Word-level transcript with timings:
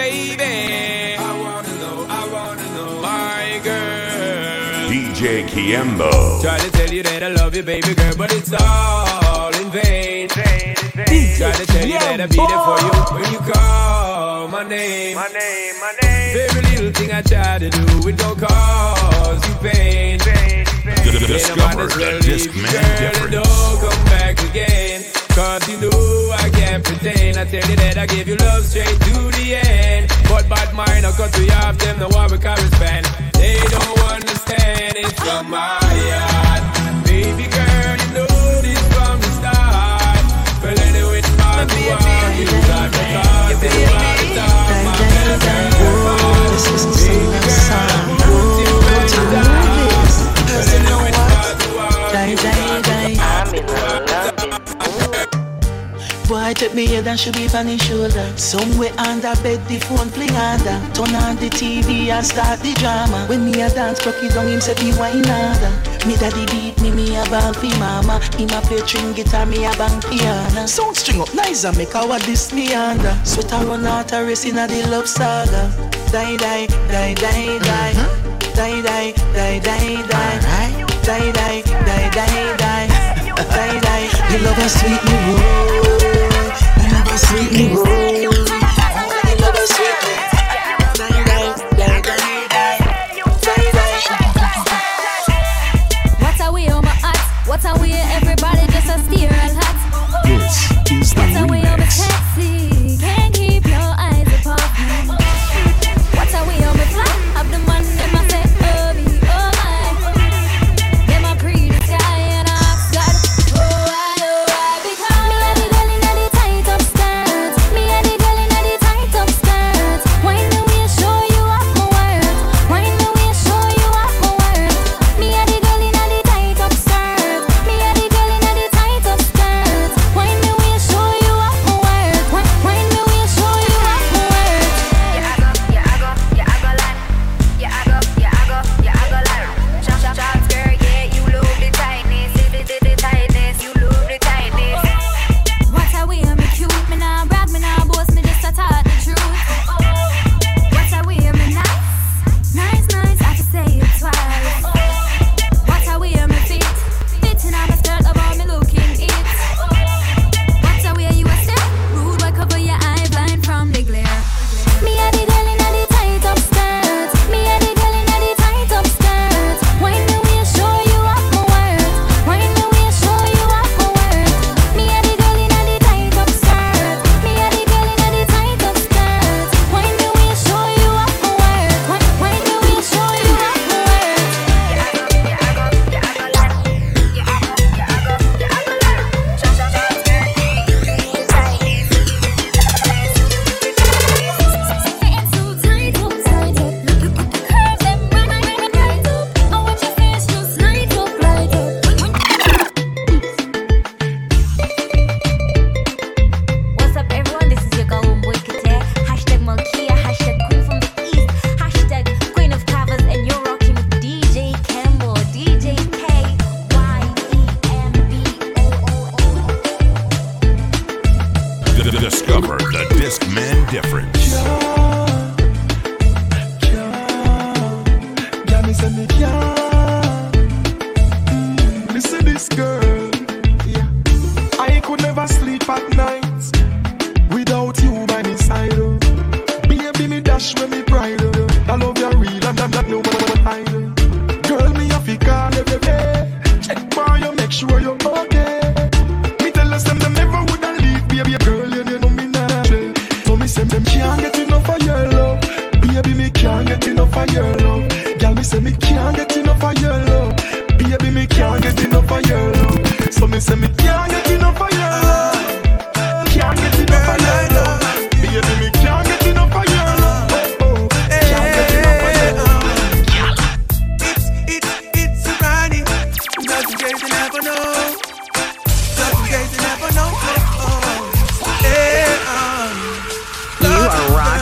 baby. 0.00 1.16
I 1.28 1.32
wanna 1.44 1.74
know, 1.82 1.96
I 2.08 2.22
wanna 2.34 2.66
know, 2.76 3.02
my 3.02 3.60
girl. 3.62 4.88
DJ 4.92 5.20
Kiembo. 5.52 6.10
Try 6.40 6.58
to 6.58 6.70
tell 6.78 6.90
you 6.96 7.02
that 7.02 7.22
I 7.22 7.30
love 7.40 7.54
you, 7.54 7.62
baby 7.62 7.94
girl, 7.94 8.14
but 8.16 8.30
it's 8.32 8.52
all 8.52 9.52
in 9.60 9.68
vain. 9.70 10.28
vain, 10.28 10.76
vain. 10.96 11.36
Try 11.38 11.52
to 11.52 11.66
tell 11.66 11.84
Kiembo. 11.84 11.92
you 11.92 11.98
that 12.06 12.20
I'll 12.24 12.34
be 12.36 12.40
there 12.50 12.62
for 12.68 12.78
you 12.86 12.92
when 13.14 13.26
you 13.34 13.40
call 13.52 14.48
my 14.48 14.64
name. 14.76 15.14
My 15.16 15.28
name, 15.40 15.74
my 15.84 15.92
name. 16.02 16.32
Very 16.38 16.62
little 16.70 16.92
thing 16.98 17.10
I 17.12 17.22
try 17.32 17.58
to 17.64 17.68
do, 17.68 18.08
it 18.08 18.16
don't 18.16 18.38
cause 18.38 19.40
you 19.48 19.54
pain. 19.66 20.18
pain, 20.20 20.64
pain. 20.64 21.00
Discover 21.30 21.86
well 22.00 22.18
that 22.18 22.22
this 22.24 22.46
girl, 22.46 22.64
different. 23.00 23.32
Girl, 23.32 23.44
don't 23.44 23.76
come 23.84 24.04
back 24.14 24.36
again. 24.50 25.19
Cause 25.40 25.66
you 25.70 25.80
know 25.80 26.36
I 26.36 26.50
can't 26.50 26.84
pretend. 26.84 27.38
I 27.38 27.46
tell 27.46 27.64
you 27.64 27.76
that 27.76 27.96
I 27.96 28.04
give 28.04 28.28
you 28.28 28.36
love 28.36 28.62
straight 28.62 28.92
to 29.08 29.14
the 29.40 29.56
end. 29.56 30.12
But 30.28 30.46
bad 30.52 30.74
mind, 30.76 31.06
I 31.06 31.12
cut 31.16 31.32
you 31.40 31.48
off 31.64 31.78
them, 31.78 31.98
the 31.98 32.12
war 32.12 32.28
we 32.28 32.36
correspond. 32.36 33.08
They 33.40 33.56
don't 33.72 34.00
understand 34.12 35.00
it 35.00 35.08
from 35.16 35.48
my 35.48 35.80
heart. 35.80 36.60
Baby 37.08 37.48
girl, 37.48 37.96
you 38.04 38.20
know 38.20 38.28
this 38.60 38.84
from 38.92 39.16
the 39.16 39.32
start. 39.40 40.20
But 40.60 40.76
anyway, 40.76 41.24
it's 41.24 41.32
hard 41.40 41.72
to 41.72 41.78
walk. 41.88 42.36
You 42.36 42.44
got 42.68 42.92
the 42.92 43.00
thought, 43.00 43.48
you 43.48 44.36
got 44.36 44.60
I'm 53.22 53.54
in 53.54 53.66
love. 53.66 53.99
Boy, 56.30 56.54
take 56.54 56.74
me 56.74 56.86
head 56.86 57.08
and 57.08 57.18
she 57.18 57.32
be 57.32 57.48
on 57.58 57.66
his 57.66 57.82
shoulder. 57.82 58.22
Somewhere 58.38 58.94
under 58.98 59.34
bed, 59.42 59.58
the 59.66 59.80
phone 59.82 60.08
play 60.14 60.30
harder. 60.30 60.78
Turn 60.94 61.12
on 61.18 61.34
the 61.42 61.50
TV 61.50 62.06
and 62.06 62.24
start 62.24 62.60
the 62.60 62.72
drama. 62.74 63.26
When 63.26 63.44
me 63.44 63.60
a 63.60 63.68
dance, 63.68 63.98
cocky 63.98 64.28
down 64.28 64.46
him 64.46 64.60
say 64.60 64.78
he 64.78 64.94
wine 64.94 65.26
harder. 65.26 65.74
Me 66.06 66.14
daddy 66.14 66.46
beat 66.46 66.80
me, 66.82 66.92
me 66.94 67.16
a 67.18 67.24
bang 67.34 67.52
fi 67.54 67.76
mama. 67.80 68.22
Him 68.38 68.50
a 68.54 68.62
play 68.62 68.78
string 68.86 69.12
guitar, 69.12 69.44
me 69.44 69.64
a 69.66 69.72
bang 69.74 70.00
piano. 70.02 70.68
Sound 70.68 70.96
string 70.96 71.20
up 71.20 71.34
nice 71.34 71.64
and 71.64 71.76
make 71.76 71.96
our 71.96 72.16
this 72.20 72.52
me 72.54 72.74
under. 72.74 73.10
Sweat 73.24 73.50
a 73.50 73.66
run 73.66 73.84
out 73.84 74.12
a 74.12 74.22
race 74.22 74.46
a 74.46 74.52
the 74.52 74.86
love 74.86 75.08
saga. 75.08 75.66
Die 76.14 76.36
die 76.36 76.70
die 76.94 77.14
die 77.18 77.58
die. 77.58 77.92
Mm-hmm. 77.98 78.54
Die 78.54 78.78
die 78.86 79.10
die 79.34 79.58
die 79.58 79.98
die. 80.06 80.38
Right. 80.46 80.78
Die 81.02 81.32
die 81.34 81.62
die 81.66 82.06
die 82.14 82.56
die. 82.62 82.86
Die 83.50 83.80
die. 83.80 84.06
You 84.30 84.38
love 84.44 84.58
a 84.58 84.68
sweet 84.68 85.02
me. 85.02 85.16
Whoa. 85.26 85.99
What 96.18 96.40
are 96.40 96.52
we 96.52 96.68
on 96.68 96.84
my 96.84 96.96
ass? 97.02 97.48
What 97.48 97.64
are 97.64 97.78
we 97.80 97.92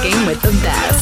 Cooking 0.08 0.26
with 0.26 0.40
the 0.40 0.52
best. 0.62 0.97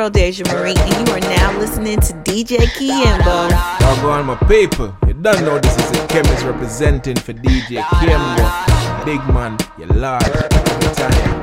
Girl 0.00 0.08
Deja 0.08 0.42
Marie, 0.54 0.74
and 0.74 1.08
you 1.08 1.14
are 1.14 1.20
now 1.20 1.58
listening 1.58 2.00
to 2.00 2.14
DJ 2.24 2.56
Kiembo. 2.78 3.50
Y'all 3.80 4.00
go 4.00 4.10
on 4.10 4.24
my 4.24 4.34
paper. 4.48 4.96
You 5.06 5.12
don't 5.12 5.44
know 5.44 5.58
this 5.58 5.76
is 5.76 5.98
a 5.98 6.06
chemist 6.06 6.42
representing 6.42 7.16
for 7.16 7.34
DJ 7.34 7.84
Kimbo. 8.00 9.04
Big 9.04 9.20
man, 9.34 9.58
you 9.78 9.84
large. 9.88 10.24
Time. 10.96 11.39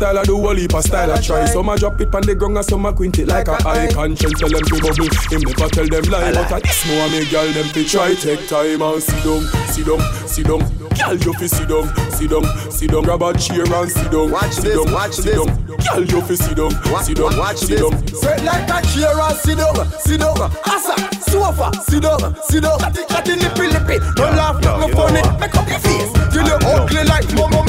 Style 0.00 0.18
I 0.18 0.22
do, 0.24 0.36
whole 0.36 0.56
heap 0.56 0.72
of 0.72 0.82
style 0.82 1.12
I 1.12 1.20
try. 1.20 1.44
Some 1.44 1.68
a 1.68 1.76
drop 1.76 2.00
it 2.00 2.14
on 2.14 2.22
the 2.22 2.34
ground 2.34 2.56
and 2.56 2.64
some 2.64 2.86
a 2.86 2.92
quint 2.92 3.18
it 3.18 3.28
like 3.28 3.48
a 3.48 3.56
eye. 3.68 3.92
Conscience 3.92 4.32
tell 4.40 4.48
them 4.48 4.64
to 4.64 4.76
bubble, 4.80 5.12
him 5.28 5.42
never 5.44 5.68
tell 5.68 5.88
them 5.88 6.04
lie. 6.08 6.32
But 6.32 6.52
at 6.52 6.62
this 6.64 6.80
more 6.88 7.08
me 7.12 7.28
girl 7.28 7.44
them 7.52 7.68
fi 7.68 7.84
try 7.84 8.14
take 8.14 8.48
time 8.48 8.80
and 8.80 9.02
sit 9.02 9.20
down, 9.20 9.44
sit 9.68 9.84
down, 9.84 10.00
sit 10.26 10.46
down. 10.48 10.60
Girl 10.96 11.16
you 11.20 11.32
fi 11.36 11.46
sit 11.46 11.68
down, 11.68 11.84
sit 12.16 12.30
down, 12.32 12.44
sit 12.72 12.90
down. 12.90 13.02
Grab 13.04 13.22
a 13.22 13.36
chair 13.36 13.68
and 13.68 13.90
sit 13.92 14.10
down, 14.10 14.30
Watch 14.32 14.52
sit 14.56 14.64
this, 14.64 14.76
down, 14.80 14.92
watch 14.94 15.12
sit 15.12 15.24
this. 15.24 15.36
down. 15.36 15.66
Girl 15.68 16.04
you 16.08 16.20
fi 16.24 16.34
sit 16.34 16.56
down, 16.56 16.72
sit 17.04 17.16
down, 17.20 17.36
Watch 17.36 17.56
sit 17.60 17.68
this. 17.68 17.80
down. 17.84 17.94
Sit 18.08 18.40
like 18.44 18.68
a 18.72 18.78
chair 18.88 19.12
and 19.20 19.36
sit 19.36 19.56
down, 19.60 19.76
sit 20.00 20.20
down. 20.20 20.40
Asa, 20.64 20.94
sofa, 21.28 21.68
sit 21.84 22.00
down, 22.00 22.20
sit 22.48 22.62
down. 22.64 22.78
Chatty, 22.80 23.04
chatty, 23.04 23.34
lippy, 23.36 23.66
lippy. 23.68 23.96
Don't 24.16 24.32
laugh, 24.32 24.56
no 24.64 24.88
funny. 24.96 25.20
Make 25.36 25.52
up 25.56 25.68
your 25.68 25.78
face. 25.84 26.08
You 26.32 26.40
look 26.44 26.62
ugly 26.64 27.04
like 27.04 27.28
mama, 27.36 27.59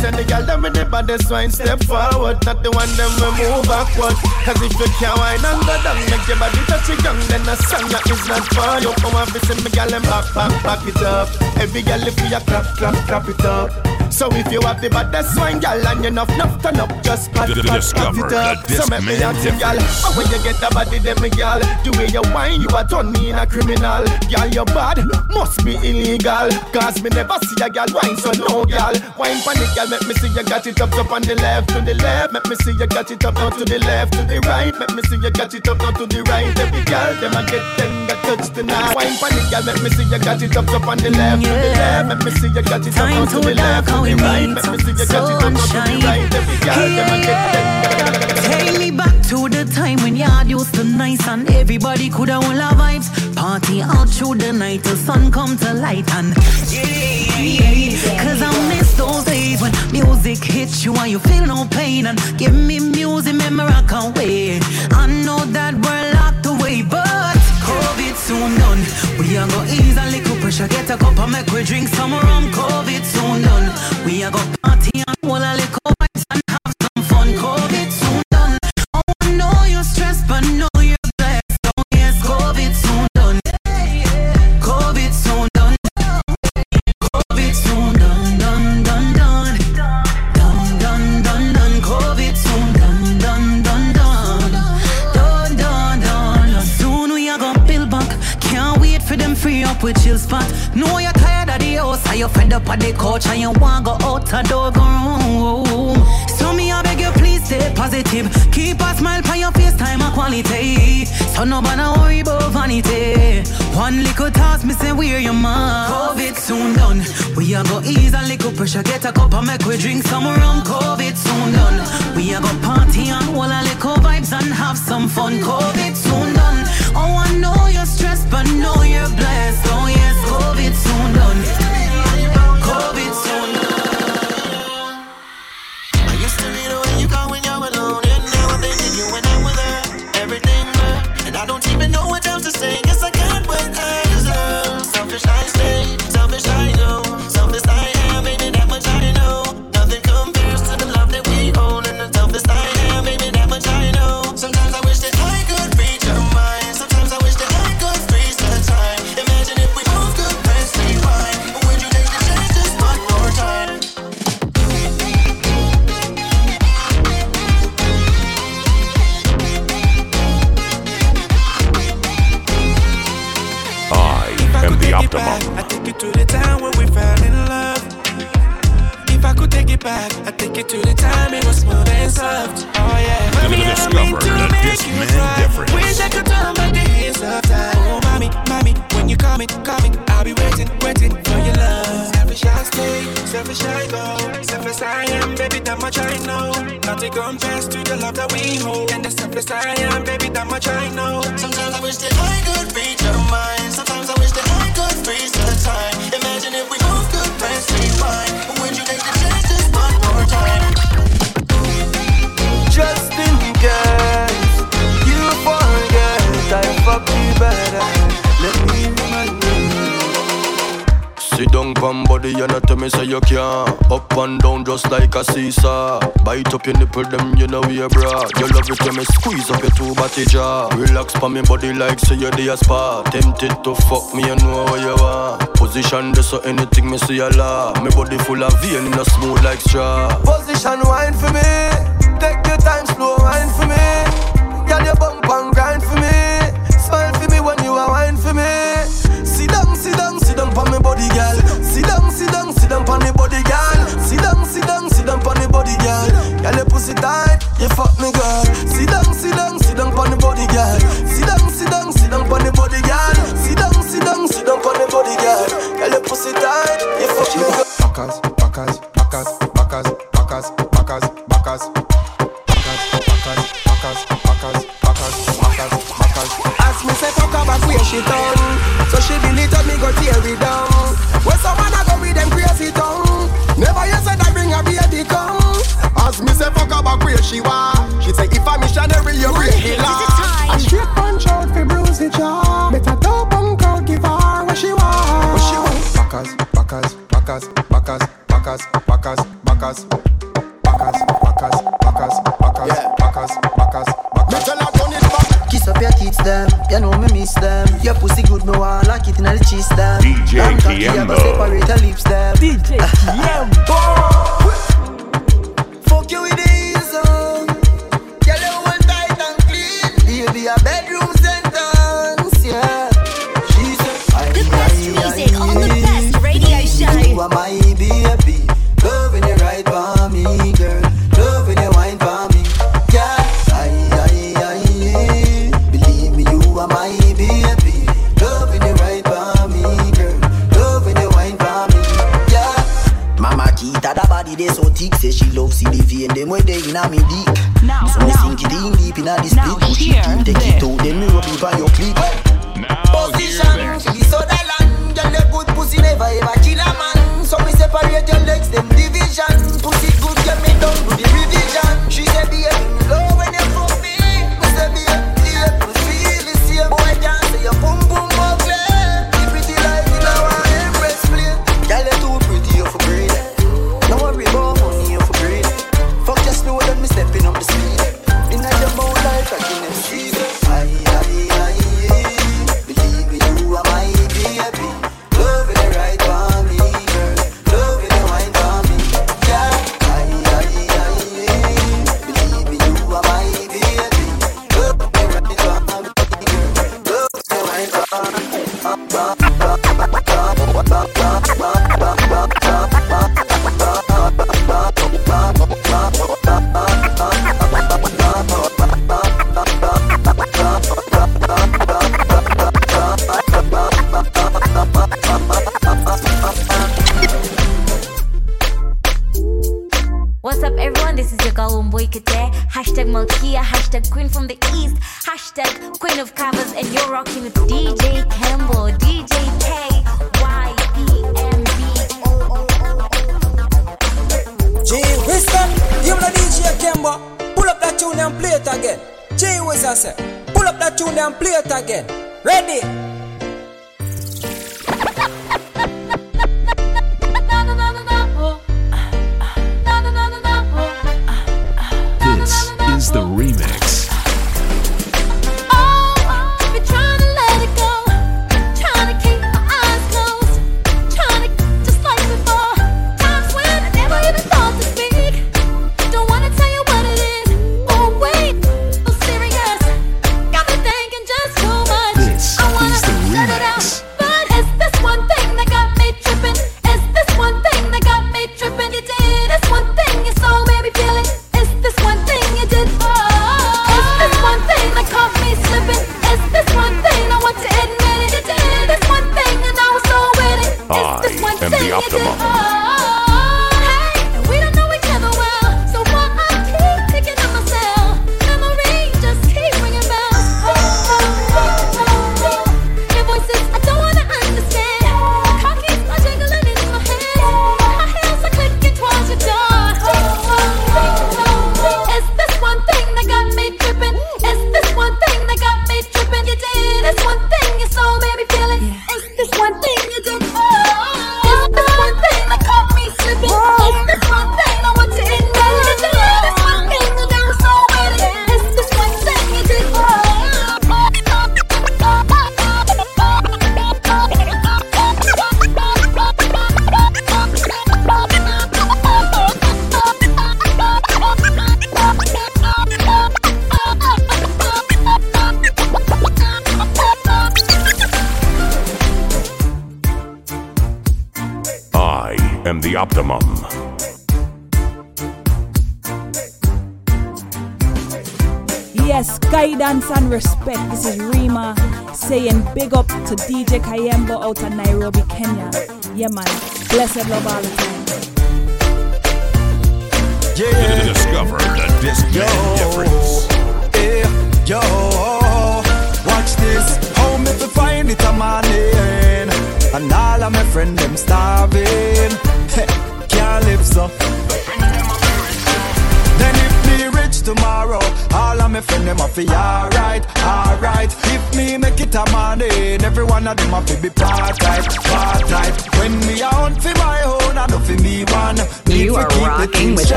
send 0.00 0.16
the 0.16 0.24
girl 0.24 0.44
them 0.44 0.62
with 0.62 0.74
the 0.74 0.84
baddest 0.84 1.30
wine 1.30 1.50
step 1.50 1.82
forward. 1.84 2.38
Not 2.46 2.62
the 2.62 2.70
one 2.70 2.90
them 2.96 3.10
we 3.18 3.44
move 3.44 3.66
backward. 3.66 4.16
Cause 4.48 4.62
if 4.62 4.72
you 4.78 4.88
can't 4.98 5.18
wine 5.18 5.44
and 5.44 5.60
go 5.66 5.74
down 5.82 5.98
Make 6.08 6.26
your 6.26 6.38
body 6.38 6.58
touch 6.64 6.88
your 6.88 6.98
young 7.04 7.20
Then 7.28 7.42
a 7.42 7.56
song 7.56 7.88
that 7.92 8.08
is 8.08 8.26
not 8.28 8.48
for 8.48 8.80
you 8.80 8.94
Come 8.96 9.14
on, 9.14 9.26
send 9.26 9.62
me 9.62 9.70
girl 9.70 9.88
them 9.88 10.02
back, 10.02 10.32
back, 10.34 10.62
back 10.62 10.88
it 10.88 10.96
up. 11.02 11.28
Every 11.60 11.82
girl 11.82 12.00
if 12.00 12.18
you 12.20 12.28
clap, 12.46 12.64
clap, 12.76 12.94
clap 13.06 13.28
it 13.28 13.44
up 13.44 13.97
So 14.10 14.28
if 14.32 14.50
you 14.50 14.60
have 14.62 14.80
the 14.80 14.90
baddest 14.90 15.36
wine 15.38 15.60
girl 15.60 15.78
And 15.86 16.02
you 16.02 16.08
enough, 16.08 16.30
enough, 16.30 16.62
turn 16.62 16.80
up 16.80 16.90
Just 17.02 17.32
pat, 17.32 17.48
pat, 17.48 17.84
pat 17.94 18.14
it 18.16 18.32
up. 18.32 18.66
So 18.66 18.86
make 18.88 19.04
me 19.04 19.14
Discman 19.14 19.28
ask 19.28 19.44
you 19.44 19.54
girl 19.60 19.78
But 19.78 20.12
when 20.16 20.26
you 20.32 20.40
get 20.42 20.56
the 20.58 20.68
body 20.72 20.98
then 20.98 21.18
me 21.20 21.30
girl 21.30 21.60
The 21.60 21.90
way 21.98 22.08
you 22.08 22.24
wine 22.34 22.60
you 22.62 22.70
a 22.72 22.82
turn 22.88 23.12
me 23.12 23.30
in 23.30 23.38
a 23.38 23.46
criminal. 23.46 24.04
Girl 24.28 24.48
you 24.48 24.64
bad, 24.72 25.04
must 25.30 25.64
be 25.64 25.76
illegal. 25.76 26.48
Cause 26.72 27.02
me 27.02 27.10
never 27.10 27.38
see 27.44 27.60
a 27.62 27.68
girl 27.68 27.88
wine 27.92 28.16
so 28.16 28.32
no 28.32 28.64
girl 28.64 28.94
Wine 29.18 29.40
pan 29.44 29.58
it 29.60 29.70
girl 29.76 29.88
make 29.88 30.06
me 30.08 30.14
see 30.14 30.32
you 30.32 30.44
got 30.44 30.66
it 30.66 30.80
up 30.80 30.92
up 30.94 31.12
on 31.12 31.22
the 31.22 31.34
left 31.36 31.68
to 31.70 31.80
the 31.80 31.94
left. 31.94 32.32
Make 32.32 32.46
me 32.48 32.56
see 32.64 32.72
you 32.72 32.86
got 32.86 33.10
it 33.10 33.24
up 33.24 33.34
now 33.34 33.50
to 33.50 33.64
the 33.64 33.78
left 33.78 34.12
to 34.14 34.22
the 34.24 34.40
right. 34.48 34.72
Make 34.72 34.94
me 34.94 35.02
see 35.06 35.18
you 35.20 35.30
got 35.30 35.52
it 35.52 35.68
up 35.68 35.78
now 35.78 35.92
to 35.92 36.06
the 36.06 36.22
right. 36.24 36.50
Every 36.58 36.84
girl 36.84 37.12
them 37.20 37.36
a 37.36 37.42
get 37.46 37.64
tender 37.76 38.18
touch 38.24 38.50
tonight 38.54 38.94
Wine 38.96 39.16
pan 39.20 39.36
it 39.36 39.46
girl 39.50 39.64
make 39.68 39.82
me 39.82 39.90
see 39.90 40.04
you 40.08 40.18
got 40.18 40.40
it 40.42 40.56
up 40.56 40.68
up 40.68 40.86
on 40.88 40.98
the 40.98 41.10
left 41.10 41.42
to 41.44 41.50
the 41.52 41.70
left. 41.76 42.08
Make 42.08 42.22
me 42.24 42.30
see 42.40 42.48
you 42.48 42.62
got 42.62 42.86
it 42.86 42.96
up 42.96 43.08
now 43.08 43.24
to 43.26 43.38
the 43.40 43.54
left 43.54 43.97
to 44.04 44.10
the 44.10 44.22
right. 44.22 44.48
Make 44.48 44.86
me 44.86 44.94
see 44.94 45.02
it 45.02 45.14
up 45.14 45.52
now 45.52 45.86
the 45.86 46.06
right. 46.06 46.30
Them 46.30 46.44
a 46.48 46.58
get 46.64 46.88
tender 46.88 48.38
Take 48.48 48.78
me 48.78 48.90
back 48.90 49.14
to 49.28 49.48
the 49.48 49.64
time 49.74 49.98
when 50.02 50.16
yard 50.16 50.48
used 50.48 50.74
to 50.74 50.84
nice 50.84 51.26
and 51.28 51.48
everybody 51.50 52.08
could 52.10 52.28
have 52.28 52.44
all 52.44 52.60
our 52.60 52.74
vibes. 52.74 53.08
Party 53.34 53.82
all 53.82 54.06
through 54.06 54.36
the 54.36 54.52
night 54.52 54.84
till 54.84 54.96
sun 54.96 55.30
come 55.30 55.56
to 55.58 55.74
light 55.74 56.08
and 56.14 56.34
yeah, 56.70 57.40
yeah, 57.40 58.22
Cause 58.22 58.42
I 58.42 58.50
miss 58.68 58.94
those 58.96 59.24
days 59.24 59.60
when 59.60 59.72
music 59.92 60.38
hits 60.38 60.84
you 60.84 60.94
and 60.96 61.10
you 61.10 61.18
feel 61.18 61.46
no 61.46 61.66
pain. 61.70 62.06
And 62.06 62.18
give 62.38 62.54
me 62.54 62.78
music, 62.80 63.34
memory 63.34 63.72
I 63.72 63.82
can't 63.82 64.16
wait. 64.16 64.62
I 64.92 65.06
know 65.24 65.40
that 65.56 65.74
we're 65.74 66.12
locked 66.14 66.46
away, 66.46 66.82
but 66.82 67.36
COVID 67.66 68.14
soon 68.16 68.58
done. 68.58 68.82
We 69.18 69.36
are 69.36 69.48
go 69.48 69.62
ease 69.64 69.98
a 70.48 70.50
little 70.50 70.68
pressure, 70.68 70.68
get 70.68 70.90
a 70.90 70.96
cup 70.98 71.18
and 71.18 71.32
make 71.32 71.46
we 71.52 71.62
drink 71.64 71.88
some 71.88 72.12
rum. 72.12 72.50
COVID 72.50 73.04
soon 73.04 73.42
done. 73.42 73.70
We 74.06 74.24
are 74.24 74.30
go 74.30 74.38
party 74.62 75.04
and 75.06 75.16
hold 75.22 75.42
a 75.42 75.54
little 75.54 75.92
vibes 76.00 76.24
and 76.30 76.42
have 76.48 76.74
some 76.80 77.04
fun. 77.04 77.28
COVID 77.28 77.90
soon 77.90 78.22
done. 78.30 78.58
Oh, 78.94 79.00
I 79.20 79.32
know 79.32 79.64
you're 79.64 79.82
stressed, 79.82 80.26
but 80.28 80.42
know 80.44 80.67
and 102.18 102.20
you're 102.20 102.28
fed 102.28 102.52
up 102.52 102.68
of 102.68 102.80
the 102.80 102.92
couch, 102.92 103.26
and 103.26 103.40
you 103.40 103.50
want 103.60 103.84
go 103.84 103.92
out 104.02 104.26
the 104.26 104.42
door, 104.48 104.70
room. 104.72 105.96
So 106.26 106.52
me, 106.52 106.72
I 106.72 106.82
beg 106.82 107.00
you, 107.00 107.10
please 107.12 107.44
stay 107.44 107.72
positive. 107.74 108.26
Keep 108.50 108.80
a 108.80 108.94
smile 108.94 109.22
on 109.30 109.38
your 109.38 109.52
face, 109.52 109.76
time 109.76 110.00
a 110.00 110.10
quality. 110.10 111.04
So 111.04 111.44
nobody 111.44 111.82
worry 111.98 112.20
about 112.20 112.50
vanity. 112.52 113.48
One 113.76 114.02
little 114.02 114.30
task, 114.30 114.64
me 114.66 114.74
say 114.74 114.92
where 114.92 115.20
your 115.20 115.32
man. 115.32 115.90
COVID 115.90 116.36
soon 116.36 116.74
done. 116.74 117.02
We 117.36 117.54
are 117.54 117.64
go 117.64 117.80
ease 117.82 118.14
a 118.14 118.22
little 118.22 118.52
pressure, 118.52 118.82
get 118.82 119.04
a 119.04 119.12
cup 119.12 119.34
and 119.34 119.46
make 119.46 119.64
we 119.64 119.76
drink 119.76 120.02
some 120.02 120.24
rum. 120.24 120.62
COVID 120.62 121.16
soon 121.16 121.52
done. 121.52 122.16
We 122.16 122.34
are 122.34 122.42
go 122.42 122.52
party 122.62 123.08
and 123.08 123.24
hold 123.30 123.52
a 123.52 123.62
little 123.62 123.96
vibes 124.02 124.32
and 124.32 124.52
have 124.52 124.78
some 124.78 125.08
fun. 125.08 125.38
COVID 125.38 125.94
soon 125.94 126.34
done. 126.34 126.64
Oh, 126.96 127.22
I 127.26 127.38
know 127.38 127.68
you're 127.68 127.86
stressed, 127.86 128.28
but 128.30 128.46
know 128.46 128.82
you're 128.82 129.12
blessed. 129.14 129.62
Oh 129.70 129.86
yes, 129.86 130.16
COVID 130.26 130.74
soon 130.74 131.12
done. 131.14 131.67
Selfish 146.38 146.74
I 146.74 146.77
I 175.58 175.62
take 175.62 175.88
you 175.88 175.92
to 175.92 176.12
the 176.12 176.24
time 176.24 176.62
when 176.62 176.70
we 176.78 176.86
fell 176.86 177.27
back, 179.80 180.10
I 180.26 180.30
take 180.32 180.56
you 180.56 180.64
to 180.64 180.78
the 180.80 180.94
time 180.94 181.34
it 181.34 181.44
was 181.44 181.58
smooth 181.58 181.88
and 181.88 182.10
soft. 182.10 182.66
Oh 182.74 182.98
yeah, 182.98 183.30
Mommy, 183.42 183.62
I 183.62 183.74
don't 183.74 183.94
mean 183.94 184.14
discover 184.14 184.20
to 184.20 184.52
make 184.52 184.86
you 184.86 184.94
man 184.98 185.08
cry. 185.08 185.74
Wish 185.74 186.00
I 186.00 186.08
could 186.08 186.26
turn 186.26 186.54
back 186.54 186.72
the 186.72 186.84
hands 186.96 187.22
of 187.22 187.42
time. 187.42 187.76
Oh 187.90 188.00
mommy, 188.04 188.30
mommy, 188.48 188.74
when 188.94 189.08
you 189.08 189.16
coming, 189.16 189.48
coming, 189.62 189.94
I'll 190.08 190.24
be 190.24 190.34
waiting, 190.34 190.68
waiting 190.82 191.12
for 191.22 191.38
your 191.38 191.56
love. 191.56 192.14
Selfish 192.14 192.44
I 192.44 192.62
stay, 192.64 193.02
selfish 193.26 193.62
I 193.64 193.86
go, 193.88 194.42
selfish 194.42 194.82
I 194.82 195.04
am, 195.20 195.34
baby, 195.34 195.60
that 195.60 195.78
much 195.80 195.98
I 195.98 196.16
know. 196.26 196.52
Nothing 196.86 197.12
compares 197.12 197.68
to 197.68 197.78
the 197.84 197.96
love 197.96 198.14
that 198.14 198.32
we 198.32 198.56
hold, 198.56 198.90
and 198.92 199.04
the 199.04 199.10
selfish 199.10 199.50
I 199.50 199.74
am, 199.90 200.04
baby, 200.04 200.28
that 200.30 200.46
much 200.46 200.68
I 200.68 200.88
know. 200.94 201.22
Sometimes 201.36 201.74
I 201.74 201.80
wish 201.80 201.96
that 201.98 202.14
I 202.14 202.36
could 202.46 202.68
your 203.08 203.18
mind. 203.30 203.72
Sometimes 203.72 204.10
I 204.10 204.14
wish 204.20 204.32
that 204.32 204.46
I 204.62 204.66
could 204.76 204.96
freeze 205.04 205.32
the 205.32 205.54
time. 205.64 205.96
Imagine 206.18 206.54
if 206.54 206.66
we 206.70 206.78
both 206.78 207.06
could 207.12 207.32
press 207.38 207.64
rewind. 207.72 208.32
Would 208.60 208.76
you 208.76 208.84
take 208.84 209.02
the 209.08 209.14
chance 209.20 209.47
Let 218.40 218.72
me 218.72 218.86
remind 218.86 219.42
you. 219.42 219.47
Sit 221.38 221.52
down, 221.52 221.72
pan 221.72 222.02
body, 222.02 222.32
and 222.32 222.50
not 222.50 222.64
tell 222.64 222.74
me 222.74 222.88
say 222.88 223.04
you 223.04 223.20
can't. 223.20 223.70
Up 223.92 224.10
and 224.16 224.40
down 224.40 224.64
just 224.64 224.90
like 224.90 225.14
a 225.14 225.22
seesaw. 225.22 226.00
Bite 226.24 226.52
up 226.52 226.66
your 226.66 226.76
nipple, 226.76 227.04
them 227.04 227.36
you 227.36 227.46
know 227.46 227.60
we 227.60 227.80
a 227.80 227.88
bra. 227.88 228.26
You 228.40 228.48
love 228.48 228.68
it 228.68 228.82
when 228.82 228.96
me 228.96 229.04
squeeze 229.04 229.48
up 229.48 229.62
your 229.62 229.70
two 229.70 229.94
body 229.94 230.24
jaw. 230.24 230.68
Relax 230.74 231.12
pa 231.12 231.28
me 231.28 231.42
body 231.42 231.72
like 231.72 232.00
say 232.00 232.16
you're 232.16 232.32
the 232.32 232.56
spa. 232.56 233.04
Tempted 233.12 233.62
to 233.62 233.76
fuck 233.86 234.12
me, 234.16 234.26
you 234.26 234.34
know 234.34 234.64
what 234.64 234.80
you 234.80 234.96
want. 235.00 235.54
Position 235.54 236.10
this 236.10 236.28
so 236.28 236.40
anything 236.40 236.90
me 236.90 236.98
see 236.98 237.20
a 237.20 237.28
law. 237.28 237.72
Me 237.84 237.90
body 237.90 238.18
full 238.18 238.42
of 238.42 238.60
vein, 238.60 238.86
in 238.86 238.98
a 238.98 239.04
smooth 239.04 239.40
like 239.44 239.60
straw. 239.60 240.18
Position 240.24 240.80
wine 240.90 241.14
for 241.14 241.30
me. 241.30 241.46
Take 242.18 242.44
your 242.50 242.58
time, 242.58 242.84
slow 242.98 243.14
wine 243.20 243.48
for 243.54 243.66
me. 243.70 243.78
Girl, 244.66 244.84
you 244.84 244.94
bump 244.98 245.30
and 245.30 245.54
body, 253.28 253.42
girl. 253.44 254.00
Sit 254.00 254.20
down, 254.20 254.44
sit 254.44 254.64
down, 254.64 254.90
sit 254.90 255.06
down 255.06 255.20
on 255.26 255.36
the 255.36 255.48
body, 255.48 255.76
girl. 255.84 256.08
Girl, 256.40 256.56
your 256.56 256.64
pussy 256.66 256.94
tight, 256.94 257.44
you 257.60 257.68
fuck 257.76 257.92
me, 258.00 258.12
girl. 258.12 258.44
Sit 258.64 258.88
down, 258.88 259.12
sit 259.12 259.34
down, 259.36 259.58
sit 259.60 259.76
down 259.76 259.92
on 259.92 260.10
the 260.10 260.16
body, 260.16 260.46
girl. 260.48 260.78
Sit 261.04 261.26
down, 261.26 261.44
sit 261.52 261.68
down, 261.70 261.92
sit 261.92 262.10
down 262.10 262.24
on 262.24 262.40
the 262.44 262.52
body, 262.56 262.80
girl. 262.80 263.14
Sit 263.36 263.56
down, 263.58 263.74
sit 263.84 264.02
down, 264.02 264.28
sit 264.28 264.46
down 264.46 264.58
on 264.64 264.76
the 264.80 264.86
body, 264.88 265.14
girl. 265.20 265.44
Girl, 265.76 265.92
your 265.92 266.02
pussy 266.08 266.32
tight, 266.32 266.80
you 267.00 267.08
fuck 267.12 267.28
me, 267.36 267.44
girl. 267.52 267.68
Backers, 267.84 268.16
backers, 268.40 268.74
backers, 268.96 269.28
backers, 269.52 269.86
backers, 270.12 270.46
backers, 270.72 271.04
backers. 271.28 272.28
Ask 276.60 276.84
me 276.84 276.92
say 276.94 277.10
fuck 277.12 277.30
her 277.30 277.44
back 277.46 277.60
where 277.66 277.84
she 277.84 277.98
done 278.02 278.38
So 278.90 279.00
she 279.00 279.14
delete 279.20 279.52
up 279.54 279.66
me 279.66 279.74
go 279.78 279.90
tear 279.92 280.18
it 280.26 280.40
down 280.40 280.68
Where 281.24 281.38
some 281.38 281.56
man 281.56 281.72
a 281.74 281.84
go 281.86 282.00
with 282.00 282.14
them 282.14 282.30
crazy 282.30 282.70
tongue 282.72 282.87
she 287.28 287.40
want. 287.42 288.02
She 288.02 288.12
say 288.12 288.24
if 288.24 288.48
I'm 288.48 288.60
missionary, 288.60 289.16
you 289.16 289.30
break 289.36 289.52
the 289.60 289.76
law. 289.84 290.54
A 290.54 290.58
straight 290.58 290.88
punch 290.96 291.26
out 291.26 291.48
fi 291.50 291.62
bruise 291.62 291.98
the 291.98 292.08
jaw 292.08 292.70
Better 292.72 292.96
dope 293.00 293.30
punk 293.30 293.62
out 293.62 293.84
give 293.84 294.02
her 294.02 294.44
what 294.46 294.56
she 294.56 294.72
want 294.72 295.36
What 295.36 295.44
she 295.44 295.56
want? 295.60 295.76
Backers, 295.94 296.34
backers, 296.56 296.94
backers, 297.12 297.44
backers, 297.68 298.02
backers, 298.26 298.62
backers, 298.88 299.20
backers. 299.44 299.84
Backers, 300.64 300.98
backers, 301.20 301.56
backers, 301.84 302.16
backers, 302.40 302.74
backers, 302.96 302.96
backers, 302.96 303.32
backers. 303.56 303.88
Me 304.32 304.38
tell 304.40 304.58
her 304.58 304.70
turn 304.72 304.92
it 304.96 305.02
back. 305.04 305.50
Kiss 305.50 305.68
up 305.68 305.80
your 305.80 305.92
tits 305.92 306.16
them, 306.24 306.48
you 306.70 306.80
know 306.80 306.92
me 306.98 307.08
miss 307.12 307.34
them. 307.34 307.68
Your 307.82 307.94
pussy 307.94 308.22
good, 308.22 308.44
me 308.46 308.56
want 308.56 308.88
like 308.88 309.06
it 309.06 309.18
in 309.18 309.24
the 309.24 309.46
cheese 309.48 309.68
them. 309.76 310.00
DJ 310.00 310.38
Long 310.38 310.58
cocky, 310.58 310.80
you 310.80 310.88
go 310.88 310.96
Kiembo. 310.96 311.16
separate 311.18 311.68
your 311.68 311.78
lips 311.78 312.02
them. 312.04 312.36
DJ 312.36 312.78
Kiembo. 312.78 314.37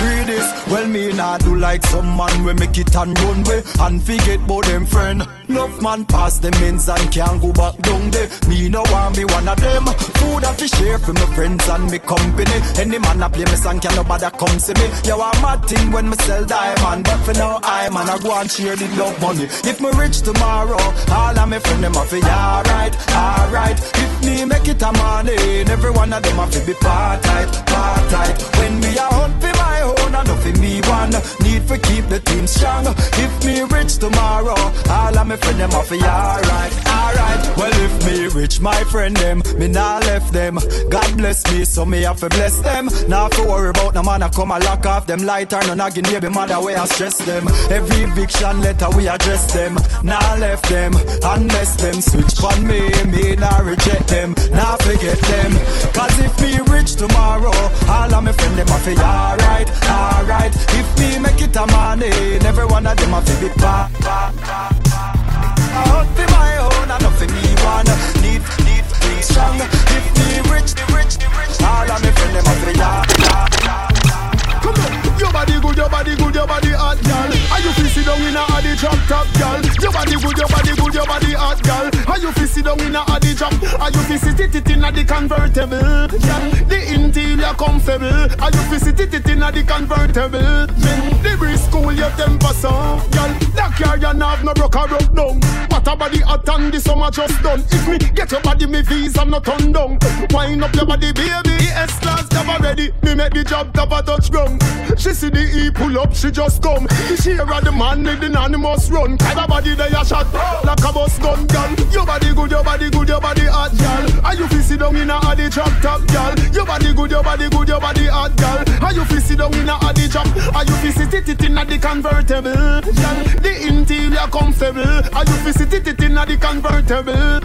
Read 0.00 0.26
this, 0.28 0.46
well 0.68 0.86
me 0.86 1.12
nah 1.12 1.38
do 1.38 1.56
like 1.56 1.84
some 1.86 2.16
man 2.16 2.44
we 2.44 2.54
make 2.54 2.78
it 2.78 2.94
and 2.94 3.18
run 3.20 3.42
way 3.44 3.62
and 3.80 4.02
forget 4.02 4.40
about 4.40 4.64
them 4.64 4.86
friend. 4.86 5.26
Love 5.48 5.82
man 5.82 6.04
pass 6.04 6.38
them 6.38 6.54
ends 6.62 6.88
and 6.88 7.12
can't 7.12 7.40
go 7.40 7.52
back 7.52 7.76
down 7.78 8.10
there. 8.10 8.28
Me 8.48 8.68
no 8.68 8.82
want 8.92 9.16
be 9.16 9.24
one 9.24 9.48
of 9.48 9.58
them. 9.60 9.86
Food 10.18 10.44
I 10.44 10.52
fi 10.54 10.66
share 10.66 10.98
for 10.98 11.12
my 11.14 11.26
friends 11.34 11.68
and 11.68 11.90
me 11.90 11.98
company. 11.98 12.58
Any 12.78 12.98
man 12.98 13.22
a 13.22 13.28
play 13.28 13.44
me 13.44 13.56
song 13.56 13.80
can 13.80 13.94
nobody 13.96 14.30
come 14.38 14.58
see 14.58 14.74
me. 14.74 14.86
Yo 15.04 15.20
I'm 15.20 15.42
mad 15.42 15.64
thing 15.64 15.90
when 15.90 16.10
me 16.10 16.16
sell 16.18 16.44
diamond, 16.44 17.04
but 17.04 17.18
for 17.24 17.34
now 17.34 17.58
I 17.62 17.88
man 17.90 18.08
I 18.08 18.18
go 18.18 18.38
and 18.38 18.50
share 18.50 18.76
the 18.76 18.86
love 18.96 19.20
money. 19.20 19.44
If 19.64 19.80
me 19.80 19.90
rich 19.98 20.22
tomorrow, 20.22 20.78
all 21.10 21.38
of 21.38 21.48
my 21.48 21.58
friends 21.58 21.82
them 21.82 21.96
a 21.96 22.04
fi 22.04 22.20
alright, 22.22 22.94
alright. 23.10 23.78
If 23.94 24.24
me 24.24 24.44
make 24.44 24.68
it 24.68 24.82
a 24.82 24.92
money, 24.92 25.34
every 25.66 25.90
one 25.90 26.12
of 26.12 26.22
them 26.22 26.38
a 26.38 26.46
fi 26.46 26.64
be 26.64 26.74
part 26.74 27.22
tight, 27.22 27.50
part 27.66 28.10
tight. 28.10 28.36
When 28.58 28.80
me 28.80 28.96
a 28.96 29.02
hunt 29.02 29.40
fi 30.52 30.60
me 30.60 30.80
one. 30.88 31.10
Need 31.42 31.62
for 31.64 31.78
keep 31.78 32.06
the 32.08 32.20
team 32.20 32.46
strong. 32.46 32.86
If 32.86 33.44
me 33.44 33.62
rich 33.62 33.98
tomorrow, 33.98 34.56
all 34.90 35.18
of 35.18 35.26
my 35.26 35.36
friends 35.36 35.58
them 35.58 35.70
fi 35.70 35.96
alright, 35.96 36.72
alright. 36.86 37.56
Well 37.56 37.72
if 37.72 38.06
me 38.06 38.28
rich, 38.40 38.60
my 38.60 38.82
friend 38.84 39.16
them, 39.16 39.42
me 39.58 39.68
nah 39.68 39.98
left 39.98 40.32
them. 40.32 40.58
God 40.90 41.16
bless 41.16 41.44
me, 41.52 41.64
so 41.64 41.84
me 41.84 42.02
have 42.02 42.20
to 42.20 42.28
bless 42.28 42.60
them. 42.60 42.88
Now 43.08 43.28
to 43.28 43.42
worry 43.42 43.70
about 43.70 43.94
no 43.94 44.02
man 44.02 44.22
I 44.22 44.28
come 44.28 44.50
a 44.50 44.58
lock 44.58 44.86
off 44.86 45.06
them 45.06 45.20
light 45.20 45.52
or 45.52 45.62
none 45.62 45.80
again 45.80 46.04
baby 46.04 46.28
mother 46.28 46.60
way 46.60 46.74
I 46.74 46.84
stress 46.86 47.18
them. 47.18 47.48
Every 47.70 48.04
eviction 48.04 48.60
letter 48.60 48.88
we 48.96 49.08
address 49.08 49.52
them. 49.52 49.76
Now 50.02 50.36
left 50.36 50.68
them, 50.68 50.92
unless 51.24 51.76
them 51.76 52.00
switch 52.00 52.42
on 52.42 52.66
me, 52.66 52.80
me 53.06 53.36
nah 53.36 53.58
reject 53.58 54.08
them, 54.08 54.34
nah 54.52 54.76
forget 54.76 55.18
them. 55.18 55.52
Cause 55.92 56.18
if 56.20 56.40
me 56.40 56.58
rich 56.72 56.96
tomorrow, 56.96 57.52
all 57.88 58.14
of 58.14 58.24
my 58.24 58.32
friends 58.32 58.56
them 58.56 58.68
a 58.68 58.78
fi 58.78 58.94
alright, 59.02 59.68
alright. 60.38 60.54
If 60.74 60.98
me 60.98 61.18
make 61.18 61.40
it 61.40 61.56
a 61.56 61.66
morning, 61.66 62.44
every 62.44 62.66
one 62.66 62.86
of 62.86 62.96
them 62.96 63.14
a 63.14 63.22
fi 63.22 63.40
be 63.40 63.48
pa. 63.60 63.90
I 65.70 65.84
hunt 65.90 66.08
for 66.16 66.26
my 66.32 66.58
own, 66.58 66.88
know 67.02 67.10
for 67.10 67.26
me 67.26 67.54
one. 67.64 67.86
Need, 68.22 68.42
need, 68.66 68.84
be 69.02 69.22
strong. 69.22 69.58
If 69.60 70.06
me 70.16 70.40
rich, 70.50 70.74
me 70.74 70.84
rich, 70.94 71.18
me 71.18 71.26
rich. 71.38 71.62
All 71.62 71.90
of 71.90 72.02
my 72.02 72.10
friends 72.10 72.34
them 72.34 72.46
a 72.46 72.54
fi 72.60 72.72
alright. 72.72 73.04
Come 73.18 73.70
on, 73.70 73.87
your 75.78 75.88
body 75.88 76.16
good, 76.16 76.34
your 76.34 76.46
body 76.46 76.74
hot, 76.74 76.98
girl. 77.06 77.30
Are 77.54 77.62
you 77.62 77.70
feel 77.78 77.86
sit 77.86 78.04
down 78.04 78.20
in 78.26 78.34
a 78.34 78.42
addy 78.50 78.74
drop 78.74 78.98
top, 79.06 79.30
girl? 79.38 79.62
Your 79.78 79.92
body 79.94 80.18
good, 80.18 80.36
your 80.36 80.50
body 80.50 80.74
good, 80.74 80.94
your 80.94 81.06
body 81.06 81.32
hot, 81.38 81.62
girl. 81.62 81.86
Are 82.10 82.18
you 82.18 82.32
feel 82.32 82.48
sit 82.50 82.64
down 82.66 82.80
in 82.82 82.96
a 82.98 83.02
addy 83.06 83.32
drop? 83.34 83.54
Are 83.78 83.90
you 83.94 84.02
feel 84.10 84.18
sit 84.18 84.40
it 84.42 84.68
in 84.68 84.82
a 84.82 84.90
the 84.90 85.04
convertible? 85.06 86.10
The 86.66 86.78
interior 86.90 87.54
comfortable. 87.54 88.26
Are 88.42 88.50
you 88.50 88.62
feel 88.66 88.80
sit 88.82 89.00
it 89.00 89.26
in 89.30 89.42
a 89.42 89.52
the 89.54 89.62
convertible? 89.62 90.66
The 91.22 91.36
breeze 91.38 91.66
cool 91.70 91.92
your 91.94 92.10
temper 92.18 92.52
so, 92.58 92.70
girl. 93.14 93.30
That 93.54 93.78
car 93.78 93.96
you 93.96 94.10
have 94.10 94.42
no 94.42 94.52
broke 94.54 94.74
or 94.74 94.88
broke 94.88 95.14
down. 95.14 95.38
What 95.70 95.86
a 95.86 95.94
body 95.94 96.20
hot 96.26 96.48
and 96.48 96.74
the 96.74 96.80
summer 96.80 97.10
just 97.10 97.40
done. 97.40 97.62
If 97.70 97.86
me 97.86 97.98
get 97.98 98.32
your 98.32 98.40
body, 98.42 98.66
me 98.66 98.82
visa 98.82 99.24
not 99.24 99.44
turn 99.44 99.70
down. 99.70 99.98
Wind 100.34 100.64
up 100.64 100.74
your 100.74 100.86
body, 100.86 101.12
baby. 101.12 101.54
S 101.70 101.96
class, 102.00 102.26
never 102.32 102.58
Already, 102.58 102.90
me 103.04 103.14
make 103.14 103.34
the 103.34 103.44
job 103.44 103.70
a 103.76 104.02
touch 104.02 104.32
ground. 104.32 104.60
She 104.98 105.14
see 105.14 105.30
the 105.30 105.67
Pull 105.74 105.98
up, 105.98 106.14
she 106.14 106.30
just 106.30 106.62
come. 106.62 106.84
The 106.84 107.16
share 107.16 107.42
of 107.42 107.64
the 107.64 107.70
man 107.70 108.02
with 108.02 108.20
the 108.20 108.26
anonymous 108.26 108.90
run. 108.90 109.16
Kind 109.16 109.38
of 109.38 109.48
body 109.48 109.74
they 109.74 109.88
a 109.88 110.04
shot 110.04 110.26
like 110.64 110.80
a 110.82 110.92
bus 110.92 111.18
gun 111.18 111.46
gun. 111.46 111.76
Your 111.92 112.04
body 112.04 112.34
good, 112.34 112.50
your 112.50 112.64
body 112.64 112.90
good, 112.90 113.08
your 113.08 113.20
body 113.20 113.46
hot, 113.46 113.70
gal. 113.78 114.26
Are 114.26 114.34
you 114.34 114.48
fi 114.48 114.60
sit 114.60 114.80
down 114.80 114.96
in 114.96 115.10
a 115.10 115.20
the 115.36 115.48
drop 115.48 115.70
top, 115.80 116.06
gal? 116.08 116.34
Your 116.50 116.66
body 116.66 116.92
good, 116.92 117.10
your 117.10 117.22
body 117.22 117.48
good, 117.48 117.68
your 117.68 117.80
body 117.80 118.06
hot, 118.06 118.34
gal. 118.36 118.58
Are 118.82 118.92
you 118.92 119.04
fi 119.04 119.18
sit 119.18 119.38
down 119.38 119.54
in 119.54 119.68
a 119.68 119.78
the 119.94 120.08
drop? 120.10 120.26
Are 120.56 120.64
you 120.64 120.74
fi 120.82 120.90
sit 120.90 121.28
it 121.28 121.44
in 121.44 121.58
a 121.58 121.64
the 121.64 121.78
convertible, 121.78 122.82
gal? 122.82 123.16
The 123.38 123.52
interior 123.68 124.26
comfortable. 124.32 124.82
Are 125.14 125.24
you 125.24 125.36
fi 125.46 125.52
sit 125.52 125.72
it 125.74 126.02
in 126.02 126.18
a 126.18 126.26
the 126.26 126.36
convertible? 126.36 127.40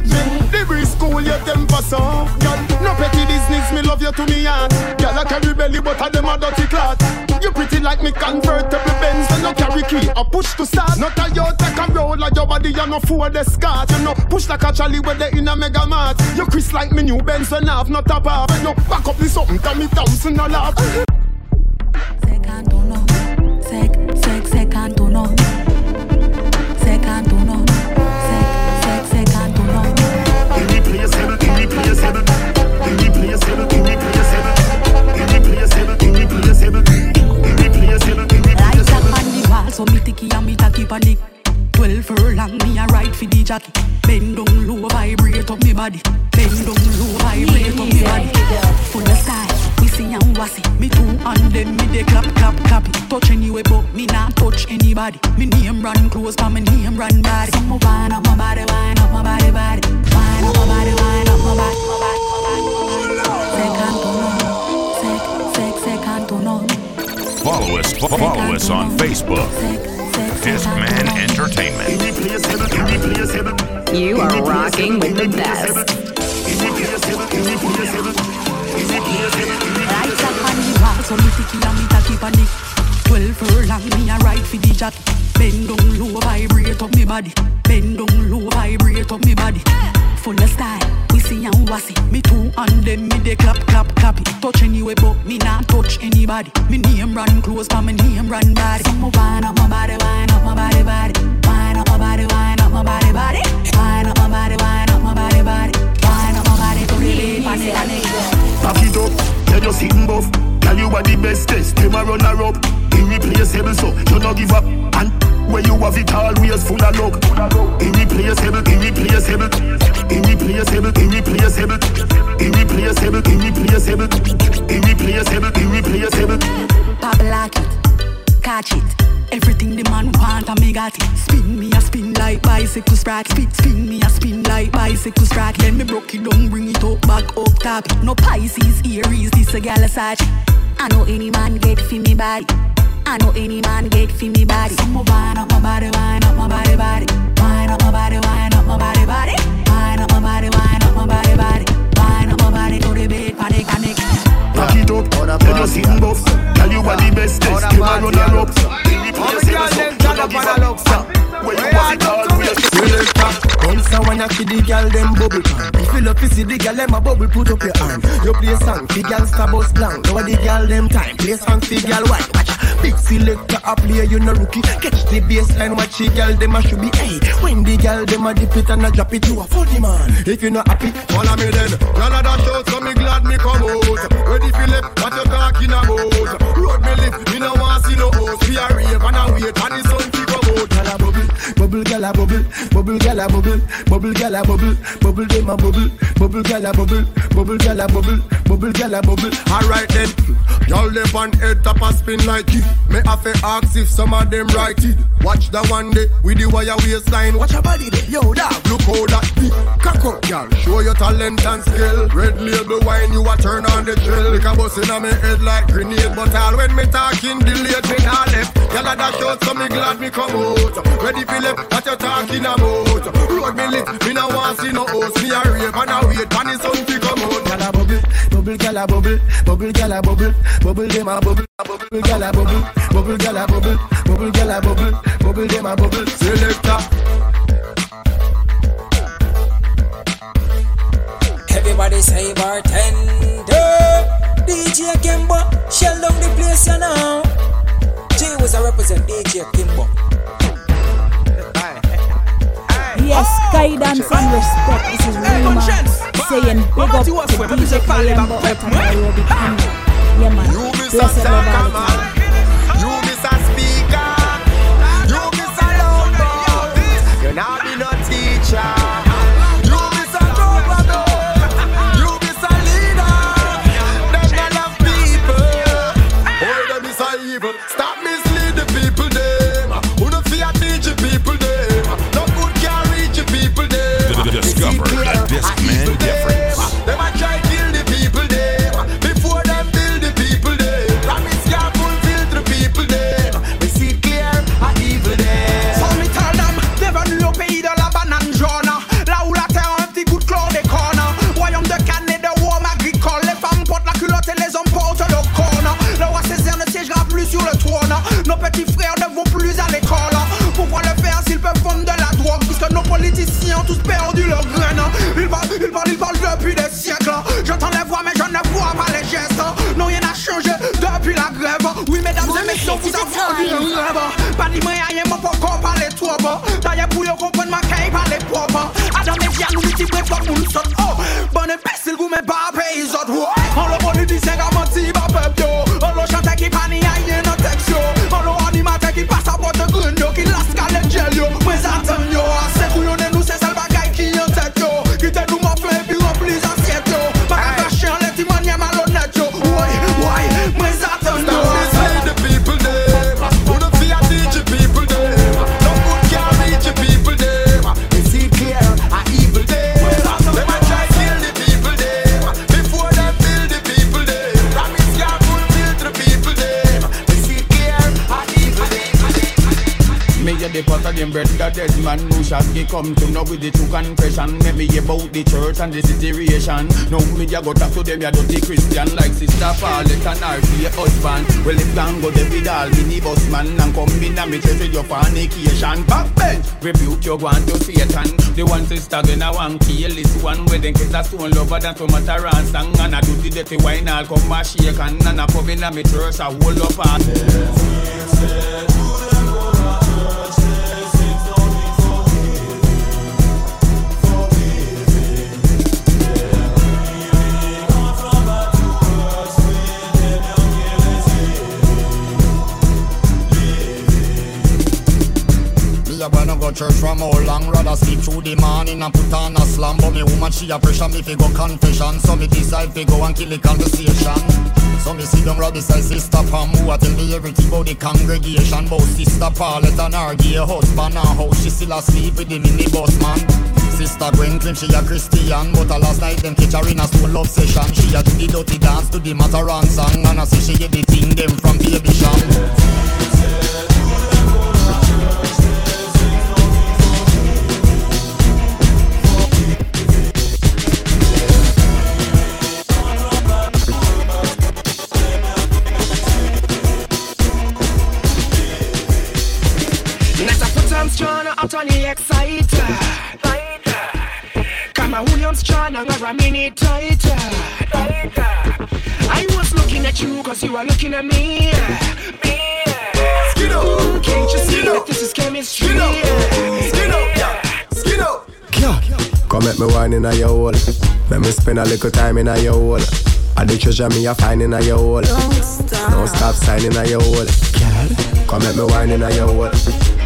The 0.49 0.65
breeze 0.65 0.95
cool 0.95 1.21
your 1.21 1.37
temper 1.45 1.83
so, 1.83 1.99
gal. 2.39 2.57
No 2.81 2.95
petty 2.95 3.25
business, 3.25 3.71
me 3.73 3.81
love 3.83 4.01
you 4.01 4.11
to 4.11 4.25
me 4.25 4.45
heart. 4.45 4.71
Gal, 4.97 5.19
I 5.19 5.23
carry 5.25 5.53
belly, 5.53 5.81
but 5.81 6.01
I 6.01 6.09
them 6.09 6.25
a 6.25 6.37
dirty 6.37 6.65
clot. 6.67 7.32
You 7.43 7.51
pretty 7.51 7.81
like 7.81 8.01
me 8.01 8.13
convertible 8.13 8.95
Benz, 9.01 9.29
and 9.31 9.43
no 9.43 9.53
carry 9.53 9.83
key. 9.83 10.09
I 10.15 10.23
push 10.31 10.53
to 10.53 10.65
start. 10.65 10.97
Not 10.97 11.19
a 11.19 11.27
you 11.35 11.43
take 11.57 11.77
a 11.77 11.91
roll 11.91 12.17
like 12.17 12.35
your 12.35 12.47
body, 12.47 12.69
you 12.69 12.87
no 12.87 13.01
fool 13.01 13.29
the 13.29 13.43
scat. 13.43 13.91
You 13.91 14.05
know, 14.05 14.13
push 14.13 14.47
like 14.47 14.63
a 14.63 14.71
Charlie 14.71 15.01
with 15.01 15.19
the 15.19 15.29
in 15.35 15.49
a 15.49 15.53
mega 15.53 15.85
mart. 15.85 16.21
You 16.37 16.45
Chris 16.45 16.71
like 16.71 16.93
me 16.93 17.03
new 17.03 17.17
Benz 17.17 17.51
and 17.51 17.67
half, 17.67 17.89
not 17.89 18.09
a 18.09 18.21
bar. 18.21 18.47
You 18.61 18.73
back 18.87 19.05
up 19.05 19.17
this 19.17 19.33
something, 19.33 19.59
tell 19.59 19.75
me 19.75 19.87
Thompson 19.87 20.39
a 20.39 20.47
laugh. 20.47 21.22
Panic. 40.93 41.17
Twelve 41.71 42.05
furlong, 42.05 42.57
me 42.59 42.77
a 42.77 42.85
ride 42.87 43.15
for 43.15 43.25
the 43.25 43.43
jockey. 43.43 43.71
Bend 44.05 44.37
down 44.37 44.67
low, 44.67 44.87
vibrate 44.89 45.49
up 45.49 45.63
me 45.63 45.73
body. 45.73 45.99
Bend 46.31 46.65
down 46.67 46.83
low, 46.99 47.17
vibrate 47.23 47.79
up 47.81 47.87
me 47.89 48.03
body. 48.03 48.29
Full 48.91 49.01
of 49.01 49.17
style, 49.17 49.81
me 49.81 49.87
see 49.87 50.13
and 50.13 50.37
wassy. 50.37 50.61
Me 50.79 50.89
two 50.89 51.01
and 51.01 51.51
them 51.51 51.75
me 51.77 51.85
they 51.87 52.03
clap, 52.03 52.25
clap, 52.35 52.55
clap. 52.67 52.83
Touch 53.09 53.31
anyway, 53.31 53.63
but 53.63 53.81
me 53.93 54.05
not 54.05 54.35
touch 54.35 54.69
anybody. 54.69 55.19
Me 55.37 55.47
name 55.47 55.81
run 55.81 56.09
close, 56.11 56.35
but 56.35 56.49
me 56.49 56.61
name 56.61 56.95
run 56.95 57.21
body. 57.23 57.51
So 57.51 57.61
me 57.61 57.77
wind 57.81 58.13
up 58.13 58.23
my 58.25 58.35
body, 58.37 58.63
wind 58.69 58.99
up 58.99 59.11
my 59.11 59.23
body, 59.23 59.51
body. 59.51 59.81
Wind 60.13 60.45
up 60.45 60.55
my 60.55 60.65
body, 60.69 60.93
wind 60.93 61.29
up 61.29 61.39
my 61.41 61.55
body, 61.57 61.79
my 61.89 61.97
body, 62.03 62.23
my 62.29 62.43
body. 62.43 63.41
Second 63.57 63.95
to 64.03 64.09
none, 64.21 64.39
sec, 65.01 65.21
sec, 65.55 65.73
second 65.85 66.23
to 66.29 66.35
none. 66.45 66.67
Follow 67.41 67.77
us, 67.79 67.93
follow 67.97 68.53
us 68.53 68.69
on 68.69 68.91
Facebook. 68.97 69.92
Discman 70.43 71.07
Entertainment. 71.23 72.01
irreplaceable, 72.01 72.67
irreplaceable, 72.75 73.95
You 73.95 74.19
are 74.19 74.43
rocking 74.43 74.99
with 74.99 75.15
the 75.15 75.29
best. 75.29 75.73
Lights 75.73 75.87
up 80.21 80.35
on 80.43 80.55
the 80.59 80.79
wall, 80.81 80.99
so 81.03 81.15
me 81.15 81.29
ticky 81.37 81.65
and 81.65 81.79
me 81.79 81.87
tacky 81.87 82.17
panic. 82.17 82.49
Twelve 83.05 83.37
furlong, 83.37 83.83
me 84.03 84.09
a 84.09 84.17
ride 84.17 84.45
for 84.45 84.57
the 84.57 84.73
jockey. 84.73 85.22
Bend 85.35 85.67
down 85.67 85.99
low, 85.99 86.19
vibrate 86.19 86.81
up 86.81 86.95
me 86.95 87.05
body. 87.05 87.33
Bend 87.63 87.97
down 87.97 88.31
low, 88.31 88.49
vibrate 88.49 89.11
up 89.11 89.25
me 89.25 89.35
body. 89.35 89.61
Full 90.17 90.41
of 90.41 90.49
style, 90.49 90.79
see 91.19 91.45
and 91.45 91.69
wassy. 91.69 91.95
Me 92.11 92.21
two 92.21 92.51
and 92.57 92.83
them 92.83 93.07
me 93.07 93.17
they 93.19 93.35
clap, 93.35 93.57
clap, 93.67 93.93
clap 93.95 94.19
it. 94.19 94.27
Touch 94.41 94.61
anyway, 94.63 94.93
but 94.95 95.15
me 95.25 95.37
not 95.39 95.67
touch 95.67 95.97
anybody. 96.01 96.51
Me 96.69 96.77
name 96.77 97.13
run 97.13 97.41
close, 97.41 97.67
but 97.67 97.81
me 97.81 97.93
name 97.93 98.29
run 98.29 98.53
body. 98.53 98.83
So 98.83 98.91
me 98.93 99.09
wind 99.13 99.45
up 99.45 99.55
my 99.57 99.67
body, 99.67 99.97
wind 99.99 100.31
up 100.31 100.43
my 100.43 100.55
body, 100.55 100.83
body. 100.83 101.13
Wind 101.47 101.77
up 101.77 101.87
my 101.87 101.97
body, 101.97 102.25
wind 102.25 102.61
up 102.61 102.71
my 102.71 102.83
body, 102.83 103.11
body. 103.11 103.41
Wind 103.75 104.07
up 104.07 104.17
my 104.17 104.29
body, 104.29 104.55
wind 104.55 104.91
up 104.91 105.01
my 105.01 105.13
body, 105.13 105.41
body. 105.41 105.73
Wind 106.03 106.37
up 106.37 106.45
my 106.47 106.55
body 106.57 106.85
to 106.87 106.95
the 106.95 107.15
beat, 107.15 107.43
panic, 107.43 107.73
panic. 107.73 108.03
Back 108.63 108.83
it 108.83 108.97
up, 108.97 109.11
tell 109.47 109.63
you 109.63 109.73
sitting 109.73 110.07
buff. 110.07 110.29
Tell 110.61 110.77
you 110.77 110.87
are 110.87 111.03
the 111.03 111.15
bestest, 111.17 111.75
them 111.75 111.95
a 111.95 112.03
run 112.03 112.19
her 112.21 112.43
up. 112.43 112.82
Irreplaceable, 112.97 113.73
so 113.73 113.87
you 114.09 114.19
no 114.19 114.33
give 114.33 114.51
up. 114.51 114.63
And 114.63 115.11
where 115.51 115.61
you 115.61 115.75
have 115.77 115.97
it 115.97 116.13
always 116.13 116.63
full 116.67 116.83
of 116.83 116.95
luck. 116.97 117.15
Irreplaceable, 117.81 118.63
irreplaceable, 118.65 119.49
irreplaceable, 120.09 120.91
irreplaceable, 120.99 121.71
irreplaceable, 122.39 123.21
irreplaceable, 123.29 124.07
irreplaceable, 124.69 125.51
irreplaceable. 125.61 126.37
Pop 127.01 127.19
lock 127.23 127.55
it, 127.55 127.67
catch 128.41 128.71
it. 128.73 128.83
Everything 129.31 129.75
the 129.75 129.83
man 129.89 130.11
want, 130.13 130.47
I 130.47 130.53
me 130.61 130.71
got 130.71 130.95
it. 130.95 131.17
Spin 131.17 131.59
me 131.59 131.71
a 131.71 131.81
spin 131.81 132.13
like 132.13 132.41
bicycle 132.43 132.95
sprack. 132.95 133.27
Spin, 133.29 133.51
spin 133.51 133.89
me 133.89 133.99
a 134.01 134.09
spin 134.09 134.43
like 134.43 134.71
bicycle 134.71 135.25
sprack. 135.25 135.57
Then 135.57 135.77
me 135.77 135.83
broke 135.83 136.13
it 136.13 136.23
down, 136.23 136.49
bring 136.49 136.69
it 136.69 136.83
up 136.83 137.01
back 137.01 137.35
up 137.35 137.57
top. 137.59 138.03
No 138.03 138.13
Pisces, 138.13 138.81
Aries, 138.85 139.31
this 139.31 139.53
a 139.55 139.59
gal 139.59 139.83
a. 139.83 139.89
I 140.77 140.87
know 140.91 141.03
any 141.05 141.31
man 141.31 141.55
get 141.57 141.79
fi 141.79 141.97
me 141.97 142.13
body. 142.13 142.45
I 143.05 143.17
know 143.17 143.31
any 143.31 143.61
man 143.61 143.89
get 143.89 144.11
fi 144.11 144.29
me 144.29 144.45
body. 144.45 144.75
So 144.75 144.85
me 144.87 145.01
wind 145.05 145.37
up 145.37 145.49
my 145.51 145.59
body, 145.59 145.89
wind 145.91 146.25
up 146.25 146.35
my 146.35 146.47
body, 146.47 146.75
body. 146.75 147.05
Wind 147.41 147.71
up 147.71 147.81
my 147.81 147.91
body, 147.91 148.17
wind 148.19 148.55
up 148.55 148.65
my 148.65 148.77
body, 148.77 149.05
body. 149.05 149.35
Wind 149.67 150.01
up 150.01 150.11
my 150.11 150.19
body, 150.19 150.49
wind 150.49 150.83
up 150.83 150.95
my 150.95 151.05
body, 151.05 151.35
body. 151.35 151.65
Wind 151.97 152.31
up 152.31 152.39
my 152.41 152.51
body 152.51 152.79
to 152.79 152.93
the 152.93 153.07
bed, 153.07 153.37
panic, 153.37 153.67
panic. 153.67 153.97
Back 154.55 154.75
it 154.75 154.91
up, 154.91 155.39
tell 155.39 155.57
you 155.59 155.67
sitting 155.67 155.99
buff. 155.99 156.23
Tell 156.55 156.71
you 156.71 156.79
are 156.79 156.97
the 156.97 157.11
bestest, 157.15 157.69
them 157.69 157.81
a 157.81 158.01
run 158.01 158.13
her 158.13 158.37
up. 158.39 158.49
Irreplaceable, 158.87 159.67
so 159.67 159.83
you 159.83 160.15
no 160.15 160.27
give 160.27 160.45
up. 160.45 160.79
And 160.87 161.45
where 161.45 161.55
you 161.59 161.67
have 161.75 161.93
it 161.93 162.05
always 162.05 163.22
Bounce 163.93 164.05
a 164.05 164.09
wanna 164.09 164.29
see 164.33 164.43
the 164.43 164.61
girl 164.61 164.89
them 164.89 165.13
bubble 165.13 165.41
pan. 165.41 165.69
If 165.75 165.93
you 165.93 166.01
love 166.01 166.19
to 166.19 166.27
see 166.33 166.43
the 166.43 166.57
girl 166.57 166.75
them 166.75 166.93
a 166.93 167.01
bubble, 167.01 167.27
put 167.27 167.51
up 167.51 167.61
your 167.61 167.77
hand. 167.77 168.01
You 168.25 168.33
play 168.33 168.55
song, 168.57 168.85
the 168.89 169.01
girl 169.05 169.25
star 169.25 169.51
bus 169.51 169.71
blank. 169.71 170.05
Now 170.05 170.21
the 170.25 170.35
girl 170.41 170.65
them 170.65 170.89
time, 170.89 171.17
play 171.17 171.37
song, 171.37 171.59
the 171.61 171.77
girl 171.85 172.05
white. 172.09 172.25
Watch 172.33 172.53
big 172.81 172.97
selector 172.97 173.61
a 173.61 173.75
play, 173.75 174.05
you 174.05 174.19
no 174.19 174.33
rookie. 174.33 174.61
Catch 174.61 175.05
the 175.13 175.21
baseline, 175.21 175.77
watch 175.77 175.97
the 175.97 176.09
girl 176.09 176.33
them 176.33 176.55
a 176.55 176.61
should 176.61 176.81
be. 176.81 176.89
Hey, 176.97 177.21
when 177.45 177.63
the 177.63 177.77
girl 177.77 178.05
them 178.05 178.25
a 178.25 178.33
dip 178.33 178.55
it 178.57 178.69
and 178.69 178.85
a 178.85 178.89
drop 178.89 179.13
it, 179.13 179.27
you 179.27 179.39
a 179.39 179.45
funny 179.45 179.79
man. 179.79 180.09
If 180.25 180.41
you 180.41 180.49
not 180.49 180.67
happy, 180.67 180.89
follow 181.13 181.35
me 181.37 181.53
then. 181.53 181.71
Girl 181.77 182.13
a 182.17 182.19
dash 182.25 182.47
out, 182.49 182.65
so 182.69 182.81
me 182.81 182.93
glad 182.97 183.23
me 183.25 183.37
come 183.37 183.61
out. 183.61 184.09
Ready 184.25 184.49
left, 184.73 184.89
what 185.05 185.13
you 185.13 185.25
talking 185.29 185.69
about? 185.69 186.57
Road 186.57 186.81
me 186.81 186.93
lift, 186.97 187.29
me 187.29 187.37
no 187.39 187.53
want 187.61 187.85
see 187.85 187.95
no 187.95 188.09
host. 188.09 188.41
We 188.49 188.57
a 188.57 188.65
rave 188.73 189.05
and 189.05 189.17
a 189.21 189.23
wait, 189.37 189.53
and 189.53 189.73
the 189.77 189.81
sun 189.85 190.12
out. 190.53 190.69
Girl 190.69 190.87
a 190.87 190.97
bubble, 190.97 191.27
bubble, 191.57 191.83
girl 191.83 192.05
a 192.05 192.13
bubble, 192.13 192.43
bubble, 192.71 192.97
girl 192.99 193.19
a 193.19 193.27
bubble, 193.27 193.59
bubble, 193.89 194.13
girl 194.13 194.35
a 194.35 194.41
bubble, 194.43 194.75
bubble, 195.01 195.25
them 195.25 195.49
a 195.49 195.57
bubble, 195.57 195.89
bubble, 196.17 196.43
girl 196.43 196.65
a 196.65 196.71
bubble, 196.73 197.03
bubble, 197.33 197.57
girl 197.57 197.79
a 197.79 197.87
bubble, 197.87 198.17
bubble, 198.45 198.71
girl 198.71 198.93
a 198.93 199.01
bubble. 199.01 199.31
Alright 199.49 199.89
then, 199.89 200.09
y'all 200.67 200.89
live 200.89 201.15
on 201.15 201.31
head 201.33 201.63
top 201.63 201.81
a 201.81 201.93
spin 201.93 202.25
like 202.25 202.47
it. 202.49 202.65
Me 202.89 203.01
have 203.05 203.23
to 203.23 203.33
ask 203.43 203.75
if 203.75 203.89
some 203.89 204.13
of 204.13 204.29
them 204.29 204.47
right 204.47 204.77
it. 204.83 204.97
Watch 205.23 205.49
the 205.51 205.63
one 205.67 205.91
day 205.91 206.07
with 206.21 206.37
the 206.37 206.45
wire 206.49 206.75
waistline. 206.83 207.37
Watch 207.37 207.53
your 207.53 207.61
body 207.61 207.89
there, 207.89 208.05
yo 208.05 208.33
dog. 208.33 208.53
Look 208.67 208.81
how 208.81 209.05
that 209.07 209.25
big 209.39 209.51
cock 209.79 210.03
up, 210.03 210.27
y'all. 210.27 210.49
Show 210.59 210.81
your 210.81 210.93
talent 210.93 211.45
and 211.45 211.63
skill. 211.63 212.07
Red 212.09 212.41
label 212.41 212.79
wine, 212.83 213.13
you 213.13 213.23
a 213.23 213.37
turn 213.37 213.65
on 213.71 213.85
the 213.85 213.95
drill. 213.95 214.35
Like 214.35 214.43
a 214.43 214.55
bus 214.55 214.77
inna 214.77 214.99
me 214.99 215.09
head 215.09 215.41
like 215.41 215.67
grenade, 215.67 216.11
but 216.15 216.35
all 216.35 216.57
when 216.57 216.75
me 216.75 216.83
talking 216.91 217.39
delayed, 217.39 217.87
me 217.87 217.97
not 218.03 218.27
left. 218.35 218.51
Y'all 218.75 218.87
a 218.87 218.95
dash 218.95 219.21
out, 219.23 219.43
so 219.43 219.53
me 219.53 219.67
glad 219.69 219.99
me 219.99 220.09
come 220.09 220.35
out. 220.43 221.03
Ready 221.03 221.23
for 221.23 221.39
left, 221.39 221.71
what 221.71 221.85
you 221.85 221.95
talking 221.95 222.45
about? 222.45 223.29
Road 223.29 223.55
me 223.55 223.67
lit, 223.67 223.87
me 224.05 224.13
no 224.13 224.27
want 224.27 224.59
see 224.59 224.71
no 224.71 224.85
host. 224.85 225.15
Me 225.21 225.31
a 225.31 225.39
rave 225.51 225.75
and 225.75 225.91
a 225.91 225.97
wait, 226.07 226.33
and 226.33 226.49
the 226.49 226.55
sun 226.59 226.79
fi 226.85 226.99
come 226.99 227.19
out. 227.19 227.43
Y'all 227.43 227.61
a 227.61 227.71
bubble, 227.71 227.99
bubble, 228.31 228.55
y'all 228.55 228.77
a 228.77 228.87
bubble, 228.87 229.19
bubble, 229.45 229.71
y'all 229.71 229.91
a 229.91 230.01
bubble, 230.01 230.33
bubble, 230.61 230.87
them 230.87 231.07
a 231.07 231.21
bubble, 231.21 231.45
bubble, 231.57 231.99
y'all 232.07 232.23
a 232.23 232.31
bubble, 232.31 232.61
bubble, 232.91 233.17
y'all 233.23 233.37
a 233.37 233.47
bubble, 233.47 233.77
bubble, 234.05 234.29
y'all 234.35 234.49
a 234.49 234.61
bubble, 234.61 234.91
bubble, 235.19 235.47
them 235.47 235.65
a 235.65 235.75
bubble. 235.75 236.05
Selector. 236.07 236.79
Everybody 241.55 242.01
say 242.01 242.33
bartender. 242.33 243.53
DJ 244.47 245.01
Kimbo, 245.01 245.39
shell 245.69 245.99
down 246.01 246.19
the 246.19 246.29
place 246.35 246.67
you 246.67 246.77
know. 246.79 247.23
G 248.43 248.45
was 248.45 248.55
a 248.55 248.61
represent 248.61 249.07
DJ 249.07 249.49
Kimbo. 249.53 249.87
Yes, 253.07 253.25
ah, 253.25 253.49
guidance 253.53 254.11
and 254.11 254.33
respect. 254.35 254.83
This 254.91 255.07
is 255.07 255.15
Rima 255.15 255.61
saying 256.27 256.59
big 256.75 256.91
up 256.91 257.05
to 257.05 257.11
DJ 257.55 257.79
Kayembo 257.87 258.35
out 258.43 258.51
of 258.51 258.69
Nairobi, 258.69 259.23
Kenya. 259.23 259.31
Ah. 259.31 260.19
Yeah, 260.19 260.35
man. 260.35 260.51
Blessed 260.91 261.23
love 261.23 261.55
all. 261.71 261.99
You 262.83 262.91
miss 263.07 263.23
a 263.23 263.33
speaker. 263.47 264.11
You 265.07 265.23
miss 265.39 265.55
a 265.55 265.69
loud 265.79 266.11
mouth. 266.19 267.23
You 267.23 267.31
now 267.31 267.63
be 267.63 267.71
no 267.79 267.89
teacher. 268.09 268.82
yon 323.49 323.69
raba 323.75 324.09
Badi 324.37 324.61
mwen 324.65 324.79
a 324.79 324.89
yon 324.95 325.09
mwen 325.11 325.21
poko 325.23 325.55
pale 325.63 325.89
toba 325.99 326.39
Daye 326.63 326.87
pou 326.93 327.05
yo 327.07 327.15
kompon 327.19 327.51
mwen 327.51 327.69
kèy 327.71 327.91
pale 327.93 328.19
poba 328.29 328.67
Adam 328.99 329.19
e 329.19 329.31
diyan 329.35 329.57
ou 329.57 329.65
biti 329.67 329.87
mwen 329.91 330.05
pok 330.07 330.27
moun 330.29 330.45
sot. 330.49 330.69
Oh, 330.79 330.99
bon 331.33 331.51
e 331.51 331.57
pes 331.63 331.82
dead 371.53 371.71
man 371.83 371.99
who 372.11 372.23
shall 372.23 372.43
get 372.53 372.67
come 372.67 372.95
to 372.95 373.05
know 373.11 373.23
with 373.29 373.39
the 373.39 373.51
true 373.51 373.69
confession. 373.69 374.37
Make 374.41 374.57
me 374.57 374.65
about 374.77 375.05
the 375.13 375.23
church 375.23 375.61
and 375.61 375.71
the 375.71 375.81
situation. 375.85 376.65
Now 376.89 376.99
me 377.13 377.29
a 377.29 377.39
go 377.41 377.53
talk 377.53 377.71
to 377.77 377.83
them 377.85 378.01
a 378.01 378.09
dirty 378.11 378.41
Christian 378.41 378.89
like 378.97 379.13
sister 379.13 379.53
Paulette 379.61 380.01
and 380.01 380.19
her 380.19 380.41
your 380.57 380.73
husband. 380.73 381.29
Well 381.45 381.55
if 381.55 381.69
can 381.77 382.01
go 382.01 382.09
there 382.09 382.25
with 382.25 382.49
all 382.49 382.69
mini 382.73 382.99
bus 382.99 383.21
man 383.29 383.53
and 383.53 383.73
come 383.73 383.93
in 384.01 384.17
and 384.17 384.31
me 384.31 384.41
church 384.41 384.59
with 384.59 384.73
your 384.73 384.83
fornication. 384.83 385.85
Backbench 385.85 386.45
rebuke 386.65 387.05
your 387.05 387.17
one 387.21 387.45
to 387.45 387.55
Satan. 387.61 388.09
The 388.33 388.43
one 388.49 388.65
sister 388.65 389.01
gonna 389.05 389.29
one 389.31 389.59
kill 389.61 389.93
this 389.93 390.11
one 390.25 390.45
where 390.49 390.59
them 390.59 390.73
kids 390.73 390.93
a 390.93 391.03
stone 391.05 391.31
lover 391.37 391.61
than 391.61 391.75
to 391.77 391.85
matter 391.87 392.25
and 392.25 392.47
song 392.49 392.73
and 392.81 392.95
I 392.97 393.01
do 393.01 393.13
the 393.21 393.29
dirty 393.29 393.57
wine 393.61 393.87
all 393.87 394.05
come 394.05 394.31
a 394.33 394.43
shake 394.43 394.81
and 394.81 395.05
I 395.05 395.25
come 395.29 395.49
in 395.49 395.63
and 395.63 395.75
me 395.75 395.83
church 395.85 396.17
a 396.17 396.33
hold 396.33 396.61
up 396.65 396.81
and. 396.81 397.05
Me 397.05 398.92
church 416.53 416.73
from 416.75 416.99
how 416.99 417.11
long 417.25 417.49
Rather 417.49 417.75
sleep 417.75 417.99
through 417.99 418.21
the 418.21 418.35
morning 418.37 418.81
and 418.81 418.93
put 418.93 419.13
on 419.13 419.35
a 419.35 419.41
slam. 419.41 419.77
But 419.77 419.91
me 419.91 420.03
woman 420.03 420.31
she 420.31 420.49
a 420.51 420.59
pressure 420.59 420.87
me 420.87 421.01
fi 421.01 421.15
go 421.15 421.27
confession. 421.33 421.99
So 421.99 422.15
me 422.15 422.27
decide 422.27 422.71
fi 422.73 422.83
go 422.85 423.03
and 423.03 423.15
kill 423.15 423.29
the 423.29 423.39
conversation. 423.39 424.21
So 424.85 424.93
me 424.93 425.03
see 425.03 425.21
them 425.21 425.37
right 425.37 425.53
beside 425.53 425.83
sister 425.83 426.23
Pam 426.29 426.49
Who 426.59 426.71
a 426.71 426.77
tell 426.77 426.91
me 426.93 427.15
everything 427.15 427.47
about 427.47 427.65
the 427.65 427.75
congregation. 427.75 428.67
About 428.67 428.85
sister 428.93 429.29
Paulette 429.33 429.79
and 429.79 429.95
her 429.95 430.15
gay 430.15 430.37
husband 430.37 430.95
And 430.95 431.13
how 431.17 431.31
she 431.33 431.49
still 431.49 431.73
asleep 431.73 432.15
with 432.17 432.29
the 432.29 432.39
minibus 432.39 432.93
man. 433.01 433.19
Sister 433.73 434.11
Gwen 434.13 434.39
claim 434.39 434.53
she 434.53 434.69
a 434.69 434.81
Christian 434.85 435.51
But 435.53 435.71
a 435.73 435.77
last 435.81 435.99
night 435.99 436.21
them 436.21 436.35
catch 436.35 436.53
her 436.53 436.67
in 436.69 436.79
a 436.79 436.85
stone 436.85 437.11
love 437.11 437.27
session 437.27 437.73
She 437.73 437.89
a 437.95 438.03
do 438.03 438.11
the 438.21 438.27
dirty 438.29 438.57
dance 438.59 438.89
to 438.89 438.99
the 438.99 439.13
Mataran 439.13 439.65
song 439.65 440.05
And 440.05 440.21
I 440.21 440.25
see 440.25 440.53
she 440.53 440.57
get 440.59 440.71
the 440.71 440.83
thing 440.83 441.09
them 441.17 441.33
from 441.41 441.57
Baby 441.57 441.89
Sham 441.89 443.02
and 466.45 466.51
a 466.51 466.55
tighter. 466.55 467.15
I 469.09 469.25
was 469.29 469.53
looking 469.53 469.85
at 469.85 470.01
you 470.01 470.21
cause 470.23 470.43
you 470.43 470.57
are 470.57 470.65
looking 470.65 470.93
at 470.93 471.05
me. 471.05 471.51
Skiddo, 473.31 474.03
can't 474.03 474.31
you 474.31 474.39
see 474.39 474.61
that 474.63 474.85
this 474.85 475.01
is 475.01 475.13
chemistry? 475.13 475.67
Skiddo, 475.69 476.09
Come 479.29 479.45
make 479.45 479.59
me 479.59 479.67
wine 479.67 479.93
in 479.93 480.05
a 480.05 480.13
your 480.13 480.27
hole. 480.27 480.51
Let 481.09 481.21
me 481.21 481.31
spend 481.31 481.59
a 481.59 481.63
little 481.63 481.89
time 481.89 482.17
in 482.17 482.27
a 482.27 482.37
your 482.39 482.53
hole. 482.53 482.79
I 483.35 483.45
the 483.45 483.57
treasure 483.57 483.89
me 483.89 484.05
a 484.05 484.13
find 484.13 484.41
in 484.41 484.53
a 484.53 484.61
your 484.61 484.77
hole. 484.77 485.01
Don't 485.01 485.33
stop. 485.33 485.91
Don't 485.91 486.07
stop 486.07 486.35
signing 486.35 486.75
a 486.75 486.85
your 486.87 487.01
hole. 487.01 487.25
Girl, 487.25 488.27
come 488.27 488.43
make 488.43 488.55
me 488.55 488.63
wine 488.63 488.91
in 488.91 489.01
a 489.01 489.11
your 489.15 489.27
hole. 489.27 489.49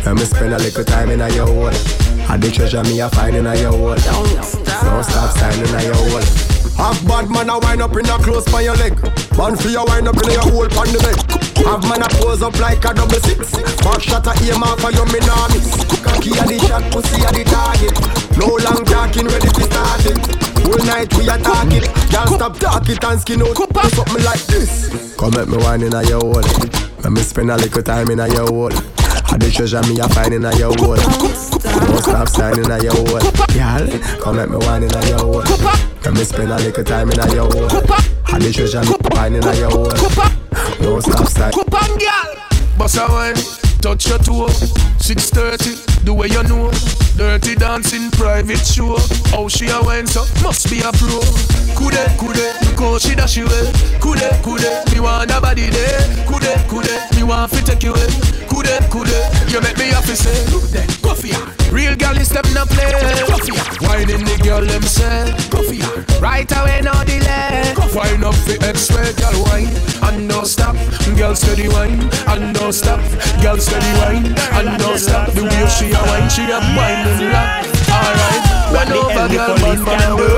Let 0.06 0.15
me 0.15 0.23
spend 0.23 0.54
a 0.54 0.58
little 0.58 0.84
time 0.86 1.10
in 1.10 1.19
a 1.19 1.30
your 1.34 1.47
hole. 1.47 2.16
I 2.29 2.35
the 2.35 2.51
treasure 2.51 2.83
me 2.83 2.99
a 2.99 3.09
find 3.09 3.35
in 3.35 3.47
a 3.47 3.55
your 3.55 3.71
hole. 3.71 3.95
Don't 3.95 5.03
stop. 5.03 5.31
Signing 5.31 5.73
a 5.73 5.81
your 5.83 5.95
hole. 5.95 6.19
Have 6.75 6.99
bad 7.07 7.31
man 7.31 7.49
a 7.49 7.57
wind 7.57 7.81
up 7.81 7.95
in 7.95 8.05
a 8.05 8.19
close 8.19 8.45
by 8.51 8.61
your 8.67 8.75
leg. 8.75 8.99
Man 9.39 9.55
for 9.55 9.71
your 9.71 9.87
wind 9.87 10.07
up 10.11 10.19
in 10.19 10.35
your 10.35 10.43
hole 10.43 10.67
on 10.67 10.87
the 10.91 10.99
bed. 10.99 11.17
Have 11.63 11.87
man 11.87 12.03
a 12.03 12.09
pose 12.19 12.43
up 12.43 12.59
like 12.59 12.83
a 12.83 12.93
double 12.93 13.17
six. 13.23 13.55
Back 13.79 14.03
shot 14.03 14.27
a 14.27 14.35
aim 14.43 14.61
off 14.61 14.75
for 14.83 14.91
your 14.91 15.07
me 15.07 15.23
nah. 15.23 15.47
Cocky 16.03 16.35
a 16.35 16.43
the 16.43 16.59
shot, 16.67 16.83
pussy 16.91 17.23
a 17.23 17.31
the 17.31 17.47
target. 17.47 17.95
No 18.35 18.59
long 18.59 18.83
talking, 18.83 19.25
ready 19.31 19.47
to 19.47 19.63
start 19.63 20.05
it. 20.05 20.19
Whole 20.67 20.83
night 20.83 21.09
we 21.15 21.31
a 21.31 21.39
talk 21.39 21.71
it. 21.71 21.87
Can't 22.11 22.29
stop 22.29 22.59
talk 22.59 22.89
it 22.91 23.03
and 23.07 23.19
skin 23.23 23.41
out. 23.41 23.55
Do 23.55 23.89
something 23.95 24.23
like 24.27 24.43
this. 24.51 25.15
Come 25.15 25.31
make 25.31 25.47
me 25.47 25.57
wine 25.63 25.81
in 25.81 25.95
a 25.95 26.03
your 26.03 26.19
hole. 26.19 26.43
Let 27.01 27.11
me 27.15 27.21
spend 27.23 27.49
a 27.49 27.55
little 27.55 27.81
time 27.81 28.11
in 28.11 28.19
a 28.19 28.27
your 28.27 28.51
hole. 28.51 28.75
I 29.38 29.39
the 29.39 29.52
treasure 29.52 29.82
me 29.84 30.00
a 30.00 30.10
find 30.10 30.34
in 30.34 30.45
a 30.45 30.58
your 30.58 30.73
hole. 30.82 30.95
Don't 30.97 32.02
stop 32.02 32.28
signing 32.28 32.71
a 32.71 32.82
your 32.82 32.95
hole. 32.95 33.21
Girl, 33.54 33.86
come 34.17 34.38
make 34.38 34.50
me 34.50 34.58
wine 34.58 34.82
in 34.82 34.89
a 34.89 35.06
your 35.06 35.19
hole. 35.19 35.43
Let 36.04 36.13
me 36.15 36.23
spend 36.23 36.52
a 36.52 36.56
little 36.56 36.84
time 36.84 37.12
in 37.12 37.19
a 37.19 37.36
your 37.36 37.45
hole. 37.45 37.69
I 38.26 38.39
the 38.39 38.52
treasure 38.52 38.82
me 38.82 38.95
a 38.97 39.15
find 39.15 39.36
in 39.36 39.47
a 39.47 39.56
your 39.56 39.69
hole. 39.69 39.93
Don't 40.82 41.04
stop 41.04 41.28
signing. 41.28 41.63
Boss 42.80 42.97
a 42.97 43.06
wine, 43.06 43.66
touch 43.81 44.07
your 44.07 44.19
toe. 44.19 44.47
6:30, 44.99 46.03
the 46.03 46.13
way 46.13 46.27
you 46.27 46.43
know. 46.43 46.71
Dirty 47.17 47.55
dancing, 47.55 48.11
private 48.11 48.65
show. 48.65 48.97
How 49.31 49.47
she 49.47 49.67
a 49.67 49.81
wine 49.81 50.07
so 50.07 50.25
must 50.43 50.69
be 50.69 50.79
a 50.79 50.91
pro. 50.91 51.19
Kude, 51.75 52.03
kude, 52.17 52.75
coach 52.75 53.03
she 53.03 53.15
dash 53.15 53.37
well. 53.37 53.67
Kude, 53.99 54.29
kude, 54.41 54.69
me 54.93 54.99
want 54.99 55.31
a 55.31 55.41
body 55.41 55.69
there. 55.69 56.01
Kude, 56.25 56.53
kude, 56.67 57.15
me 57.15 57.23
want 57.23 57.51
fi 57.51 57.61
take 57.61 57.83
you 57.83 57.93
well. 57.93 58.09
Kude, 58.49 58.75
kude, 58.89 59.51
you 59.51 59.61
make 59.61 59.77
me 59.77 59.85
happy 59.89 60.15
say. 60.15 60.45
Look 60.51 60.63
there, 60.69 60.87
go 61.01 61.13
for 61.13 61.27
ya. 61.27 61.39
Real 61.71 61.95
girl 61.95 62.17
is 62.17 62.30
step 62.30 62.45
no 62.53 62.65
play. 62.65 62.89
For 62.91 63.43
ya. 63.45 63.56
The 64.06 64.39
girl 64.43 64.65
them 64.65 64.84
say. 64.84 65.34
Right 66.19 66.51
away, 66.51 66.82
no 66.82 66.93
delay. 67.03 67.73
Wine 67.93 68.23
up 68.23 68.36
fi 68.36 68.58
X-ray, 68.62 69.13
girl 69.13 69.43
wine 69.45 69.69
and 70.03 70.27
no 70.27 70.43
stop. 70.43 70.75
Girl 71.17 71.36
steady 71.36 71.67
wine 71.67 72.10
and 72.27 72.53
no 72.53 72.71
stop. 72.71 72.99
Girl 73.41 73.58
steady 73.58 73.93
wine 73.99 74.25
and 74.58 74.77
no 74.80 74.97
stop. 74.97 75.32
The 75.34 75.43
way 75.43 75.67
she 75.67 75.91
a 75.91 76.01
wine, 76.10 76.30
she 76.30 76.43
a 76.49 76.60
whining 76.77 77.32
lock. 77.32 77.65
Alright, 77.89 78.46
when 78.71 78.91
over 78.91 79.27
girl, 79.30 79.56
man, 79.63 79.80
man, 79.84 80.10
do. 80.17 80.30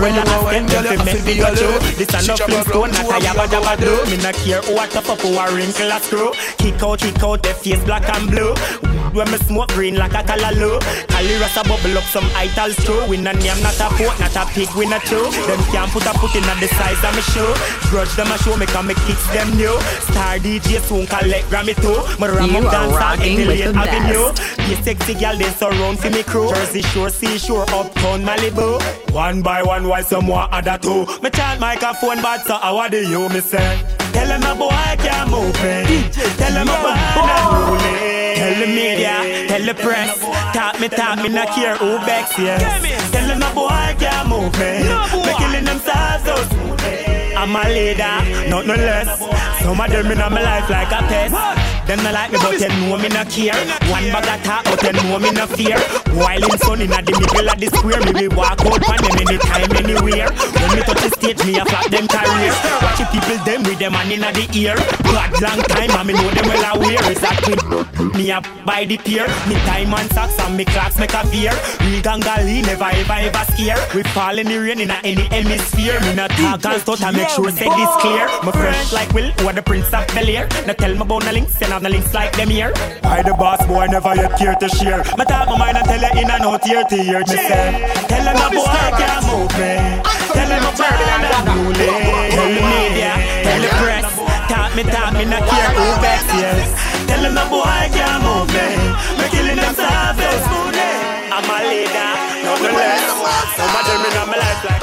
When 0.00 0.14
you 0.14 0.22
a 0.22 0.36
wine, 0.42 0.66
girl, 0.66 0.82
you 0.82 0.98
have 0.98 1.10
to 1.10 1.24
be 1.24 1.40
a 1.40 1.50
low. 1.50 1.78
This 1.98 2.12
a 2.14 2.20
no 2.26 2.36
Flintstone, 2.36 2.90
not 2.90 3.10
a 3.10 3.16
yabba 3.24 3.46
dabba 3.46 3.74
do. 3.78 3.92
Me 4.10 4.16
not 4.22 4.34
care 4.42 4.62
what 4.74 4.90
the 4.90 5.00
fuck 5.00 5.20
who 5.20 5.38
a 5.38 5.44
wrinkle 5.54 5.90
a 5.90 5.98
screw. 6.00 6.32
Kick 6.58 6.82
out, 6.82 6.98
kick 6.98 7.22
out, 7.22 7.42
the 7.42 7.54
face 7.54 7.82
black 7.84 8.08
and 8.14 8.30
blue. 8.30 8.54
When 9.12 9.30
me 9.30 9.36
smoke 9.44 9.68
green 9.76 9.96
like 9.96 10.14
a 10.14 10.24
callaloo. 10.24 10.80
Cali 11.08 11.36
rasta 11.36 11.62
bubble 11.68 11.98
up 11.98 12.04
some 12.04 12.24
itals 12.34 12.76
too. 12.84 12.96
We 13.08 13.18
not 13.18 13.36
name, 13.36 13.60
not 13.62 13.76
a 13.76 13.92
poke, 13.92 14.18
not 14.18 14.34
a 14.36 14.46
pig, 14.52 14.72
we 14.74 14.86
not 14.86 15.04
two. 15.04 15.28
Them 15.46 15.60
can't 15.68 15.90
put 15.92 16.06
a 16.06 16.12
foot 16.16 16.34
in 16.34 16.44
at 16.44 16.58
the 16.60 16.68
size 16.68 17.02
of 17.04 17.12
me 17.14 17.20
show. 17.20 17.52
Grudge 17.90 18.14
them 18.16 18.32
a 18.32 18.38
show, 18.38 18.56
me 18.56 18.64
come 18.66 18.88
me 18.88 18.94
kicks 19.04 19.26
them 19.28 19.52
new. 19.56 19.76
Star 20.08 20.38
DJ 20.40 20.80
soon 20.80 21.06
collect 21.06 21.44
Grammy 21.52 21.76
too. 21.76 22.00
Me 22.16 22.26
ram 22.32 22.56
up 22.56 22.72
dance 22.72 23.20
with 23.20 23.48
the 23.52 23.68
Avenue. 23.76 24.32
Be 24.64 24.74
sexy 24.82 25.14
girl, 25.14 25.36
they 25.36 25.50
surround 25.60 26.00
for 26.00 26.08
me 26.08 26.22
crew. 26.22 26.48
Jersey 26.48 26.80
Shore, 26.80 27.10
Seashore, 27.10 27.66
uptown 27.72 28.22
Malibu. 28.22 28.80
One 29.12 29.42
by 29.42 29.62
one, 29.62 29.88
why 29.88 30.02
some 30.02 30.26
want 30.26 30.52
other 30.52 30.78
two? 30.78 31.06
Me 31.22 31.30
chant 31.30 31.60
microphone 31.60 32.22
bad, 32.22 32.42
so 32.46 32.54
how 32.54 32.88
do 32.88 32.98
you 32.98 33.28
me 33.28 33.40
say? 33.40 33.82
Tell 34.12 34.28
him 34.28 34.42
a 34.42 34.54
boy 34.54 34.68
I 34.70 34.96
can't 34.96 35.30
move 35.30 35.56
it. 35.56 36.12
Tell 36.12 36.52
him 36.52 36.68
a 36.68 36.76
boy 36.84 36.96
I'm 36.96 37.68
ruling. 37.68 38.36
Tell 38.36 38.54
the 38.60 38.66
media, 38.66 39.48
tell 39.48 39.64
the 39.64 39.74
press. 39.74 40.18
Talk 40.54 40.80
me, 40.80 40.88
talk 40.88 41.22
me, 41.22 41.28
not 41.28 41.48
care 41.48 41.76
who 41.76 41.96
backs 42.06 42.38
yes. 42.38 43.10
Tell 43.12 43.28
him 43.28 43.42
a 43.42 43.54
boy 43.54 43.68
I 43.68 43.94
can't 43.98 44.28
move 44.28 44.54
it. 44.56 44.82
Me 45.26 45.32
killing 45.38 45.64
them 45.64 45.78
stars 45.78 46.24
so 46.24 46.62
I'm 47.42 47.56
a 47.56 47.68
leader, 47.68 48.48
not 48.48 48.66
no 48.66 48.74
less. 48.74 49.18
Some 49.62 49.80
of 49.80 49.90
them 49.90 50.12
in 50.12 50.18
my 50.18 50.28
life 50.28 50.70
like 50.70 50.92
a 50.92 51.02
pest. 51.08 51.34
Them 51.88 52.02
not 52.04 52.14
like 52.14 52.30
me, 52.30 52.38
but 52.38 52.58
them 52.58 52.88
know 52.88 52.96
me 52.96 53.08
not 53.08 53.28
care. 53.28 53.54
One 53.90 54.04
bag 54.14 54.38
of 54.38 54.44
talk, 54.44 54.64
but 54.64 54.78
them 54.78 54.94
know 54.94 55.18
me 55.18 55.30
not 55.32 55.48
fear. 55.48 55.76
While 56.12 56.44
in 56.44 56.58
son 56.58 56.80
inna 56.80 57.00
the 57.02 57.12
middle 57.16 57.48
of 57.48 57.58
the 57.58 57.68
square, 57.72 58.00
me 58.04 58.12
we 58.12 58.28
walk 58.28 58.60
out 58.60 58.84
on 58.84 58.98
them 59.00 59.16
anytime, 59.24 59.70
anywhere. 59.72 60.28
When 60.28 60.70
me 60.76 60.82
touch 60.84 61.00
the 61.00 61.10
stage, 61.16 61.40
me 61.44 61.58
a 61.58 61.64
flap 61.64 61.88
them 61.88 62.06
career. 62.06 62.52
Watch 62.84 62.98
the 63.00 63.06
people 63.12 63.38
them 63.44 63.62
with 63.64 63.78
them 63.78 63.92
man 63.92 64.12
inna 64.12 64.30
the 64.32 64.44
ear. 64.52 64.76
God 65.08 65.32
long 65.40 65.60
time, 65.72 65.90
and 65.90 66.06
me 66.06 66.12
know 66.14 66.30
them 66.30 66.46
well 66.48 66.76
aware. 66.76 67.00
It's 67.08 67.24
a 67.24 67.32
me 68.16 68.30
a 68.30 68.40
buy 68.64 68.84
the 68.84 68.98
pier. 68.98 69.26
Me 69.48 69.56
diamond 69.64 70.12
socks 70.12 70.38
and 70.38 70.56
me 70.56 70.64
clocks 70.64 70.98
make 70.98 71.14
a 71.14 71.24
fear. 71.32 71.52
Real 71.80 72.02
gangali 72.04 72.60
never 72.60 72.92
ever 72.92 73.18
ever 73.32 73.44
scare. 73.52 73.80
We 73.94 74.02
fall 74.12 74.38
in 74.38 74.48
the 74.48 74.58
rain 74.60 74.80
inna 74.80 75.00
any 75.04 75.24
hemisphere. 75.32 75.98
Me 76.00 76.14
not 76.14 76.30
talk 76.30 76.64
and 76.64 76.80
stuff, 76.82 77.02
I 77.02 77.10
make 77.10 77.28
sure 77.30 77.50
say 77.50 77.68
this 77.68 77.92
clear. 78.04 78.28
My 78.44 78.52
friends 78.52 78.92
like 78.92 79.12
Will, 79.12 79.30
who 79.40 79.48
are 79.48 79.52
the 79.52 79.62
prince 79.62 79.92
of 79.92 80.06
Bel 80.14 80.28
Air. 80.28 80.48
Now 80.66 80.74
tell 80.74 80.92
me 80.92 81.00
about 81.00 81.24
the 81.24 81.32
links, 81.32 81.56
and 81.62 81.72
have 81.72 81.82
the 81.82 81.88
links 81.88 82.12
like 82.12 82.36
them 82.36 82.48
here. 82.48 82.72
I 83.02 83.22
the 83.22 83.34
boss 83.34 83.64
boy, 83.66 83.86
never 83.86 84.14
yet 84.14 84.36
care 84.38 84.54
to 84.54 84.68
share. 84.68 85.02
Me 85.16 85.24
talk 85.24 85.48
my 85.48 85.58
mind 85.58 85.78
and 85.78 85.86
tell 85.86 86.01
Tell 86.02 86.10
her 86.10 86.20
in 86.20 86.30
and 86.32 86.42
out 86.42 86.64
here 86.66 86.82
to 86.82 86.96
hear 86.96 87.20
me. 87.20 87.38
Tell 88.10 88.24
them 88.26 88.34
the 88.34 88.48
boy 88.50 88.90
can't 88.98 89.22
move 89.22 89.54
me. 89.54 90.02
Tell 90.34 90.48
them 90.50 90.66
I'm 90.66 90.74
bad 90.74 90.98
and. 90.98 91.30
Tell 91.78 92.50
the 92.50 92.62
media, 92.74 93.14
tell 93.46 93.62
the 93.62 93.70
press. 93.78 94.10
Talk 94.50 94.74
me, 94.74 94.82
talk 94.82 95.14
me, 95.14 95.24
not 95.30 95.46
care 95.46 95.70
who 95.70 95.86
best, 96.02 96.26
yes. 96.34 96.74
Tell 97.06 97.22
them 97.22 97.34
the 97.38 97.46
boy 97.46 97.86
can't 97.94 98.18
move 98.18 98.50
me. 98.50 98.66
Me 99.14 99.30
killing 99.30 99.54
them 99.54 99.74
savage. 99.78 100.42
I'm 101.30 101.46
a 101.46 101.56
leader, 101.70 102.10
no 102.50 102.52
less. 102.58 103.06
No 103.58 103.64
matter 103.70 103.98
me, 104.02 104.10
not 104.10 104.26
my 104.26 104.36
life 104.42 104.64
like 104.64 104.81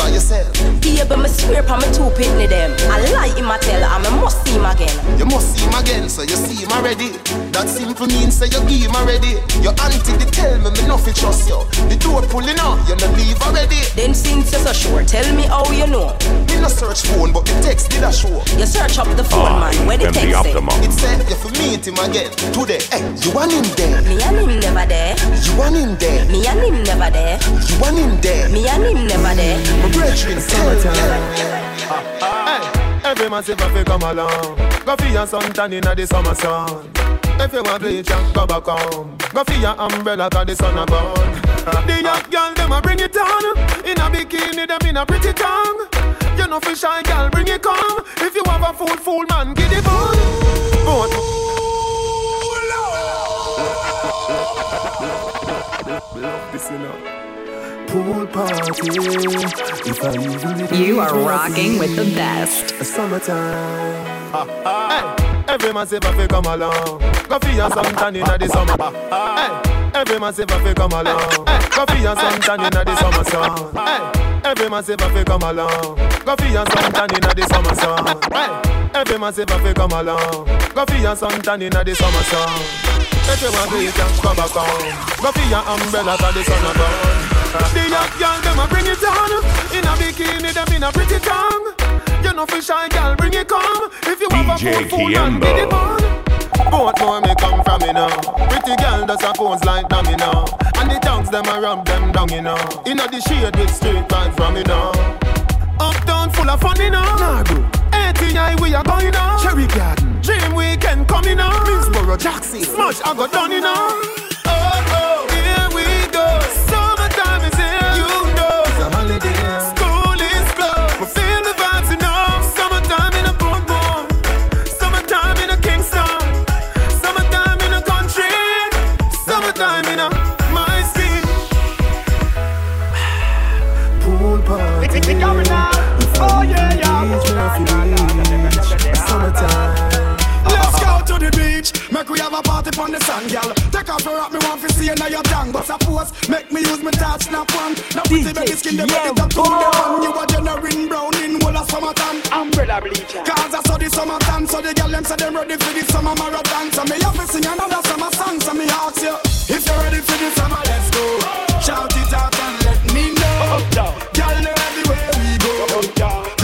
by 0.00 0.08
yourself. 0.08 0.48
Yeah, 0.84 1.04
but 1.04 1.18
me 1.18 1.28
swear 1.28 1.62
pa 1.62 1.76
me 1.76 1.88
two 1.92 2.08
pitney 2.16 2.48
them. 2.48 2.72
I 2.88 3.04
lie 3.12 3.32
him 3.36 3.50
a 3.50 3.58
tell 3.58 3.84
me 4.00 4.10
must 4.20 4.44
see 4.44 4.56
him 4.56 4.64
again. 4.64 4.96
You 5.18 5.26
must 5.26 5.52
see 5.52 5.64
him 5.64 5.74
again, 5.74 6.08
so 6.08 6.22
you 6.22 6.36
see 6.36 6.64
him 6.64 6.72
already. 6.72 7.12
That 7.52 7.68
simple 7.68 8.06
means 8.06 8.38
say 8.38 8.46
you 8.46 8.62
give 8.70 8.86
him 8.86 8.94
already. 8.94 9.42
Your 9.60 9.74
auntie 9.82 10.14
they 10.16 10.30
tell 10.30 10.56
me 10.62 10.70
me 10.70 10.82
nothing 10.86 11.14
trust 11.14 11.50
you. 11.50 11.58
The 11.90 11.96
door 11.98 12.22
pulling 12.30 12.58
out, 12.62 12.78
you 12.86 12.94
no 12.96 13.06
leave 13.18 13.40
already. 13.42 13.82
Then 13.98 14.14
since 14.14 14.52
you're 14.52 14.62
so 14.62 14.72
sure, 14.72 15.02
tell 15.04 15.26
me 15.34 15.44
how 15.50 15.66
you 15.72 15.86
know. 15.86 16.14
Me 16.46 16.56
no 16.62 16.68
search 16.70 17.02
phone, 17.10 17.32
but 17.32 17.44
the 17.44 17.54
text 17.60 17.90
did 17.90 18.04
a 18.06 18.12
show. 18.12 18.42
You 18.54 18.66
search 18.66 18.98
up 18.98 19.10
the 19.16 19.24
phone, 19.24 19.46
I 19.46 19.74
man. 19.74 19.86
Where 19.86 19.98
the 19.98 20.06
am 20.08 20.14
the 20.14 20.20
say? 20.20 20.86
It 20.86 20.92
said 20.92 21.20
you 21.28 21.36
for 21.36 21.50
meet 21.58 21.86
him 21.86 21.98
again 21.98 22.30
today. 22.54 22.80
Hey, 22.88 23.02
you 23.20 23.34
want 23.34 23.52
him 23.52 23.66
there? 23.74 24.00
Me 24.06 24.22
and 24.22 24.36
him 24.38 24.60
never 24.60 24.86
there. 24.86 25.18
You 25.42 25.52
want 25.58 25.76
him 25.76 25.96
there? 25.98 26.24
Me 26.30 26.46
and 26.46 26.60
him 26.62 26.82
never 26.84 27.10
there. 27.10 27.38
You 27.66 27.76
want 27.80 27.98
him 27.98 28.20
there? 28.20 28.48
Me 28.48 28.68
and 28.68 28.84
him 28.84 29.06
never 29.06 29.34
there. 29.34 29.58
My 29.82 29.90
brethren, 29.90 30.38
tell 30.38 30.70
me. 30.70 31.70
Hey, 32.22 32.62
every 33.04 33.28
massive 33.28 33.60
if 33.60 33.76
you 33.76 33.84
come 33.84 34.02
along, 34.02 34.56
go 34.86 34.94
for 34.96 35.06
your 35.06 35.26
suntan 35.26 35.72
inna 35.72 35.94
the 35.94 36.06
summer 36.06 36.34
sun. 36.34 37.09
If 37.42 37.54
you 37.54 37.62
want 37.62 37.82
bleach, 37.82 38.10
and 38.10 38.34
go 38.34 38.46
back 38.46 38.64
home. 38.64 39.16
Go 39.32 39.44
for 39.44 39.54
your 39.54 39.74
umbrella 39.80 40.28
'cause 40.30 40.46
the 40.46 40.54
sun 40.54 40.78
a 40.78 40.84
burn. 40.84 41.42
The 41.86 42.02
young 42.02 42.22
girl 42.30 42.52
them 42.54 42.72
a 42.72 42.80
bring 42.82 43.00
it 43.00 43.16
on, 43.16 43.44
in 43.84 43.98
a 43.98 44.10
bikini 44.10 44.66
them 44.68 44.88
in 44.88 44.96
a 44.98 45.06
pretty 45.06 45.32
tongue. 45.32 45.88
You 46.36 46.46
know 46.46 46.60
for 46.60 46.74
shy 46.76 47.02
girl 47.02 47.28
bring 47.30 47.48
it 47.48 47.62
come. 47.62 48.04
If 48.18 48.34
you 48.34 48.42
have 48.46 48.62
a 48.62 48.72
fool, 48.74 48.96
fool 49.04 49.24
man, 49.30 49.54
give 49.54 49.72
it 49.72 49.84
bun. 49.84 50.18
But 50.86 51.10
this 56.52 56.70
you 56.70 56.78
know. 56.78 56.96
Pool 57.88 58.26
party. 58.26 58.88
If 59.90 60.04
I 60.04 60.06
even 60.14 60.84
You 60.84 61.00
are 61.00 61.14
rocking 61.14 61.78
with 61.78 61.96
the 61.96 62.04
best. 62.14 62.84
Summertime. 62.84 64.06
Hey, 64.32 65.29
every 65.50 65.72
massive 65.72 66.04
if 66.04 66.16
you 66.16 66.28
come 66.28 66.46
along. 66.46 67.00
Go 67.28 67.38
for 67.38 67.50
your 67.50 67.68
suntan 67.70 68.16
inna 68.16 68.38
the 68.38 68.48
summer. 68.48 68.76
Hey, 69.10 69.50
every 69.94 70.18
massive 70.18 70.50
if 70.50 70.66
you 70.66 70.74
come 70.74 70.92
along. 70.92 71.44
Go 71.74 71.82
for 71.86 71.98
your 71.98 72.14
suntan 72.14 72.58
inna 72.62 72.84
the 72.84 72.94
summer 72.96 73.24
sun. 73.24 73.74
Hey, 73.74 74.50
every 74.50 74.68
massive 74.70 75.00
if 75.00 75.16
you 75.16 75.24
come 75.24 75.42
along. 75.42 75.96
Go 76.24 76.36
for 76.36 76.46
your 76.46 76.64
suntan 76.66 77.10
inna 77.10 77.34
the 77.34 77.44
summer 77.50 77.74
sun. 77.74 78.06
Hey, 78.30 78.50
every 78.94 79.18
massive 79.18 79.50
if 79.50 79.66
you 79.66 79.74
come 79.74 79.92
along. 79.92 80.46
Go 80.74 80.84
for 80.86 80.96
your 80.96 81.16
suntan 81.16 81.62
inna 81.62 81.84
the 81.84 81.94
summer 81.94 82.24
sun. 82.30 82.50
If 83.30 83.42
you 83.42 83.50
want 83.52 83.70
to 83.70 83.78
and 83.78 84.22
come 84.22 84.36
back 84.36 84.50
home. 84.54 84.94
Go 85.22 85.30
for 85.30 85.46
your 85.50 85.62
umbrella 85.66 86.16
'cause 86.18 86.34
the 86.34 86.42
sun 86.44 86.66
a. 86.66 87.30
The 87.74 87.82
young 87.90 88.10
girl 88.18 88.38
them 88.42 88.58
a 88.60 88.66
bring 88.68 88.86
it 88.86 89.02
on 89.02 89.32
In 89.74 89.84
a 89.84 89.92
bikini 89.98 90.52
them 90.54 90.72
in 90.74 90.84
a 90.84 90.92
pretty 90.92 91.18
tongue 91.18 91.74
You 92.22 92.32
know 92.34 92.46
for 92.46 92.60
shy 92.60 92.88
girl 92.88 93.16
bring 93.16 93.34
it 93.34 93.48
come. 93.48 93.90
If 94.04 94.20
you 94.20 94.28
have 94.30 94.48
a 94.48 94.58
DJ 94.58 94.88
fool 94.88 94.98
fool 94.98 95.16
and 95.16 95.36
Kiembo. 95.36 95.40
get 95.40 95.58
it 95.58 95.72
on 95.72 96.70
Both 96.70 96.98
know 97.00 97.20
me 97.20 97.34
come 97.38 97.64
from 97.64 97.80
me 97.80 97.92
now 97.92 98.08
Pretty 98.48 98.76
girl 98.76 99.06
does 99.06 99.22
a 99.22 99.32
pose 99.32 99.64
like 99.64 99.88
dummy 99.88 100.16
now 100.16 100.44
And 100.76 100.90
the 100.90 100.98
tongues 101.00 101.30
them 101.30 101.46
a 101.46 101.60
rub 101.60 101.84
them 101.86 102.12
down 102.12 102.28
you 102.32 102.42
know. 102.42 102.56
Inna 102.86 103.08
the 103.08 103.20
shade 103.20 103.56
with 103.56 103.74
straight 103.74 104.06
vibes 104.08 104.36
from 104.36 104.54
me 104.54 104.62
now 104.62 104.92
Uptown 105.80 106.30
full 106.30 106.50
of 106.50 106.60
fun 106.60 106.78
you 106.80 106.90
know. 106.90 107.02
Nago 107.02 107.58
ATI 107.92 108.60
we 108.62 108.74
are 108.74 108.84
going 108.84 109.10
now 109.10 109.38
Cherry 109.42 109.66
Garden. 109.66 110.20
Dream 110.20 110.54
Weekend 110.54 111.08
coming 111.08 111.36
now 111.38 111.50
Middlesboro 111.64 112.18
Jackson. 112.18 112.62
Smash 112.62 113.00
I 113.02 113.14
got 113.14 113.32
done 113.32 113.50
you 113.52 113.60
know. 113.60 114.02
Oh 114.46 114.86
oh 114.92 115.26
here 115.32 115.68
we 115.74 116.12
go 116.12 116.38
Make 142.00 142.08
we 142.08 142.18
have 142.20 142.32
a 142.32 142.40
party 142.40 142.72
on 142.80 142.92
the 142.92 143.00
sun, 143.04 143.28
girl 143.28 143.52
Take 143.68 143.92
off 143.92 144.00
your 144.08 144.16
hat, 144.16 144.32
me 144.32 144.40
want 144.48 144.56
to 144.64 144.72
see 144.72 144.88
you 144.88 144.94
now 144.96 145.12
your 145.12 145.22
tongue 145.28 145.52
But 145.52 145.68
suppose, 145.68 146.08
make 146.32 146.50
me 146.50 146.64
use 146.64 146.80
my 146.82 146.90
touch, 146.92 147.28
snap 147.28 147.44
one. 147.52 147.76
Now 147.92 148.08
pretty 148.08 148.32
baby 148.32 148.56
skin, 148.56 148.80
them 148.80 148.88
ready 148.88 149.12
to 149.12 149.28
do 149.28 149.44
the 149.44 149.68
one. 149.68 150.00
You 150.00 150.08
a 150.16 150.24
generating 150.24 150.88
brown 150.88 151.12
in 151.20 151.36
whole 151.44 151.52
of 151.52 151.68
summertime 151.68 152.24
Umbrella 152.32 152.80
bleacher. 152.80 153.20
Cause 153.20 153.52
I 153.52 153.60
saw 153.68 153.76
the 153.76 153.90
summertime 153.92 154.46
So 154.48 154.64
the 154.64 154.72
girl 154.72 154.88
them 154.88 155.04
say 155.04 155.16
them 155.20 155.36
ready 155.36 155.60
for 155.60 155.72
the 155.76 155.84
summer 155.92 156.16
marathon. 156.16 156.72
So 156.72 156.88
me 156.88 156.96
have 157.04 157.20
to 157.20 157.24
sing 157.28 157.44
another 157.44 157.84
summer 157.84 158.10
song. 158.16 158.40
So 158.40 158.54
me 158.56 158.64
ask 158.64 159.04
you 159.04 159.20
If 159.52 159.60
you're 159.60 159.76
ready 159.84 160.00
for 160.00 160.16
the 160.16 160.28
summer, 160.40 160.56
let's 160.56 160.88
go. 160.88 161.04
Shout 161.60 161.92
it 161.92 162.12
out 162.16 162.32
and 162.32 162.56
let 162.64 162.80
me 162.96 163.12
know. 163.12 163.60
Girl, 163.76 164.36
know 164.40 164.56
everywhere 164.56 165.10
we 165.20 165.36
go 165.36 166.39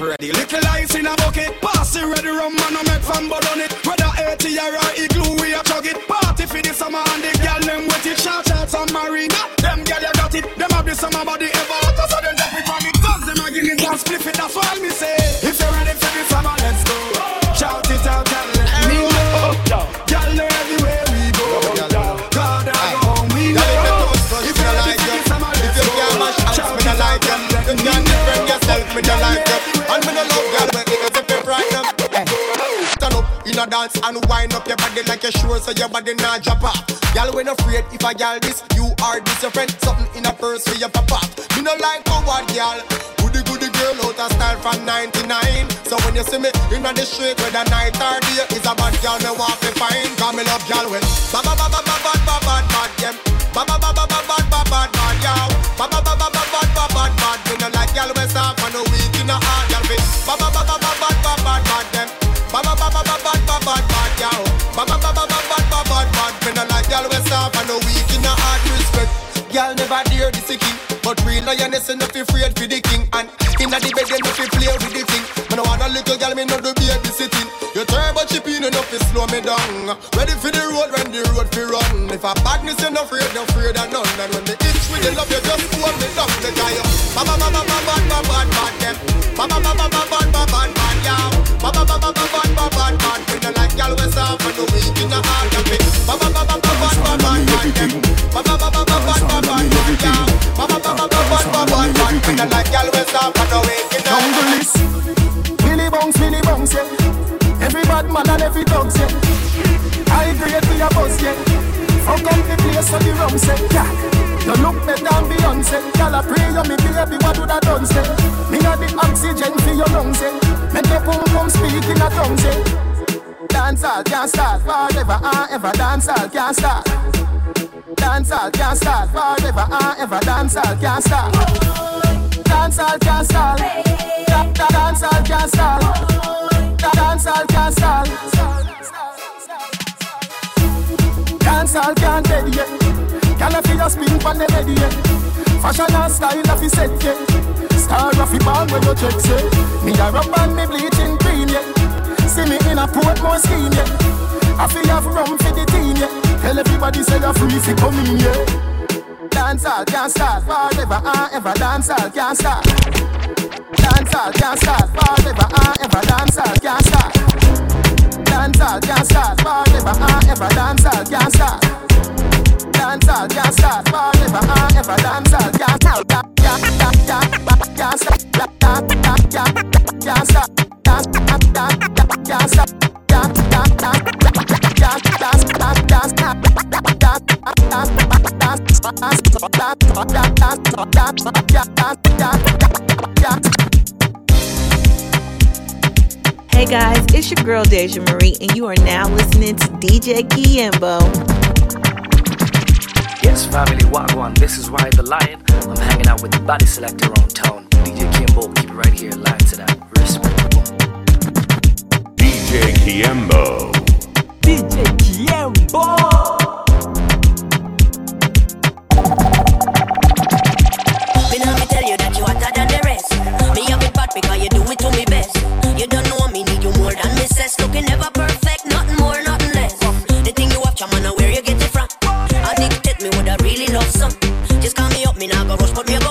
ready, 0.00 0.32
little 0.32 0.66
ice 0.68 0.94
in 0.94 1.06
a 1.06 1.14
bucket. 1.16 1.52
Pass 1.60 1.96
it 1.96 2.04
ready, 2.04 2.28
rum 2.28 2.54
man, 2.56 2.76
I 2.76 2.82
make 2.88 3.04
fun 3.04 3.28
but 3.28 3.44
on 3.52 3.60
it. 3.60 3.72
Whether 3.84 4.10
80 4.16 4.58
or 4.58 4.74
a 4.74 4.84
igloo, 4.96 5.36
we 5.40 5.52
a 5.52 5.62
chug 5.62 5.86
it. 5.86 5.98
Party 6.08 6.46
for 6.46 6.62
the 6.62 6.72
summer 6.72 7.04
and 7.12 7.22
the 7.22 7.32
girl 7.38 7.60
them 7.60 7.86
wet 7.88 8.06
it. 8.06 8.18
Shout 8.18 8.46
shots 8.48 8.74
on 8.74 8.88
marina, 8.92 9.36
them 9.60 9.84
girl 9.84 10.00
you 10.00 10.12
got 10.16 10.34
it. 10.34 10.46
Them 10.56 10.70
have 10.70 10.86
the 10.86 10.94
summer 10.94 11.24
body 11.24 11.48
ever 11.52 11.78
hotter 11.84 12.06
So 12.08 12.18
them 12.24 12.34
drop 12.36 12.54
it 12.56 12.64
from 12.64 12.84
it, 12.88 12.96
cause 13.04 13.24
them 13.28 13.44
a 13.44 13.46
give 13.52 13.66
it 13.68 13.82
and 13.84 13.98
split 14.00 14.26
it 14.26 14.34
That's 14.34 14.54
why 14.56 14.78
me 14.80 14.90
say, 14.90 15.16
if 15.44 15.60
you're 15.60 15.72
ready 15.76 15.94
for 16.00 16.10
the 16.16 16.22
summer, 16.32 16.54
let's 16.64 16.80
go. 16.88 16.96
Shout 17.52 17.84
it 17.90 18.06
out 18.08 18.24
and 18.24 18.50
let 18.56 18.72
me 18.88 18.96
know 19.04 19.84
Girl, 20.08 20.30
know 20.32 20.48
everywhere 20.48 21.04
we 21.12 21.28
go. 21.36 21.48
God, 22.32 22.66
I 22.72 22.96
go 23.04 23.20
home, 23.20 23.28
we 23.36 23.52
know. 23.52 24.12
If 24.48 24.56
you're 24.56 24.74
ready 24.80 24.96
for 24.96 25.12
the 25.12 25.22
summer, 25.28 25.52
let's 25.60 25.76
go. 25.76 25.92
Shout 26.56 26.78
it 26.78 26.88
out 26.88 27.20
and 27.20 27.44
let 27.52 27.64
me 27.68 27.84
know 27.84 28.00
Defend 28.00 28.48
yourself, 28.48 28.88
me 28.96 29.02
no 29.02 29.16
like 29.20 29.49
dance 33.70 33.94
and 34.02 34.18
wind 34.26 34.52
up 34.52 34.66
your 34.66 34.76
body 34.76 35.02
like 35.06 35.22
you're 35.22 35.32
sure 35.32 35.58
So 35.62 35.70
your 35.72 35.88
body 35.88 36.14
not 36.18 36.42
drop 36.42 36.62
off. 36.64 36.82
Girl, 37.14 37.32
when 37.32 37.48
afraid 37.48 37.86
if 37.94 38.04
I 38.04 38.12
girl 38.12 38.38
this 38.42 38.62
You 38.74 38.90
are 39.02 39.20
this 39.22 39.40
your 39.42 39.50
friend. 39.52 39.70
Something 39.80 40.10
in 40.18 40.26
a 40.26 40.32
purse 40.34 40.66
for 40.66 40.76
your 40.76 40.90
papa 40.90 41.22
Me 41.56 41.62
no 41.62 41.72
like 41.78 42.04
coward 42.04 42.46
girl 42.50 42.78
Goody 43.22 43.40
goody 43.46 43.70
girl 43.78 43.94
out 44.10 44.18
of 44.18 44.30
style 44.34 44.58
from 44.58 44.84
99 44.84 45.70
So 45.86 45.96
when 46.02 46.18
you 46.18 46.26
see 46.26 46.42
me 46.42 46.50
in 46.74 46.82
the 46.82 47.06
street 47.06 47.38
Whether 47.40 47.64
night 47.70 47.94
or 47.96 48.18
day 48.20 48.44
Is 48.58 48.66
a 48.66 48.74
bad 48.74 48.94
girl 49.00 49.18
me 49.22 49.30
want 49.38 49.56
to 49.62 49.70
find 49.78 50.10
Cause 50.18 50.34
me 50.34 50.42
love 50.44 50.66
girl 50.66 50.90
when 50.90 51.04
Ba 51.30 51.40
ba 51.46 51.54
ba 51.54 51.66
ba 51.70 51.80
ba 51.86 51.94
ba 52.02 52.12
ba 52.26 52.36
ba 52.42 52.54
bad 52.66 52.90
them 52.98 53.14
Ba 53.54 53.62
ba 53.64 53.78
ba 53.78 53.90
ba 53.94 54.04
ba 54.10 54.18
ba 54.26 54.38
ba 54.50 54.60
Ba 54.60 54.66
ba 54.66 54.86
ba 54.98 55.86
ba 55.88 55.88
ba 55.88 56.02
ba 56.02 56.16
ba 56.18 56.29
bad 63.64 63.84
bad 63.84 63.84
ba 63.84 63.84
bad 63.84 63.84
bad 63.88 64.12
girl. 64.20 64.44
Ba 64.76 64.82
ba 64.86 64.96
ba 64.98 65.10
ba 65.12 65.24
ba 65.26 65.38
bad 65.48 65.64
bad 65.70 65.86
bad 65.88 66.08
bad. 66.12 66.32
Me 66.44 66.50
no 66.56 66.62
like 66.68 66.88
girl 66.88 67.04
we 67.08 67.18
soft 67.28 67.56
and 67.56 67.68
no 67.68 67.76
weak 67.84 68.10
in 68.14 68.24
a 68.24 68.32
hard 68.32 68.62
respect. 68.72 69.12
Girl 69.52 69.74
never 69.74 70.02
dare 70.08 70.30
this 70.30 70.46
king, 70.46 70.76
but 71.02 71.18
real 71.26 71.44
lioness 71.44 71.90
enough 71.90 72.12
fi 72.12 72.20
afraid 72.20 72.52
for 72.56 72.66
the 72.66 72.80
king. 72.80 73.08
And 73.12 73.26
inna 73.60 73.78
the 73.80 73.90
bed 73.92 74.06
them 74.06 74.24
fi 74.36 74.46
play 74.46 74.70
with 74.70 74.94
the 74.94 75.02
thing. 75.04 75.24
Me 75.50 75.54
no 75.56 75.62
want 75.66 75.82
a 75.82 75.88
little 75.88 76.16
girl, 76.16 76.34
me 76.34 76.44
no 76.44 76.56
do 76.60 76.72
baby 76.74 77.10
sitting. 77.10 77.48
You 77.74 77.84
turbo 77.86 78.26
chip 78.26 78.46
in 78.46 78.64
enough 78.64 78.90
to 78.90 78.98
slow 79.10 79.26
me 79.30 79.40
down. 79.42 79.94
Ready 80.14 80.34
for 80.38 80.50
the 80.50 80.62
road 80.70 80.90
when 80.90 81.10
the 81.10 81.22
road 81.34 81.50
fi 81.54 81.62
run. 81.66 82.10
If 82.10 82.22
a 82.22 82.34
badness 82.42 82.78
you 82.82 82.90
no 82.90 83.02
afraid, 83.02 83.26
no 83.34 83.42
afraid 83.46 83.78
of 83.78 83.90
none. 83.90 84.06
And 84.22 84.30
when 84.34 84.44
the 84.46 84.54
itch 84.58 84.86
with 84.90 85.02
the 85.06 85.14
love, 85.14 85.30
you 85.30 85.38
just 85.42 85.66
hold 85.78 85.94
me 85.98 86.08
down. 86.14 86.30
The 86.42 86.50
guy, 86.54 86.74
ba 86.78 86.89
girl 102.70 102.88
we 102.94 103.02
soft 103.10 103.38
and 103.38 103.50
no 103.50 103.58
weak 103.66 103.90
in 103.94 104.02
the 104.06 104.10
heart. 104.10 104.22
Jungle 104.30 104.50
is 104.56 104.70
Billy 105.62 105.86
Bones, 105.90 106.16
Billy 106.16 106.40
Bones, 106.46 106.72
yeah. 106.72 107.64
Every 107.66 107.82
bad 107.84 108.06
man 108.06 108.28
and 108.30 108.42
every 108.42 108.64
dog, 108.64 108.90
yeah. 108.94 109.10
I 110.14 110.30
agree 110.30 110.54
to 110.54 110.74
your 110.78 110.90
boss, 110.90 111.20
yeah. 111.20 111.34
Fuck 112.06 112.24
up 112.30 112.40
the 112.46 112.56
place 112.62 112.88
for 112.88 112.98
the 113.02 113.12
rum, 113.18 113.36
say, 113.36 113.58
yeah. 113.74 113.90
You 114.46 114.54
look 114.62 114.78
better 114.86 115.04
than 115.04 115.24
Beyonce. 115.28 115.78
Girl, 115.98 116.14
I 116.14 116.22
pray 116.22 116.48
you, 116.48 116.64
me 116.64 116.76
baby, 116.80 117.16
what 117.22 117.38
would 117.38 117.50
I 117.50 117.60
done, 117.60 117.86
say? 117.86 118.02
Me 118.50 118.58
got 118.58 118.78
the 118.78 118.88
oxygen 119.02 119.52
for 119.58 119.74
your 119.74 119.90
lungs, 119.92 120.22
eh. 120.22 120.32
Make 120.72 120.86
your 120.86 121.00
pum 121.02 121.22
pum 121.34 121.50
speak 121.50 121.84
in 121.84 122.00
a 122.00 122.08
tongue, 122.10 122.38
say. 122.38 122.56
Dance 123.48 123.84
all 123.84 124.02
can't 124.02 124.28
start 124.30 124.62
forever 124.62 125.18
and 125.22 125.50
ever. 125.50 125.72
Dance 125.72 126.08
all 126.08 126.28
can't 126.28 126.56
start. 126.56 126.84
Dance 127.96 128.30
all 128.30 128.50
can't 128.50 128.78
start 128.78 129.10
forever 129.10 129.66
and 129.70 129.98
ever. 129.98 130.20
Dance 130.20 130.56
all 130.56 130.76
can't 130.76 131.04
start. 131.04 131.89
Dance 132.50 132.78
all 132.78 132.98
can't 132.98 133.26
start. 133.26 133.58
Da- 133.58 134.52
da- 134.52 134.68
Dance 134.68 135.02
all 135.02 135.22
can't 135.22 135.50
start. 135.50 135.82
Da- 136.78 136.90
Dance 137.00 137.26
all 137.26 137.46
can't 137.46 137.74
start. 137.74 138.08
Dance 141.40 141.76
all 141.76 141.94
can't 141.94 142.26
dead 142.26 142.54
yet. 142.54 142.68
Can 143.38 143.54
I 143.54 143.60
feel 143.62 143.76
your 143.76 143.90
spin 143.90 144.26
on 144.26 144.38
the 144.38 144.46
ready 144.52 144.74
yet? 144.74 144.92
Fashion 145.62 145.94
and 145.94 146.12
style 146.12 146.50
of 146.50 146.60
the 146.60 146.68
set 146.68 146.90
yet. 147.02 147.18
Star 147.78 148.10
of 148.10 148.30
the 148.30 148.38
band 148.44 148.70
when 148.70 148.82
you 148.82 148.94
check 148.94 149.18
say. 149.20 149.42
Me 149.84 149.92
a 149.98 150.10
rub 150.10 150.28
and 150.38 150.56
me 150.56 150.66
bleaching 150.66 151.16
green 151.22 151.48
yet. 151.48 151.64
See 152.28 152.44
me 152.44 152.58
in 152.70 152.78
a 152.78 152.86
port 152.86 153.20
more 153.22 153.38
skin 153.38 153.72
yet. 153.72 153.88
I 154.58 154.66
feel 154.68 154.86
have 154.88 155.06
rum 155.06 155.38
for 155.38 155.52
the 155.52 155.64
team 155.72 155.96
yet. 155.96 156.12
Tell 156.42 156.58
everybody 156.58 157.02
say 157.02 157.18
you're 157.18 157.32
free 157.34 157.58
fi 157.58 157.74
come 157.74 157.98
in 158.04 158.18
yeah. 158.20 158.69
Dance 159.30 159.64
all 159.64 159.84
can't 159.84 160.10
start 160.10 160.44
forever 160.44 161.00
and 161.04 161.32
ever. 161.32 161.52
Dance 161.54 161.90
all 161.90 162.10
can't 162.10 162.36
start. 162.36 162.64
Dance 162.64 164.14
all 164.14 164.32
can't 164.32 164.58
start 164.58 164.88
forever 164.90 165.46
and 165.50 165.80
ever. 165.82 166.00
Dance 166.06 166.38
all 166.38 166.54
can't 166.56 166.84
start. 166.86 167.14
Dance 168.24 168.60
all 168.60 168.80
can't 168.80 169.06
start 169.06 169.40
forever 169.40 169.94
and 169.98 170.28
ever. 170.28 170.48
Dance 170.54 170.84
all 170.86 171.04
can't 171.04 171.32
start. 171.32 171.60
Dance 172.72 173.08
all 173.08 173.28
can't 173.28 173.54
start 173.54 173.88
forever 173.88 174.42
and 174.42 174.76
ever. 174.76 174.96
Dance 174.96 175.32
all 175.32 175.50
can't 175.52 175.82
start. 175.82 176.26
Can't 176.36 176.64
start. 176.76 177.30
Can't 177.76 177.98
start. 181.42 181.70
Can't 182.26 182.50
start. 182.50 182.99
Hey 188.90 188.96
guys, 196.66 197.06
it's 197.14 197.30
your 197.30 197.44
girl 197.44 197.62
Deja 197.62 198.00
Marie, 198.02 198.36
and 198.40 198.56
you 198.56 198.66
are 198.66 198.74
now 198.78 199.08
listening 199.08 199.54
to 199.54 199.68
DJ 199.78 200.22
Kiembo. 200.28 200.98
Yes, 203.22 203.46
family, 203.46 203.84
Wagwan, 203.84 204.36
this 204.36 204.58
is 204.58 204.68
Ryan 204.68 204.90
the 204.96 205.04
Lion. 205.04 205.40
I'm 205.70 205.76
hanging 205.76 206.08
out 206.08 206.20
with 206.20 206.32
the 206.32 206.40
body 206.40 206.66
selector 206.66 207.06
on 207.10 207.28
town, 207.28 207.68
DJ 207.70 208.10
Kiembo. 208.14 208.52
Keep 208.56 208.70
it 208.70 208.74
right 208.74 208.92
here, 208.92 209.12
live 209.12 209.38
to 209.50 209.56
that. 209.58 209.78
Respect. 209.98 210.34
DJ 212.16 212.72
Kiembo. 212.82 213.70
DJ 214.40 214.82
Kiembo. 214.98 216.49
Bad 224.22 224.40
because 224.40 224.42
you 224.42 224.48
do 224.48 224.62
it 224.70 224.78
to 224.78 224.90
me 224.92 225.04
best. 225.06 225.36
You 225.78 225.86
don't 225.86 226.08
know 226.08 226.28
me 226.28 226.44
need 226.44 226.62
you 226.62 226.72
more 226.78 226.92
than 226.92 227.14
me 227.14 227.26
says. 227.26 227.58
Looking 227.60 227.84
never 227.84 228.10
perfect, 228.12 228.66
nothing 228.66 228.96
more, 228.96 229.22
nothing 229.22 229.52
less. 229.54 229.78
The 230.24 230.32
thing 230.34 230.50
you 230.50 230.60
have, 230.64 230.74
chaman, 230.74 231.02
now 231.02 231.14
where 231.14 231.30
you 231.30 231.42
get 231.42 231.60
it 231.60 231.70
from? 231.70 231.88
Addicted 232.04 233.02
me 233.02 233.10
would 233.16 233.28
I 233.28 233.36
really 233.42 233.66
love 233.72 233.90
some. 233.90 234.12
Just 234.60 234.76
call 234.76 234.88
me 234.90 235.04
up, 235.04 235.16
me 235.16 235.26
now 235.28 235.44
go 235.44 235.56
rush, 235.56 235.72
but 235.72 235.86
me 235.86 235.98
go 235.98 236.09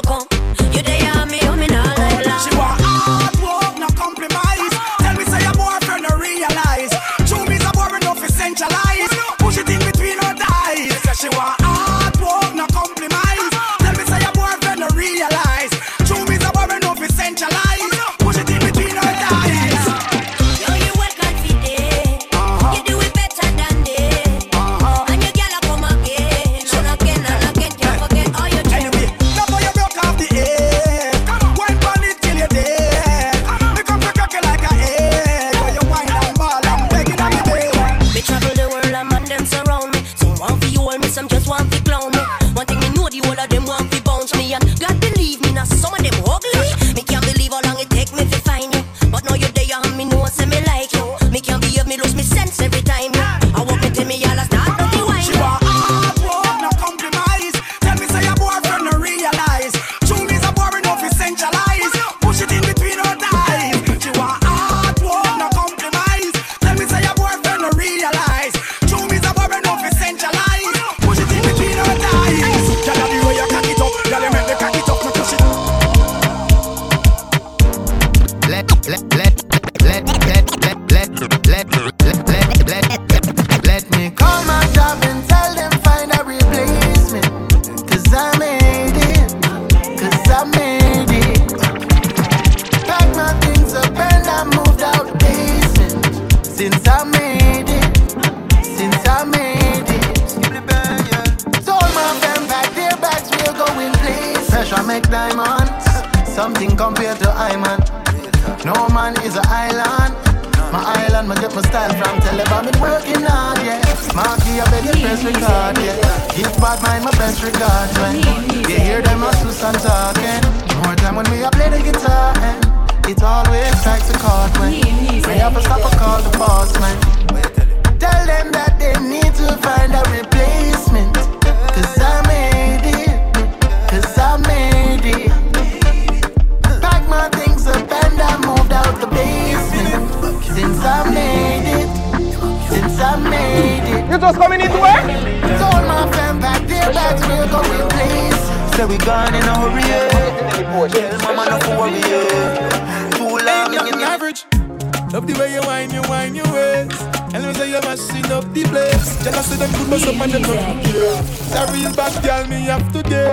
today. 163.03 163.29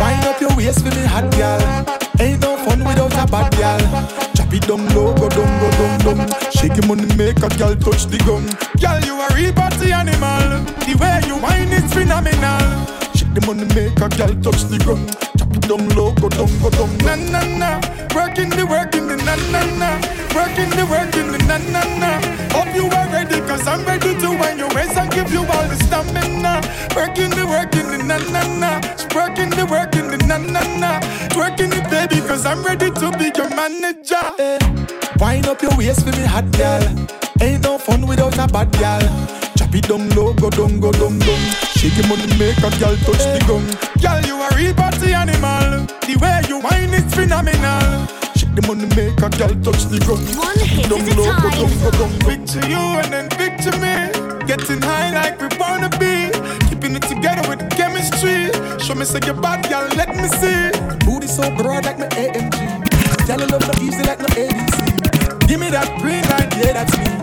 Wind 0.00 0.24
up 0.24 0.40
your 0.40 0.54
waist 0.56 0.80
for 0.84 0.94
me 0.94 1.04
hot 1.04 1.30
girl. 1.36 1.60
Ain't 2.20 2.40
no 2.40 2.56
fun 2.64 2.80
without 2.84 3.12
a 3.12 3.30
bad 3.30 3.50
girl. 3.56 3.80
Chop 4.34 4.52
it 4.52 4.62
down 4.66 4.82
low, 4.94 5.14
go 5.14 5.28
down, 5.28 5.50
go 5.60 5.70
down, 5.70 6.16
down. 6.16 6.50
Shake 6.50 6.76
your 6.76 6.86
money, 6.86 7.06
make 7.16 7.38
a 7.38 7.48
girl 7.56 7.74
touch 7.76 8.06
the 8.06 8.18
gum. 8.26 8.44
Girl, 8.80 9.00
you 9.04 9.14
a 9.20 9.26
real 9.34 9.52
party 9.52 9.92
animal. 9.92 10.64
The 10.86 10.94
way 11.00 11.20
you 11.26 11.36
whine 11.38 11.72
is 11.72 11.92
phenomenal. 11.92 12.86
Shake 13.14 13.34
the 13.34 13.42
money, 13.46 13.66
make 13.74 13.98
a 14.00 14.08
girl 14.08 14.34
touch 14.42 14.64
the 14.64 14.78
ground. 14.84 15.35
Down 15.66 15.88
low, 15.90 16.12
go 16.12 16.28
down, 16.28 16.50
go 16.62 16.70
down. 16.70 16.96
Na 16.98 17.14
na 17.16 17.40
na, 17.58 17.70
working 18.14 18.50
the 18.50 18.64
working 18.66 19.06
the 19.08 19.16
na 19.16 19.34
na 19.50 19.62
na, 19.80 19.90
working 20.34 20.70
the 20.70 20.86
working 20.86 21.32
the 21.32 21.38
na 21.46 21.58
na 21.58 21.82
na. 21.98 22.10
Hope 22.54 22.74
you 22.74 22.86
are 22.86 23.08
ready, 23.12 23.40
cause 23.48 23.66
I'm 23.66 23.84
ready 23.84 24.14
to 24.20 24.28
wind 24.38 24.58
your 24.58 24.68
waist 24.74 24.96
and 24.96 25.10
give 25.10 25.32
you 25.32 25.40
all 25.40 25.66
the 25.68 25.76
stamina. 25.86 26.60
Working 26.94 27.30
the 27.30 27.46
working 27.46 27.88
the 27.90 27.98
na 28.04 28.18
na 28.30 28.42
na, 28.58 28.70
working 29.14 29.50
the 29.50 29.66
working 29.66 30.08
the 30.08 30.18
na 30.26 30.38
na 30.38 30.62
na, 30.78 31.00
working 31.36 31.72
it 31.72 31.90
baby, 31.90 32.20
cause 32.26 32.46
I'm 32.46 32.62
ready 32.62 32.90
to 32.90 33.10
be 33.18 33.30
your 33.36 33.48
manager. 33.50 34.22
Eh. 34.38 34.58
Wind 35.18 35.46
up 35.48 35.62
your 35.62 35.76
waist 35.76 36.04
for 36.04 36.12
me 36.12 36.24
hot 36.26 36.50
girl. 36.52 36.82
Ain't 37.40 37.62
no 37.62 37.78
fun 37.78 38.06
without 38.06 38.38
a 38.38 38.46
bad 38.48 38.70
girl. 38.78 39.04
Chop 39.56 39.74
it 39.74 39.88
down 39.88 40.08
low, 40.10 40.32
go 40.34 40.48
down, 40.50 40.80
go 40.80 40.90
down, 40.92 41.18
down. 41.18 41.40
Shake 41.76 41.96
your 41.96 42.06
money, 42.08 42.26
make 42.38 42.56
a 42.58 42.70
girl 42.80 42.96
touch 43.04 43.24
the 43.28 43.44
gum. 43.46 43.64
Girl, 44.00 44.20
you 44.24 44.36
are 44.36 44.52
a 44.52 44.56
real 44.56 44.74
party 44.74 45.12
animal. 45.12 45.84
The 46.08 46.16
way 46.16 46.40
you 46.48 46.60
whine 46.60 46.94
is 46.94 47.04
phenomenal. 47.14 48.08
Shake 48.36 48.54
the 48.56 48.64
money, 48.66 48.88
make 48.96 49.20
a 49.20 49.28
girl 49.28 49.52
touch 49.60 49.84
the 49.92 50.00
gum. 50.00 50.20
One 50.40 50.58
hit 50.64 50.88
down 50.88 51.04
at 51.04 51.12
a 51.12 51.16
go 51.16 51.28
time. 51.28 51.60
down, 51.60 51.72
go 51.84 51.90
down. 51.92 52.12
Picture 52.24 52.64
you 52.68 52.82
and 53.00 53.12
then 53.12 53.28
picture 53.36 53.76
me. 53.84 53.94
Getting 54.46 54.80
high 54.80 55.12
like 55.12 55.36
we 55.40 55.48
wanna 55.60 55.90
be. 56.00 56.32
Keeping 56.68 56.96
it 56.96 57.04
together 57.04 57.44
with 57.48 57.60
chemistry. 57.76 58.48
Show 58.80 58.94
me 58.94 59.04
say 59.04 59.20
you're 59.24 59.36
bad, 59.36 59.68
girl, 59.68 59.88
let 59.96 60.16
me 60.16 60.28
see. 60.40 60.72
Booty 61.04 61.26
so 61.28 61.50
broad 61.56 61.84
like 61.84 61.98
my 61.98 62.08
AMG. 62.16 62.56
Tell 63.26 63.40
her 63.40 63.46
love 63.46 63.66
no 63.66 63.74
easy 63.84 64.02
like 64.04 64.20
no 64.20 64.28
ABC. 64.32 65.48
Give 65.48 65.60
me 65.60 65.70
that 65.70 65.88
green 66.00 66.22
light, 66.32 66.50
yeah, 66.56 66.72
that's 66.72 66.96
me. 66.98 67.15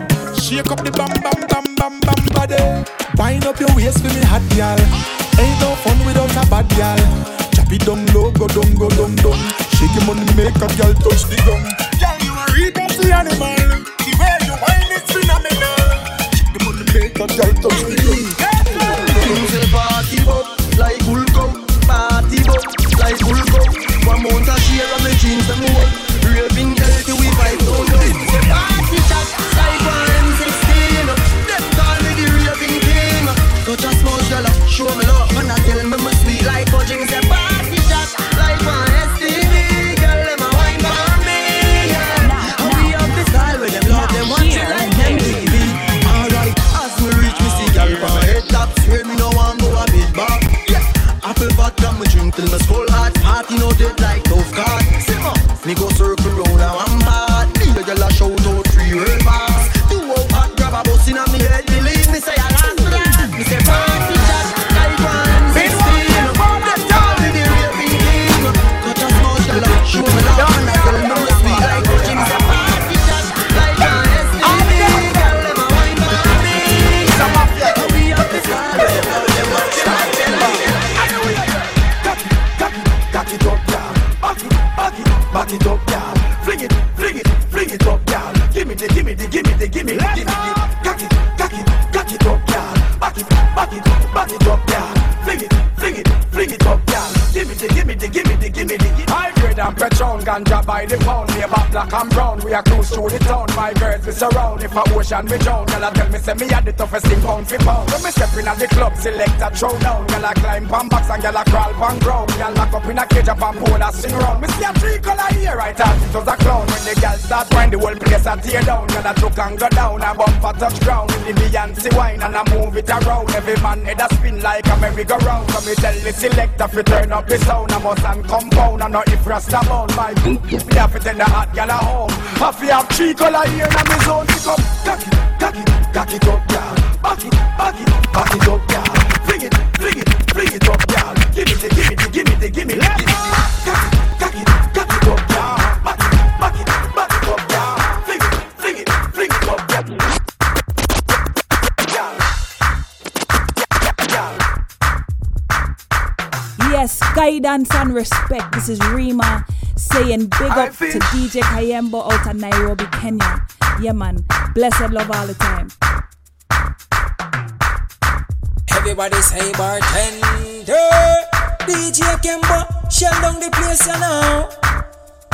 Shake 0.44 0.70
up 0.72 0.84
the 0.84 0.92
bam 0.92 1.08
bam 1.24 1.40
bam 1.48 1.64
bam 1.80 2.00
bam 2.04 2.20
body. 2.36 2.60
Wind 3.16 3.48
up 3.48 3.58
your 3.62 3.72
waist 3.80 4.04
for 4.04 4.12
me 4.12 4.20
hot 4.28 4.44
girl. 4.60 4.76
Ain't 5.40 5.56
no 5.64 5.72
fun 5.80 5.96
without 6.04 6.36
a 6.36 6.44
bad 6.52 6.68
girl. 6.76 7.00
Chop 7.56 7.72
it 7.72 7.80
down 7.88 8.04
low, 8.12 8.30
go 8.30 8.52
down, 8.52 8.76
go 8.76 8.90
down, 8.92 9.16
down. 9.24 9.40
Shake 9.80 9.96
your 9.96 10.04
money, 10.04 10.28
make 10.36 10.60
a 10.60 10.68
girl 10.76 10.92
touch 11.00 11.24
the 11.32 11.40
gum. 11.48 11.64
Girl, 11.96 12.20
you 12.20 12.36
a 12.36 12.46
real 12.60 13.14
animal. 13.16 13.56
The 14.04 14.12
way 14.20 14.36
you 14.44 14.56
whine 14.60 14.92
is 14.92 15.08
phenomenal. 15.08 15.80
Shake 16.36 16.52
the 16.52 16.60
money, 16.60 16.84
make 16.92 17.16
a 17.16 17.28
girl 17.40 17.54
touch 17.64 17.80
the 17.88 17.96
gum. 18.04 18.33
Ganja 100.24 100.66
by 100.66 100.86
the 100.86 100.98
pound. 100.98 101.30
About 101.44 101.63
black 101.74 101.92
and 101.92 102.10
brown. 102.12 102.40
We 102.46 102.54
are 102.54 102.62
cruise 102.62 102.90
through 102.92 103.10
the 103.10 103.20
town. 103.20 103.48
My 103.56 103.74
girls 103.74 104.06
we 104.06 104.12
surround. 104.12 104.64
If 104.64 104.76
a 104.76 104.84
ocean 104.94 105.26
we 105.26 105.38
drown, 105.40 105.66
girl, 105.66 105.84
I 105.84 105.90
tell 105.92 106.10
me 106.10 106.20
say 106.20 106.34
me 106.36 106.48
had 106.48 106.66
the 106.66 106.74
toughest 106.74 107.08
thing 107.08 107.22
pound 107.22 107.50
for 107.50 107.58
pound. 107.58 107.92
When 107.92 108.04
me 108.04 108.12
step 108.12 108.38
in 108.38 108.48
at 108.48 108.60
the 108.60 108.68
club, 108.68 108.96
select 108.96 109.42
a 109.42 109.50
throw 109.50 109.78
down. 109.80 110.06
Girl, 110.08 110.26
I 110.26 110.34
climb 110.34 110.68
pan 110.70 110.88
box 110.88 111.10
and 111.10 111.22
girl, 111.22 111.38
I 111.38 111.44
crawl 111.44 111.74
pan 111.74 112.00
ground. 112.00 112.30
Girl, 112.38 112.54
lock 112.54 112.74
up 112.74 112.86
in 112.86 112.98
a 112.98 113.06
cage 113.08 113.28
up 113.28 113.42
and 113.42 113.58
pole 113.58 113.82
a 113.82 113.92
sing 113.92 114.16
round. 114.16 114.42
Me 114.42 114.48
see 114.50 114.64
a 114.64 114.74
three 114.74 115.00
color 115.00 115.30
here, 115.34 115.58
right 115.58 115.80
out. 115.82 115.98
It 115.98 116.14
was 116.14 116.28
a 116.28 116.36
clown. 116.38 116.66
When 116.70 116.84
the 116.86 116.94
girl 117.02 117.18
start 117.18 117.54
wine, 117.54 117.72
the 117.72 117.80
whole 117.80 117.96
place 117.96 118.26
a 118.26 118.34
tear 118.38 118.62
down. 118.62 118.88
Girl, 118.88 119.08
I 119.08 119.14
took 119.14 119.38
and 119.38 119.58
go 119.58 119.70
down. 119.70 120.02
A 120.04 120.14
bumper 120.14 120.54
touch 120.60 120.80
ground. 120.82 121.10
In 121.28 121.36
the 121.36 121.42
Beyonce 121.42 121.90
wine 121.98 122.22
and 122.22 122.36
I 122.38 122.44
move 122.54 122.78
it 122.78 122.90
around. 122.90 123.32
Every 123.34 123.58
man 123.66 123.82
head 123.86 124.00
a 124.00 124.14
spin 124.14 124.42
like 124.42 124.68
a 124.68 124.78
merry-go-round. 124.78 125.50
So 125.50 125.60
me 125.68 125.74
tell 125.76 125.98
the 126.06 126.14
selector 126.14 126.68
fi 126.68 126.82
turn 126.84 127.12
up 127.12 127.28
the 127.28 127.38
sound. 127.40 127.72
I 127.72 127.80
must 127.82 128.06
and 128.06 128.24
compound. 128.26 128.84
I 128.84 128.88
know 128.90 129.04
if 129.08 129.26
Rasta 129.26 129.60
bound. 129.66 129.96
My 129.96 130.14
me 130.24 130.38
have 130.78 130.94
to 130.94 131.00
tell 131.00 131.18
the 131.18 131.26
hot 131.26 131.54
girl 131.56 131.63
a 131.70 131.78
home. 131.78 132.12
I 132.42 132.52
fi 132.52 132.66
have 132.68 132.90
three 132.90 133.14
color 133.14 133.46
here 133.48 133.66
in 133.66 133.86
me 133.88 133.98
zone. 134.04 134.28
Pick 134.28 134.48
up, 134.48 134.60
cock 134.84 135.00
it, 135.00 135.14
cock 135.40 135.56
it, 135.56 135.68
cock 135.94 136.14
it 136.14 136.28
up, 136.28 136.48
girl. 136.48 136.76
Back 137.02 137.24
it, 137.24 137.32
back 137.32 137.80
it, 137.80 137.88
back 138.12 138.36
it 138.36 138.48
up, 138.48 138.62
girl. 138.68 138.94
Fling 139.26 139.44
it, 139.48 139.54
fling 139.78 140.00
it, 140.00 140.10
fling 140.32 140.54
it 140.54 140.70
up, 140.70 140.82
girl. 140.88 141.14
Give 141.34 141.48
the, 141.48 141.70
give 141.70 141.88
the, 141.90 142.08
give 142.12 142.26
the, 142.26 142.34
give 142.34 142.40
the, 142.40 142.50
give 142.50 142.68
me. 142.68 142.76
Cock 142.76 143.00
it, 143.00 143.08
cock 144.20 144.36
it, 144.36 144.48
cock 144.74 144.92
it 144.92 145.08
up, 145.08 145.22
girl. 145.30 145.56
Back 145.84 146.00
it, 146.04 146.12
back 146.40 146.58
it, 146.60 146.68
back 146.96 147.12
it 147.14 147.28
up, 147.32 147.42
girl. 147.48 147.76
Fling 148.04 148.24
it, 148.24 148.34
fling 148.60 148.78
it, 148.78 148.90
fling 149.14 149.32
it 149.32 149.48
up. 149.50 149.62
Girl. 154.24 154.36
Yes, 156.72 157.00
guidance 157.16 157.74
and 157.76 157.94
respect. 157.94 158.52
This 158.54 158.68
is 158.70 158.80
Rima 158.90 159.46
saying 159.94 160.26
big 160.28 160.52
I 160.52 160.68
up 160.68 160.74
feel- 160.74 160.92
to 160.94 161.00
DJ 161.00 161.42
Kiembo 161.42 162.12
out 162.12 162.28
of 162.28 162.36
Nairobi, 162.36 162.86
Kenya. 162.92 163.46
Yeah, 163.82 163.94
man. 163.94 164.24
Blessed 164.54 164.90
love 164.92 165.10
all 165.12 165.28
the 165.28 165.34
time. 165.36 165.68
Everybody 168.76 169.18
say 169.22 169.52
bartender. 169.54 170.90
DJ 171.68 172.02
Kiembo, 172.24 172.92
shell 172.92 173.14
down 173.22 173.40
the 173.40 173.50
place 173.52 173.86
you 173.88 174.00
know. 174.00 174.50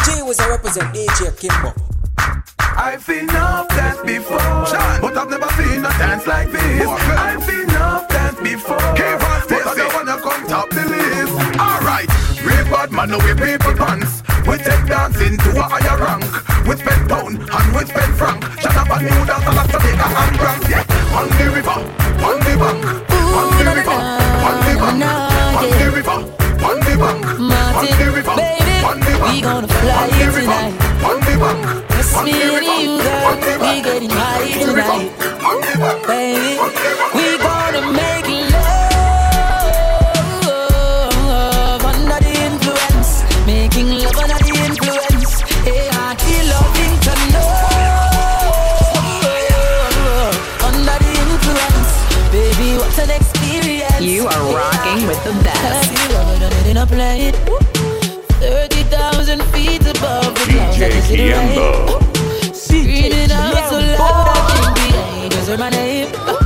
G 0.05 0.21
was 0.23 0.39
a 0.39 0.49
represent 0.49 0.93
DJ 0.93 1.31
Kiembo. 1.39 1.73
I've 2.77 3.03
seen 3.03 3.29
enough 3.29 3.67
dance 3.69 3.99
before, 4.05 4.37
but 5.01 5.17
I've 5.17 5.29
never 5.29 5.49
seen 5.57 5.83
a 5.85 5.89
dance 5.99 6.27
like 6.27 6.51
this. 6.51 6.87
I've 6.87 7.43
seen 7.43 7.61
enough 7.69 8.07
dance 8.07 8.39
before, 8.39 8.77
but 8.77 9.67
I 9.67 9.73
don't 9.75 9.93
wanna 9.93 10.17
come 10.21 10.47
top 10.47 10.69
the 10.69 10.85
list. 10.85 11.59
Alright, 11.59 12.09
real 12.45 12.63
bad 12.65 12.91
man, 12.91 13.09
no 13.09 13.17
we 13.17 13.33
people 13.33 13.73
pants. 13.73 14.23
We 14.49 14.57
take 14.57 14.85
dancing 14.87 15.37
to 15.37 15.49
a 15.59 15.63
higher 15.63 15.97
rank. 16.01 16.25
We 16.67 16.75
spend 16.75 17.09
pound 17.09 17.37
and 17.37 17.67
we 17.75 17.81
spend 17.85 18.13
franc. 18.17 18.43
Shut 18.59 18.75
up 18.75 18.89
and 18.89 19.03
new 19.05 19.25
dance 19.25 19.45
and 19.45 19.57
that's 19.57 19.73
a 19.73 19.79
bigger 19.79 20.09
hand 20.09 20.35
crank. 20.39 20.61
Yeah, 20.69 21.17
on 21.17 21.27
the 21.29 21.45
river, 21.53 21.77
on 22.25 22.37
the 22.41 22.53
bank, 22.57 22.81
on 23.13 23.47
the 23.53 23.63
river, 23.77 23.97
on 24.49 24.55
the 24.65 24.73
bank, 24.81 24.97
on 25.59 25.69
the 25.77 25.87
river, 25.93 26.17
on 26.65 26.77
the 26.81 26.93
bank, 26.97 27.25
on 27.29 27.85
the 27.85 28.07
river, 28.09 28.33
on 28.33 28.99
the 28.99 29.13
bank, 29.19 29.29
We 29.29 29.41
gonna 29.41 29.67
fly 29.67 30.09
on 30.09 30.33
tonight. 30.33 30.73
on 31.05 31.17
the 31.21 31.35
bank, 31.37 31.61
on 32.17 32.25
me 32.25 32.31
the 32.33 32.41
and 32.41 32.53
river, 32.57 32.77
you, 32.81 32.91
on 32.99 33.37
the. 33.39 33.53
We 33.61 33.81
getting 33.85 34.09
high 34.09 34.41
on 34.41 34.65
the 34.65 34.73
river, 34.73 34.97
tonight. 34.97 35.13
on 35.45 35.57
the 35.61 35.73
bank, 35.77 36.07
Baby, 36.07 36.57
on 36.57 36.73
the 36.73 36.89
river. 36.89 37.07
we 37.13 37.38
the 55.23 55.33
best. 55.43 55.91
Have 55.91 56.11
you 56.11 56.17
ever 56.17 56.39
done 56.39 56.53
it 56.53 56.67
in 56.67 56.77
a 56.77 56.85
plane? 56.85 57.33
30,000 58.39 59.43
feet 59.51 59.81
above 59.81 60.33
the 60.35 60.45
clouds. 60.45 60.81
I 60.81 60.89
DJ 60.89 60.91
can 60.91 61.01
see 61.03 61.17
the 61.17 61.23
rain. 61.29 61.49
Kiembo. 61.57 62.55
Screaming 62.55 63.31
out 63.31 63.69
so 63.69 63.77
loud 63.79 64.27
I 64.27 64.39
can't 64.51 64.75
be 64.75 64.87
angels 65.23 65.47
heard 65.47 65.59
my 65.59 65.69
name. 65.69 66.38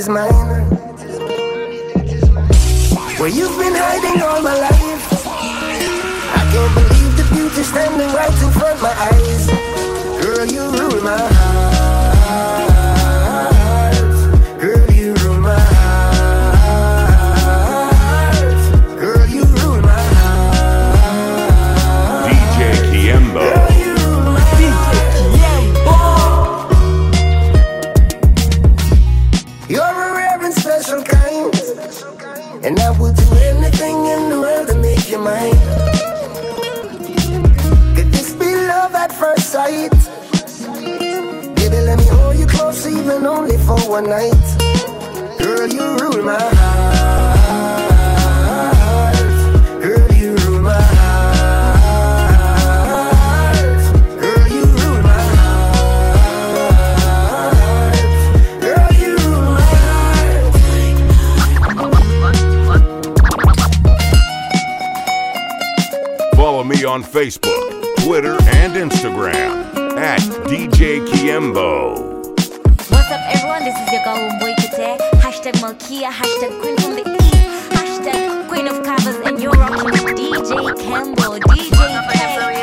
Is 0.00 0.08
mine. 0.08 0.59
Even 42.90 43.26
only 43.26 43.56
for 43.58 43.78
one 43.88 44.08
night. 44.08 44.32
Girl, 45.38 45.68
you 45.68 45.96
rule 45.98 46.24
my 46.24 46.38
heart. 46.38 46.80
Follow 66.34 66.64
me 66.64 66.84
on 66.84 67.02
Facebook, 67.02 67.84
Twitter, 68.04 68.36
and 68.48 68.72
Instagram 68.74 69.96
at 69.98 70.20
DJ 70.48 71.06
Kiembo. 71.06 72.09
This 73.60 73.76
is 73.78 73.92
your 73.92 74.02
girl 74.04 74.16
Boy 74.40 74.54
Kite. 74.56 75.00
Hashtag 75.20 75.52
Malkia, 75.60 76.08
hashtag 76.10 76.60
Queen 76.62 76.78
from 76.78 76.94
the 76.94 77.04
East, 77.20 77.70
hashtag 77.70 78.48
Queen 78.48 78.66
of 78.66 78.82
Covers, 78.82 79.16
and 79.26 79.38
you're 79.38 79.52
rocking 79.52 79.84
with 79.84 80.16
DJ 80.16 80.80
Campbell, 80.80 81.38
DJ 81.38 82.10
K. 82.10 82.59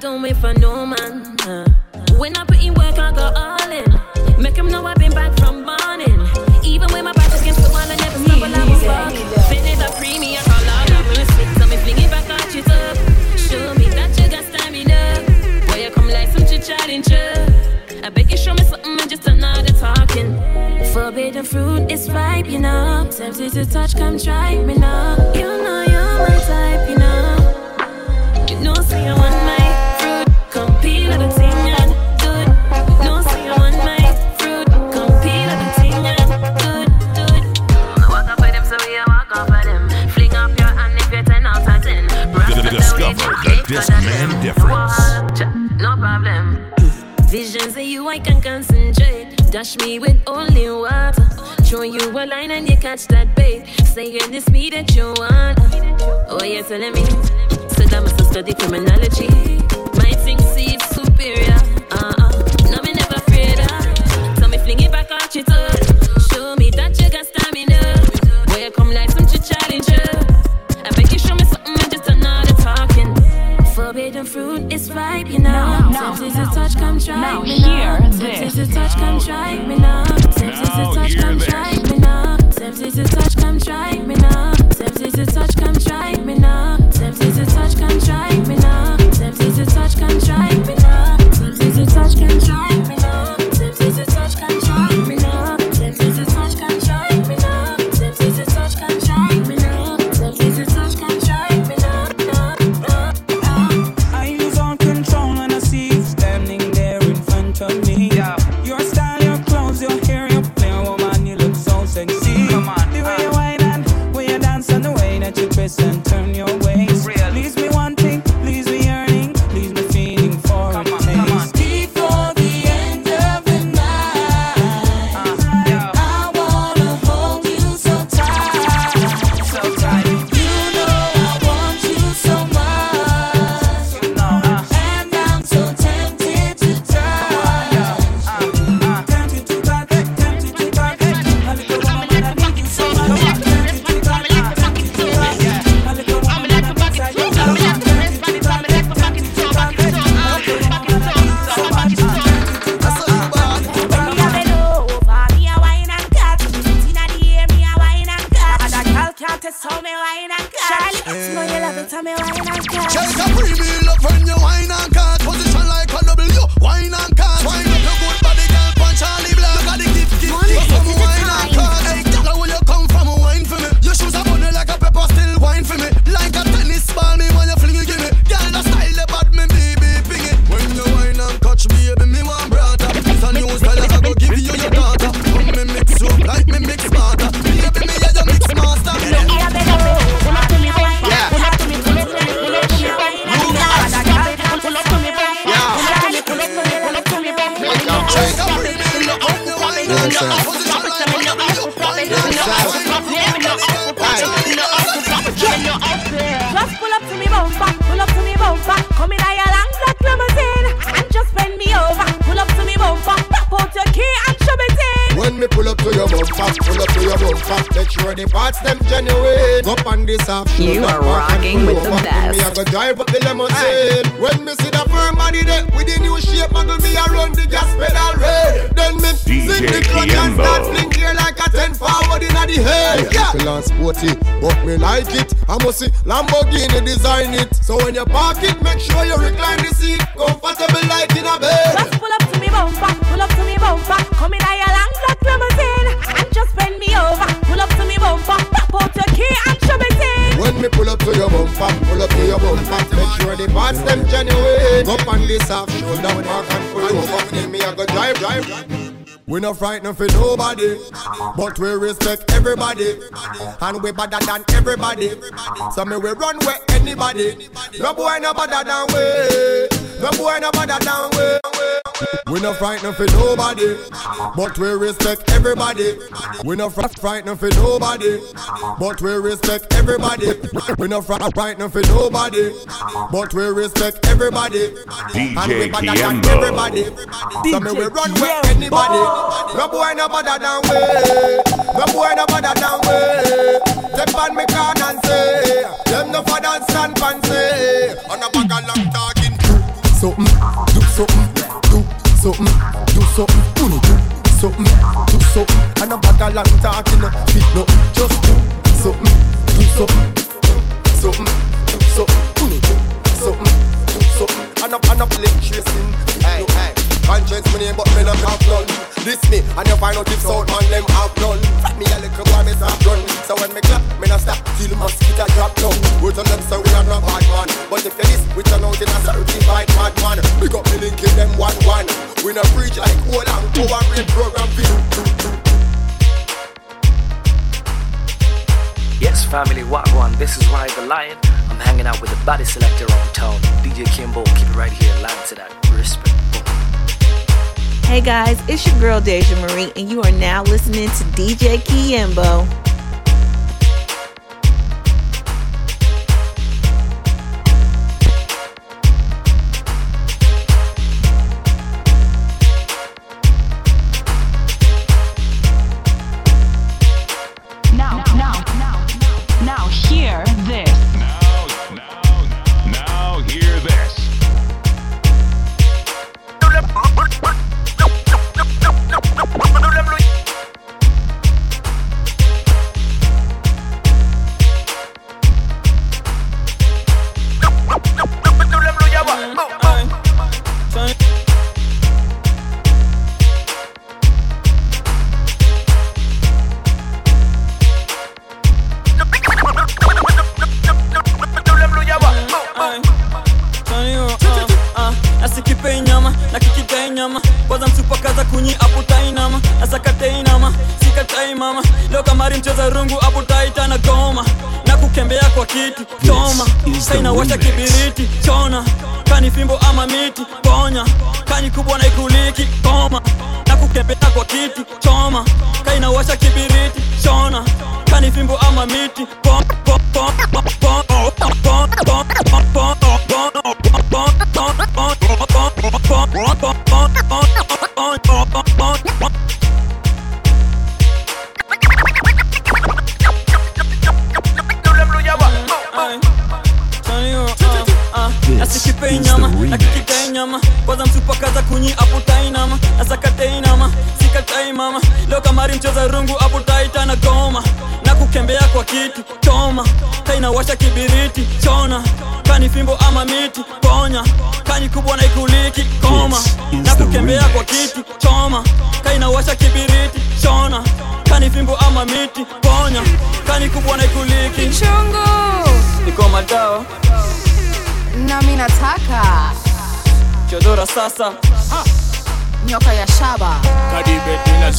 don't 0.00 0.22
wait 0.22 0.36
for 0.36 0.52
no 0.54 0.86
man. 0.86 1.36
uh. 1.42 1.66
When 2.18 2.36
I 2.36 2.44
put 2.44 2.62
in 2.62 2.74
work, 2.74 2.98
I 2.98 3.12
go 3.12 3.32
all 3.34 3.70
in. 3.70 4.42
Make 4.42 4.56
him 4.56 4.68
know 4.68 4.84
I've 4.86 4.96
been 4.98 5.12
back 5.12 5.36
from 5.38 5.64
morning. 5.64 6.20
Even 6.64 6.88
when 6.92 7.04
my 7.04 7.12
back 7.12 7.32
against 7.40 7.62
the 7.62 7.70
wall, 7.70 7.80
I 7.80 7.96
never 7.96 8.18
stumble, 8.18 8.54
I 8.54 8.64
fall. 8.84 9.10
Finish 9.48 9.78
the 9.78 9.94
premium, 9.98 10.42
all 10.46 10.68
out 10.76 10.90
of 10.90 11.06
mercy. 11.06 11.44
So 11.58 11.66
me 11.66 11.76
fling 11.78 11.98
it 11.98 12.10
back 12.10 12.28
at 12.28 12.54
you 12.54 12.62
up. 12.62 12.96
Show 13.38 13.74
me 13.74 13.88
that 13.96 14.10
you 14.18 14.28
got 14.28 14.44
stamina. 14.44 15.66
Boy, 15.68 15.84
you 15.84 15.90
come 15.90 16.08
like 16.08 16.28
some 16.28 16.46
chit-chatting. 16.46 17.02
I 18.04 18.10
bet 18.10 18.30
you 18.30 18.36
show 18.36 18.54
me 18.54 18.64
something 18.64 19.00
and 19.00 19.10
just 19.10 19.26
another 19.26 19.72
talking. 19.72 20.36
Forbidden 20.92 21.44
fruit 21.44 21.90
is 21.90 22.10
ripe, 22.10 22.46
you 22.46 22.58
know. 22.58 23.08
Tempted 23.10 23.52
to 23.52 23.64
touch, 23.66 23.96
come 23.96 24.18
try 24.18 24.56
me 24.62 24.74
now. 24.74 25.16
You 25.34 25.62
know 25.62 25.84
you're 25.88 26.28
my 26.28 26.38
type, 26.46 26.88
you 26.88 26.98
know. 26.98 28.46
You 28.48 28.60
know, 28.60 28.74
say 28.74 29.08
I 29.08 29.14
want 29.14 29.34
my 29.44 29.65
The 43.76 43.82
Discman 43.82 44.42
difference. 44.42 45.40
No 45.78 45.96
problem. 45.96 46.64
Visions 47.28 47.76
of 47.76 47.82
you, 47.82 48.08
I 48.08 48.18
can 48.18 48.40
concentrate. 48.40 49.36
Dash 49.50 49.76
me 49.76 49.98
with 49.98 50.16
only 50.26 50.70
water. 50.70 51.28
Throw 51.60 51.82
you 51.82 52.08
a 52.08 52.24
line 52.24 52.52
and 52.52 52.66
you 52.70 52.78
catch 52.78 53.06
that 53.08 53.36
bait. 53.36 53.66
Say 53.84 54.12
you're 54.12 54.28
the 54.28 54.40
speed 54.40 54.72
that 54.72 54.96
you 54.96 55.12
want. 55.18 55.58
Oh, 56.30 56.42
you're 56.42 56.64
telling 56.64 56.94
me. 56.94 57.04
So 57.76 57.84
that 57.84 58.00
must 58.02 58.24
study 58.24 58.54
criminology. 58.54 59.75
now, 75.96 76.14
now, 76.14 76.98
now, 77.06 77.42
hear 77.42 78.00
this. 78.10 78.56
Muggle 227.06 227.12
me 227.12 227.18
around 227.18 227.34
the 227.34 227.46
gas 227.46 227.70
pedal 227.76 228.20
red. 228.20 228.74
Then 228.76 228.96
me 228.96 229.12
sing 229.14 229.46
the 229.46 229.82
clutch 229.88 230.10
and 230.10 230.34
start 230.34 230.66
fling 230.66 230.90
clear 230.90 231.14
like 231.14 231.38
a 231.38 231.50
ten 231.50 231.74
forward 231.74 232.22
inna 232.22 232.46
the 232.46 232.62
head. 232.62 233.12
Yeah, 233.12 233.32
people 233.32 233.62
sporty, 233.62 234.14
but 234.40 234.64
me 234.64 234.76
like 234.76 235.12
it. 235.14 235.34
I 235.48 235.62
must 235.62 235.78
see 235.78 235.88
Lamborghini 236.04 236.84
design 236.84 237.34
it. 237.34 237.54
So 237.56 237.76
when 237.76 237.94
you 237.94 238.04
park 238.04 238.42
it, 238.42 238.60
make 238.62 238.80
sure 238.80 239.04
you 239.04 239.16
recline 239.16 239.58
the 239.58 239.74
seat, 239.74 240.00
comfortable 240.16 240.88
like 240.88 241.14
in 241.16 241.26
a 241.26 241.38
bed. 241.38 241.74
Just 241.78 242.00
pull 242.00 242.12
up 242.12 242.32
to 242.32 242.40
me 242.40 242.48
bumper, 242.48 242.94
pull 243.06 243.22
up 243.22 243.30
to 243.30 243.44
me 243.44 243.56
bumper. 243.58 244.04
Come 244.14 244.34
in 244.34 244.40
your 244.40 244.72
long 244.72 244.92
black 245.04 245.20
limousine 245.22 245.88
and 246.18 246.32
just 246.32 246.54
bend 246.56 246.78
me 246.78 246.94
over. 246.96 247.35
Me 250.66 250.78
pull 250.78 250.90
up 250.90 250.98
to 251.00 251.16
your 251.16 251.30
bumper, 251.30 251.86
pull 251.86 252.02
up 252.02 252.10
to 252.10 252.26
your 252.26 252.38
bumper, 252.38 252.96
make 252.96 253.20
sure 253.20 253.36
the 253.36 253.48
parts 253.52 253.80
them 253.82 254.06
genuine. 254.08 254.88
Up 254.88 255.06
on 255.06 255.20
this 255.26 255.48
half 255.48 255.70
shoulder, 255.70 256.24
mark 256.24 256.50
and 256.50 256.72
pull 256.72 256.84
over. 256.84 257.36
Me, 257.36 257.46
me 257.46 257.60
I 257.60 257.74
go 257.74 257.86
drive, 257.86 258.16
drive. 258.18 258.85
We 259.28 259.40
no 259.40 259.54
frightened 259.54 259.96
for 259.96 260.06
nobody, 260.06 260.78
but 261.36 261.58
we 261.58 261.70
respect 261.70 262.30
everybody, 262.30 262.96
and 263.60 263.82
we 263.82 263.90
better 263.90 264.24
than 264.24 264.44
everybody. 264.50 265.10
So 265.72 265.84
me 265.84 265.96
we 265.96 266.10
run 266.10 266.38
with 266.38 266.62
anybody. 266.68 267.48
No 267.80 267.92
boy 267.92 268.18
no 268.20 268.32
better 268.34 268.62
than 268.62 268.86
we. 268.94 269.68
No 270.00 270.10
boy 270.12 270.38
no 270.40 270.52
better 270.52 270.78
than 270.84 271.10
we. 271.16 271.38
We 272.28 272.40
no 272.40 272.52
frightened 272.54 272.94
for 272.96 273.06
nobody, 273.06 273.76
but 274.36 274.58
we 274.58 274.68
respect 274.70 275.30
everybody. 275.32 275.96
We 276.44 276.54
no 276.56 276.68
fr- 276.70 276.88
frightened 277.00 277.38
for 277.40 277.48
nobody, 277.50 278.20
but 278.78 279.00
we 279.00 279.12
respect 279.14 279.72
everybody. 279.74 280.32
We 280.78 280.88
no 280.88 281.00
fr- 281.02 281.14
frightened 281.34 281.72
for 281.72 281.82
nobody, 281.82 282.52
but 283.10 283.32
we 283.32 283.44
respect 283.46 284.06
everybody. 284.06 284.66
And 285.14 285.36
we 285.48 285.68
DJ 285.70 285.72
better 285.72 285.96
than 285.96 286.26
everybody. 286.26 286.84
So 287.50 287.60
me 287.60 287.72
we 287.72 287.84
run 287.86 288.12
with 288.14 288.46
anybody. 288.46 288.98
No 289.56 289.68
boy 289.68 289.92
no 289.96 290.08
better 290.08 290.38
than 290.38 290.60
we. 290.68 290.80
No 291.72 291.84
boy 291.92 292.12
no 292.16 292.24
better 292.26 292.54
than 292.60 292.76
we. 292.84 292.98
Step 293.96 294.14
on 294.14 294.34
me 294.36 294.44
can 294.46 294.82
and 294.82 294.98
say, 295.04 295.64
them 295.86 296.12
no 296.12 296.22
for 296.22 296.40
dance 296.40 296.74
and 296.74 296.92
fancy. 296.98 297.96
On 298.10 298.22
a 298.22 298.28
bag 298.28 298.52
of 298.52 298.62
long 298.68 298.84
talking. 298.92 299.34
Something, 299.96 300.28
do 300.74 300.80
something, 300.92 301.24
do 301.72 301.80
something, 302.20 302.52
do 302.92 303.02
something. 303.16 303.44
Do 303.56 303.72
something, 304.36 304.68
do 305.08 305.18
something. 305.32 305.62
And 305.80 305.92
a 305.92 305.96
bag 305.96 306.20
of 306.20 306.34
long 306.34 306.52
talking. 306.60 307.00
Fit 307.32 307.46
no, 307.54 307.62
just 307.96 308.16
do 308.22 308.34
something, 308.84 309.16
do 309.56 309.62
something, 309.76 310.06
something, 311.00 311.28
do 311.66 311.78
something. 311.96 312.26
Do 312.36 312.46
something, 313.16 313.52
do 313.86 314.00
something. 314.18 314.46
And 314.62 314.74
a 314.74 314.78
and 314.90 315.00
a 315.00 315.06
play 315.06 315.32
tracing. 315.40 316.15
Conscience 317.06 317.46
me 317.54 317.62
name 317.62 317.78
but 317.78 317.86
me 317.94 318.02
not 318.02 318.18
have 318.26 318.42
none 318.50 318.66
This 319.06 319.22
me 319.30 319.38
and 319.38 319.66
you 319.70 319.78
find 319.78 319.94
out 319.94 320.10
if 320.10 320.18
South 320.18 320.42
man 320.50 320.66
them 320.74 320.82
have 320.90 321.14
none 321.22 321.38
Fat 321.62 321.78
me 321.78 321.86
a 321.86 322.02
little 322.02 322.26
boy 322.26 322.42
me 322.42 322.50
stop 322.58 322.74
run 322.82 322.98
So 323.22 323.38
when 323.38 323.54
me 323.54 323.62
clap 323.62 323.78
me 324.02 324.10
not 324.10 324.18
stop 324.18 324.42
till 324.58 324.74
mosquito 324.74 325.22
drop 325.38 325.54
down 325.54 325.78
Words 326.02 326.18
on 326.18 326.26
them 326.26 326.42
so 326.50 326.58
we 326.58 326.66
are 326.74 326.82
not 326.90 327.06
bad 327.06 327.22
man 327.30 327.48
But 327.70 327.86
if 327.86 327.94
you 327.94 328.06
this 328.10 328.22
we 328.34 328.42
turn 328.42 328.66
out 328.66 328.74
in 328.82 328.90
a 328.90 328.98
certified 329.06 329.70
bad 329.78 329.94
man 330.02 330.18
Big 330.42 330.50
up 330.50 330.66
me 330.74 330.82
link 330.82 330.98
in 330.98 331.14
them 331.14 331.30
one 331.38 331.54
one 331.62 331.86
We 332.26 332.34
not 332.34 332.50
preach 332.58 332.74
like 332.74 332.98
whole 333.06 333.22
and 333.22 333.46
power 333.54 333.86
program 334.10 334.50
for 334.58 334.66
Yes, 338.98 339.24
family, 339.24 339.62
Wagwan, 339.62 340.18
this 340.18 340.36
is 340.38 340.48
Ride 340.48 340.70
the 340.70 340.86
Lion. 340.86 341.18
I'm 341.50 341.60
hanging 341.60 341.86
out 341.86 342.00
with 342.00 342.10
the 342.10 342.24
body 342.24 342.44
selector 342.44 342.90
on 342.90 343.12
town, 343.12 343.38
DJ 343.62 343.84
Kiembo. 343.84 344.24
Keep 344.36 344.48
it 344.48 344.56
right 344.56 344.72
here, 344.72 344.92
line 345.02 345.26
to 345.28 345.34
that. 345.36 345.52
Respect. 345.70 346.25
Hey 347.86 348.00
guys, 348.00 348.36
it's 348.48 348.66
your 348.66 348.78
girl 348.80 349.00
Deja 349.00 349.36
Marie, 349.40 349.72
and 349.76 349.88
you 349.88 350.02
are 350.02 350.10
now 350.10 350.42
listening 350.42 350.88
to 350.88 351.04
DJ 351.14 351.58
Kiembo. 351.58 352.44
Now, 367.72 368.02
now, 368.16 368.42
now, 368.58 368.84
now, 369.44 369.68
hear 369.68 370.25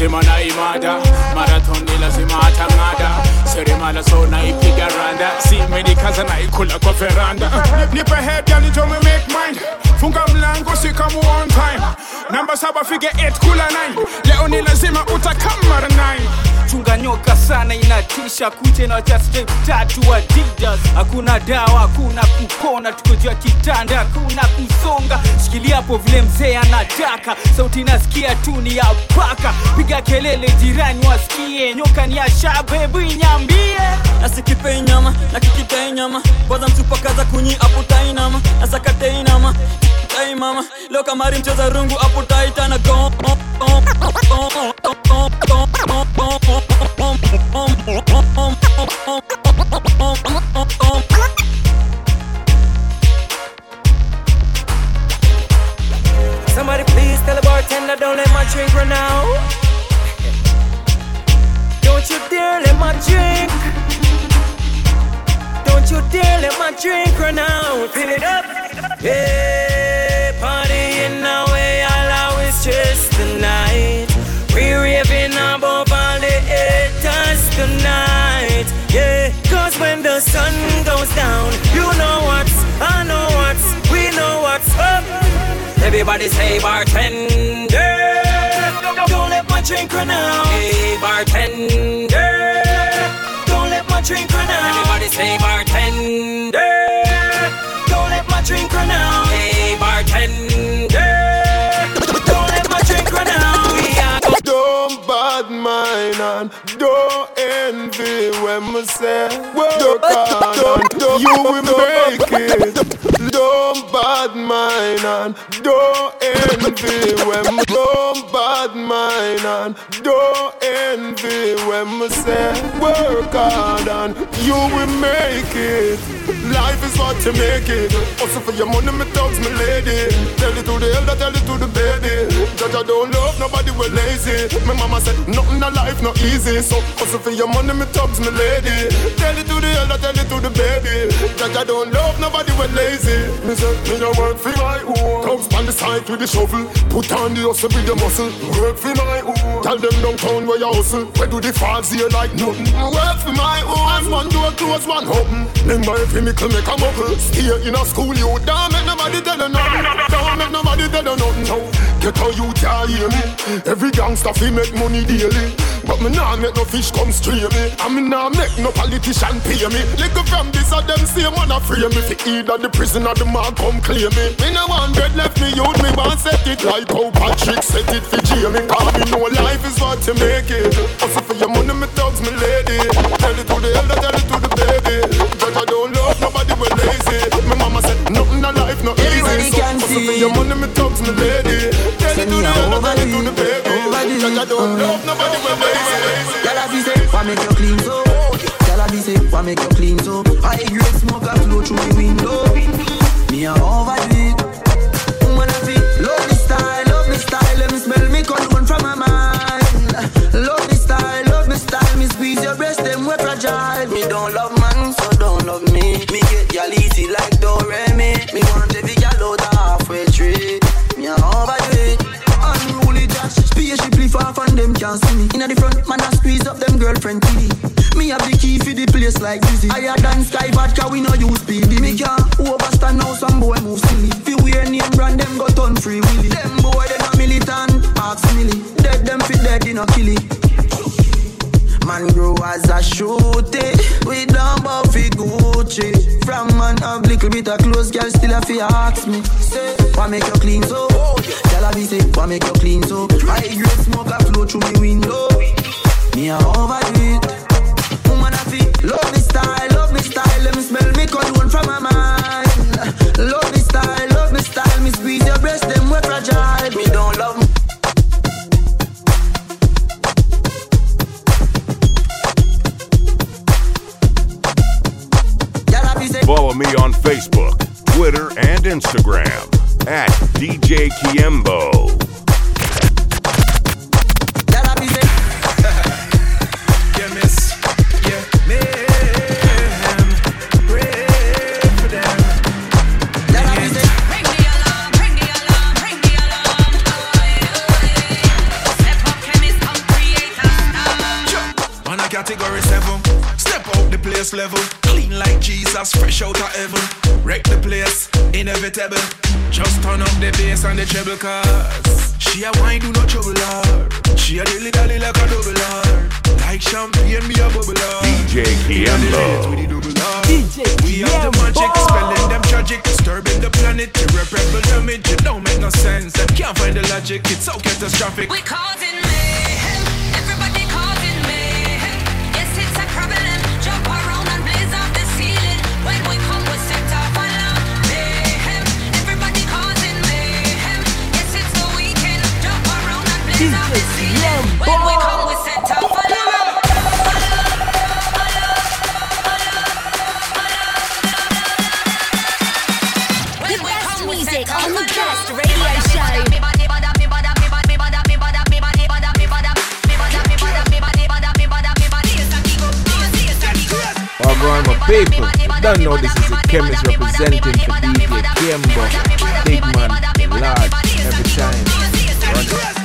him 0.08 0.14
and 0.14 0.28
I 0.28 0.48
my 0.50 0.80
harder. 0.80 1.07
Inatisha 18.28 18.52
kuche 18.52 18.88
na 18.88 19.02
cha 19.02 19.20
step 19.20 19.50
tatu 19.68 20.14
adidas 20.14 20.80
hakuna 20.96 21.40
dawa 21.40 21.80
hakuna 21.80 22.22
kupona 22.26 22.92
tuko 22.92 23.16
juu 23.16 23.28
ya 23.30 23.36
kitanda 23.36 23.98
hakuna 23.98 24.42
kusonga 24.48 25.20
shikilia 25.44 25.76
hapo 25.76 25.98
vile 25.98 26.22
mzee 26.22 26.58
anataka 26.58 27.36
sauti 27.58 27.84
nasikia 27.84 28.36
tu 28.36 28.52
ni 28.62 28.78
ya 28.78 28.86
paka 29.16 29.54
piga 29.78 30.02
kelele 30.02 30.50
jirani 30.62 31.08
wasikie 31.08 31.76
nyoka 31.76 32.08
ni 32.08 32.18
ya 32.18 32.30
shabebu 32.32 33.00
inyambie 33.00 33.78
nasikipei 34.22 34.82
nyama 34.82 35.16
nakikitei 35.34 35.92
nyama 35.92 36.22
kwanza 36.48 36.68
msupakaza 36.68 37.26
kunyi 37.26 37.56
aputainama 37.60 38.42
nasakateinama 38.60 39.56
tai 40.08 40.36
mama 40.36 40.64
leo 40.90 41.04
kamari 41.04 41.40
mcheza 41.40 41.70
rungu 41.70 42.00
aputaitana 42.00 42.78
go 42.78 43.12
Somebody 56.54 56.84
please 56.94 57.20
tell 57.22 57.36
the 57.36 57.42
bartender 57.42 57.96
don't 57.96 58.18
let 58.18 58.30
my 58.34 58.46
drink 58.54 58.72
run 58.76 58.92
out. 58.92 59.26
Don't 61.82 62.08
you 62.08 62.20
dare 62.30 62.62
let 62.62 62.78
my 62.78 62.94
drink. 63.08 63.50
Don't 65.66 65.90
you 65.90 66.00
dare 66.12 66.42
let 66.42 66.60
my 66.60 66.72
drink 66.80 67.20
run 67.20 67.40
out. 67.40 67.90
Fill 67.90 68.10
it 68.10 68.22
up. 68.22 68.46
Yeah, 69.02 70.34
partying 70.40 71.22
now 71.22 71.47
Yeah, 78.90 79.34
cause 79.50 79.78
when 79.80 80.02
the 80.02 80.20
sun 80.20 80.54
goes 80.86 81.14
down, 81.16 81.52
you 81.76 81.86
know 82.00 82.22
what's, 82.24 82.56
I 82.82 83.04
know 83.04 83.28
what's, 83.38 83.92
we 83.92 84.10
know 84.16 84.42
what's 84.42 84.74
up. 84.78 85.04
Everybody 85.84 86.28
say 86.30 86.60
bartender. 86.60 87.68
Don't, 89.08 89.30
let 89.30 89.50
my 89.50 89.62
drink 89.62 89.94
run 89.94 90.10
out. 90.10 90.46
Hey, 90.48 90.98
bartender. 91.00 92.08
Don't 93.46 93.70
let 93.70 93.88
my 93.90 94.02
drink 94.02 94.32
run 94.34 94.50
out. 94.50 94.76
Everybody 94.76 95.08
say 95.08 95.38
bartender. 95.38 96.52
Don't 97.88 98.10
let 98.10 98.28
my 98.30 98.42
drink 98.42 98.72
run 98.74 98.90
out. 98.90 99.28
Hey, 99.28 99.78
bartender. 99.80 101.12
Don't 102.26 102.50
let 102.50 102.70
my 102.70 102.82
drink 102.82 103.12
run 103.12 103.28
out. 103.28 104.44
Don't 104.44 105.08
bad 105.08 105.50
mind 105.52 106.20
and 106.20 106.52
don't 106.80 107.37
envy 107.48 108.32
when 108.44 108.74
me 108.74 108.84
say 108.86 109.28
work 109.56 110.02
hard 110.04 110.92
and 110.92 111.22
you 111.22 111.34
will 111.44 111.64
make 111.64 112.32
it. 112.32 113.32
Don't 113.32 113.92
bad 113.92 114.36
mind 114.36 115.04
and 115.06 115.36
don't 115.64 116.14
envy 116.22 117.16
when 117.28 117.56
me 117.56 117.64
don't 117.66 118.32
bad 118.32 118.76
mind 118.76 119.46
and 119.46 119.76
don't 120.04 120.56
envy 120.64 121.56
when 121.68 122.00
me 122.00 122.10
say 122.10 122.52
work 122.80 123.32
hard 123.32 123.88
and 123.88 124.16
you 124.46 124.54
will 124.54 124.94
make 125.00 125.54
it. 125.56 126.00
Life 126.52 126.84
is 126.84 126.98
what 126.98 127.16
you 127.26 127.34
make 127.34 127.68
it. 127.70 127.94
Also 128.22 128.40
for 128.40 128.52
your 128.54 128.68
money, 128.68 128.92
me 128.92 129.06
thugs, 129.12 129.40
me 129.40 129.50
lady. 129.56 130.08
Tell 130.38 130.56
it 130.58 130.66
to 130.66 130.80
the 130.80 130.90
elder, 130.96 131.16
tell 131.20 131.36
it 131.36 131.44
to 131.44 131.56
the 131.60 131.68
baby. 131.68 132.32
Judge, 132.56 132.76
I 132.76 132.84
don't 132.84 133.12
love 133.12 133.40
nobody, 133.40 133.72
we 133.72 133.88
lazy. 133.90 134.48
My 134.66 134.74
mama 134.74 135.02
said, 135.02 135.16
nothing 135.28 135.62
in 135.62 135.74
life 135.74 136.02
not 136.02 136.20
easy. 136.22 136.62
So 136.62 136.78
also 137.00 137.18
for 137.20 137.32
your 137.38 137.48
money, 137.48 137.74
me 137.74 137.86
thugs, 137.94 138.20
me 138.20 138.30
lady. 138.34 138.90
Tell 139.16 139.38
it 139.38 139.46
to 139.46 139.56
the 139.62 139.70
elder, 139.78 139.98
tell 140.02 140.18
it 140.18 140.28
to 140.28 140.38
the 140.42 140.50
baby. 140.50 141.14
Judge, 141.38 141.56
I 141.56 141.64
don't 141.64 141.94
love 141.94 142.20
nobody, 142.20 142.52
when 142.58 142.74
lazy. 142.74 143.30
Me 143.46 143.54
say, 143.54 143.70
me 143.86 144.00
no 144.02 144.10
work 144.18 144.38
for 144.38 144.50
my 144.58 144.82
own. 144.82 145.22
Thugs 145.24 145.48
on 145.54 145.66
the 145.66 145.72
side 145.72 146.10
with 146.10 146.20
the 146.20 146.28
shovel. 146.28 146.66
Put 146.90 147.12
on 147.14 147.38
the 147.38 147.46
hustle 147.46 147.70
with 147.70 147.86
the 147.86 147.96
muscle. 147.96 148.34
Work 148.58 148.78
for 148.78 148.94
my 148.98 149.22
own. 149.22 149.62
Tell 149.62 149.78
them 149.78 149.94
downtown 150.02 150.48
where 150.48 150.58
you 150.58 150.72
hustle. 150.74 151.06
Where 151.22 151.30
do 151.30 151.40
the 151.40 151.54
fags 151.54 151.94
here 151.94 152.10
like 152.10 152.34
nothing? 152.34 152.74
Work 152.74 153.18
for 153.22 153.34
my 153.38 153.62
own. 153.62 154.10
One 154.10 154.30
door 154.30 154.52
close, 154.58 154.88
one 154.88 155.08
open. 155.08 155.46
Then 155.70 155.86
my 155.86 156.02
chemical 156.10 156.50
make 156.50 156.68
a 156.68 156.76
muckle. 156.82 157.16
Stay 157.22 157.46
in 157.68 157.76
a 157.76 157.86
school, 157.86 158.18
you 158.18 158.34
don't 158.42 158.74
make 158.74 158.86
nobody 158.86 159.22
tell 159.22 159.38
you 159.38 159.50
nothing. 159.50 159.86
Don't 160.10 160.38
make 160.42 160.52
nobody 160.52 160.90
tell 160.90 161.06
you 161.06 161.16
nothing. 161.16 161.46
No. 161.46 161.58
Get 162.02 162.18
how 162.18 162.30
you 162.30 162.54
can't 162.54 162.90
hear 162.90 163.10
me. 163.10 163.24
Every 163.66 163.92
gangster 163.92 164.34
fi 164.34 164.52
make 164.52 164.74
money 164.76 165.04
daily. 165.04 165.56
But 165.88 166.02
me 166.02 166.10
nah 166.10 166.36
make 166.36 166.56
no 166.56 166.66
fish 166.66 166.92
come 166.92 167.12
stray 167.12 167.40
me. 167.40 167.64
And 167.80 167.96
me 167.96 168.02
nah 168.02 168.30
make 168.30 168.52
no 168.60 168.72
politician 168.72 169.40
pay 169.42 169.64
me. 169.68 169.82
Little 169.98 170.24
from 170.28 170.52
this 170.52 170.72
of 170.72 170.86
them 170.86 171.00
same 171.08 171.34
man 171.34 171.52
a 171.52 171.60
free 171.60 171.88
me. 171.88 172.02
Fi 172.04 172.16
either 172.28 172.58
the 172.58 172.70
prison 172.70 173.08
or 173.08 173.16
the 173.16 173.26
man 173.26 173.56
come 173.56 173.80
claim 173.82 174.12
me. 174.14 174.26
Me 174.40 174.54
no 174.54 174.68
want 174.68 174.96
bread 174.96 175.16
left 175.16 175.40
me 175.42 175.50
youth. 175.56 175.80
Me 175.82 175.90
want 175.96 176.20
set 176.20 176.46
it 176.48 176.64
like 176.64 176.92
how 176.92 177.10
Patrick 177.12 177.64
set 177.64 177.88
it 177.90 178.04
for 178.04 178.22
Jamie. 178.24 178.68
Cause 178.68 178.94
me 178.94 179.04
know 179.12 179.26
life 179.42 179.64
is 179.66 179.80
what 179.80 180.00
you 180.06 180.14
make 180.20 180.52
it. 180.52 180.76
Also 181.02 181.22
for 181.24 181.34
your 181.36 181.50
money, 181.50 181.74
me 181.74 181.88
thugs, 181.96 182.22
me 182.22 182.32
lady. 182.36 182.78
Tell 183.18 183.36
it 183.36 183.48
to 183.48 183.56
the 183.58 183.72
elder, 183.74 183.98
tell 183.98 184.16
it 184.16 184.28
to 184.28 184.38
the 184.44 184.50
baby. 184.60 184.96
Judge 185.40 185.56
I 185.56 185.66
don't 185.66 185.96
love 185.96 186.20
nobody, 186.20 186.54
we 186.60 186.68
lazy. 186.78 187.20
My 187.48 187.56
mama 187.56 187.82
said 187.82 188.00
nothing 188.12 188.44
in 188.44 188.56
life 188.56 188.84
not 188.84 189.00
easy. 189.00 189.56
So 189.56 189.64
also 189.64 189.98
for 190.04 190.16
your 190.20 190.32
money, 190.36 190.56
me 190.60 190.68
thugs, 190.76 191.00
me 191.02 191.12
lady. 191.16 191.72
Tell 192.18 192.26
it 192.26 192.32
to 192.32 192.42
the 192.42 192.50
elder, 192.50 192.82
tell 192.82 192.98
it 192.98 193.06
to 193.14 193.20
the 193.22 193.32
baby. 193.38 193.70
I 193.70 194.46
don't 194.46 194.80
love 194.80 195.06
nobody, 195.06 195.38
we 195.38 195.54
lazy. 195.62 196.42
Girl, 196.42 196.58
I 196.58 196.66
be 196.72 196.82
say, 196.82 196.98
why 197.14 197.22
make 197.22 197.44
you 197.44 197.50
clean 197.54 197.78
so? 197.78 198.04
Girl, 198.66 198.82
I 198.82 198.90
be 198.90 198.98
say, 198.98 199.18
why 199.30 199.42
make 199.44 199.62
you 199.62 199.70
clean 199.70 200.00
so? 200.00 200.24
High 200.42 200.66
grade 200.66 200.98
smoke 200.98 201.22
a 201.22 201.38
flow 201.38 201.62
through 201.62 201.78
the 201.78 201.94
window. 201.96 202.42
Me 203.30 203.46
a 203.46 203.54
overdo 203.54 204.18
it. 204.18 204.27
Want 224.88 225.04
see 225.04 225.16
me. 225.16 225.28
Inna 225.36 225.48
the 225.50 225.56
front, 225.56 225.84
man, 225.90 226.00
I 226.00 226.10
squeeze 226.12 226.48
up 226.48 226.58
them 226.60 226.80
girlfriend 226.80 227.22
TV. 227.22 227.52
Me 227.98 228.08
have 228.10 228.24
the 228.24 228.38
key 228.38 228.58
for 228.58 228.72
the 228.72 228.86
place 228.88 229.20
like 229.20 229.42
Dizzy. 229.42 229.68
Higher 229.68 229.96
than 230.00 230.24
Skyy 230.24 230.54
Vodka, 230.56 230.88
we 230.88 231.02
no 231.02 231.14
use 231.14 231.44
PD. 231.44 231.82
Me 231.82 231.98
can't 231.98 232.24
overstand 232.40 233.00
now, 233.00 233.12
some 233.14 233.40
boy 233.40 233.58
move 233.68 233.80
silly. 233.80 234.12
Fi 234.24 234.36
wear 234.42 234.64
name 234.70 234.90
brand, 234.96 235.20
them 235.20 235.38
go 235.38 235.48
turn 235.48 235.76
free 235.76 236.00
willy. 236.00 236.30
Them 236.30 236.56
boy, 236.64 236.86
they 236.88 236.98
not 237.00 237.18
militant, 237.18 237.84
ask 238.00 238.24
milly. 238.36 238.64
Dead 238.78 239.06
them 239.06 239.20
fit 239.28 239.44
dead, 239.44 239.62
they 239.64 239.74
no 239.74 239.86
kill 239.88 240.08
Man 241.98 242.14
grow 242.14 242.36
as 242.46 242.64
a 242.66 242.78
shooty 242.78 244.06
We 244.06 244.26
don't 244.28 244.64
Buffy 244.64 245.10
Gucci. 245.10 246.24
From 246.26 246.56
man 246.56 246.78
have 246.78 247.02
little 247.08 247.30
bit 247.30 247.48
of 247.48 247.58
clothes 247.58 247.90
Girl 247.90 248.10
still 248.12 248.34
a 248.34 248.42
fi 248.42 248.60
ask 248.60 249.08
me. 249.08 249.24
Say, 249.24 249.76
why 249.96 250.08
make 250.08 250.24
you 250.24 250.34
clean 250.34 250.62
so? 250.62 250.88
Girl 250.90 251.66
a 251.66 251.74
be 251.74 251.86
say, 251.86 252.02
why 252.14 252.28
make 252.28 252.44
you 252.44 252.54
clean 252.54 252.84
so? 252.84 253.08
I 253.28 253.42
grade 253.42 253.82
smoke 253.86 254.08
a 254.08 254.24
flow 254.26 254.46
through 254.46 254.62
me 254.74 254.80
window. 254.80 255.28
Me 256.16 256.30
a 256.30 256.38
overdo 256.38 257.02
it. 257.02 257.26
Woman 258.08 258.34
a 258.34 258.44
fi 258.46 258.62
love 258.86 259.12
me 259.14 259.20
style, 259.20 259.70
love 259.72 259.92
me 259.92 260.02
style. 260.02 260.44
Let 260.44 260.56
me 260.56 260.62
smell 260.62 260.92
me 260.94 261.08
cologne 261.08 261.50
from 261.50 261.66
my 261.66 261.80
mind 261.80 262.07
Follow 276.28 276.54
me 276.54 276.66
on 276.76 276.92
Facebook, 276.92 277.58
Twitter, 277.96 278.28
and 278.38 278.66
Instagram 278.66 279.48
at 279.88 280.10
DJ 280.36 280.90
Kiembo. 281.00 281.88
Yeah, 286.98 287.14
miss. 287.14 287.56
Yeah, 288.04 288.22
mayhem. 288.46 290.08
Pray 290.68 291.06
for 291.80 291.88
them. 291.88 292.18
On 301.88 301.98
a 301.98 302.10
category 302.10 302.62
seven, 302.64 303.02
step 303.38 303.66
out 303.78 303.90
the 303.92 303.98
place 303.98 304.34
level, 304.34 304.60
clean 304.60 304.82
like 304.82 304.87
Jesus, 305.48 305.94
fresh 305.94 306.22
out 306.22 306.36
of 306.36 306.52
heaven. 306.60 307.24
Wreck 307.24 307.42
the 307.44 307.56
place, 307.64 308.10
inevitable. 308.34 309.00
Just 309.50 309.82
turn 309.82 310.02
up 310.02 310.12
the 310.20 310.36
bass 310.36 310.66
and 310.66 310.78
the 310.78 310.86
treble 310.86 311.16
cause 311.16 312.18
she 312.20 312.44
a 312.44 312.52
wine 312.60 312.82
do 312.82 312.92
no 312.92 313.06
trouble 313.08 313.32
her. 313.32 313.88
She 314.18 314.40
a 314.40 314.44
dilly 314.44 314.72
dally 314.72 315.00
like 315.00 315.16
a 315.16 315.26
double 315.32 315.56
R. 315.56 316.10
Like 316.44 316.62
champagne, 316.62 317.24
me 317.32 317.36
a 317.40 317.48
bubble 317.48 317.80
her. 317.80 318.04
DJ 318.04 318.44
Kiembo. 318.68 319.24
We 320.84 321.08
are 321.08 321.24
the 321.24 321.32
magic, 321.40 321.72
spelling 321.80 322.28
them 322.28 322.42
tragic, 322.52 322.84
disturbing 322.84 323.40
the 323.40 323.50
planet. 323.50 323.96
Irreparable 323.96 324.60
damage, 324.68 325.10
it 325.10 325.24
don't 325.24 325.44
make 325.44 325.62
no 325.62 325.70
sense. 325.70 326.12
Them 326.12 326.28
can't 326.36 326.58
find 326.58 326.76
the 326.76 326.84
logic, 326.92 327.22
it's 327.32 327.46
so 327.46 327.54
catastrophic. 327.54 328.30
We 328.30 328.42
causing 328.42 329.00
mayhem. 329.00 329.47
The 343.38 343.44
best 353.62 354.02
music 354.06 354.50
on 354.50 354.74
the 354.74 354.82
best 354.90 355.30
radio 355.30 355.70
show. 355.86 356.18
Don't 365.62 365.80
know 365.84 365.98
this 365.98 366.16
is 366.18 366.32
a 366.32 366.42
chemist 366.48 366.88
representing 366.88 367.42
for 367.44 367.52
DJ 367.54 368.24
Kiembo. 368.34 368.82
Big 369.46 369.62
man, 369.62 369.90
large, 370.42 370.74
every 371.06 371.24
time. 371.36 371.66
Run 372.34 372.46
it. 372.48 372.77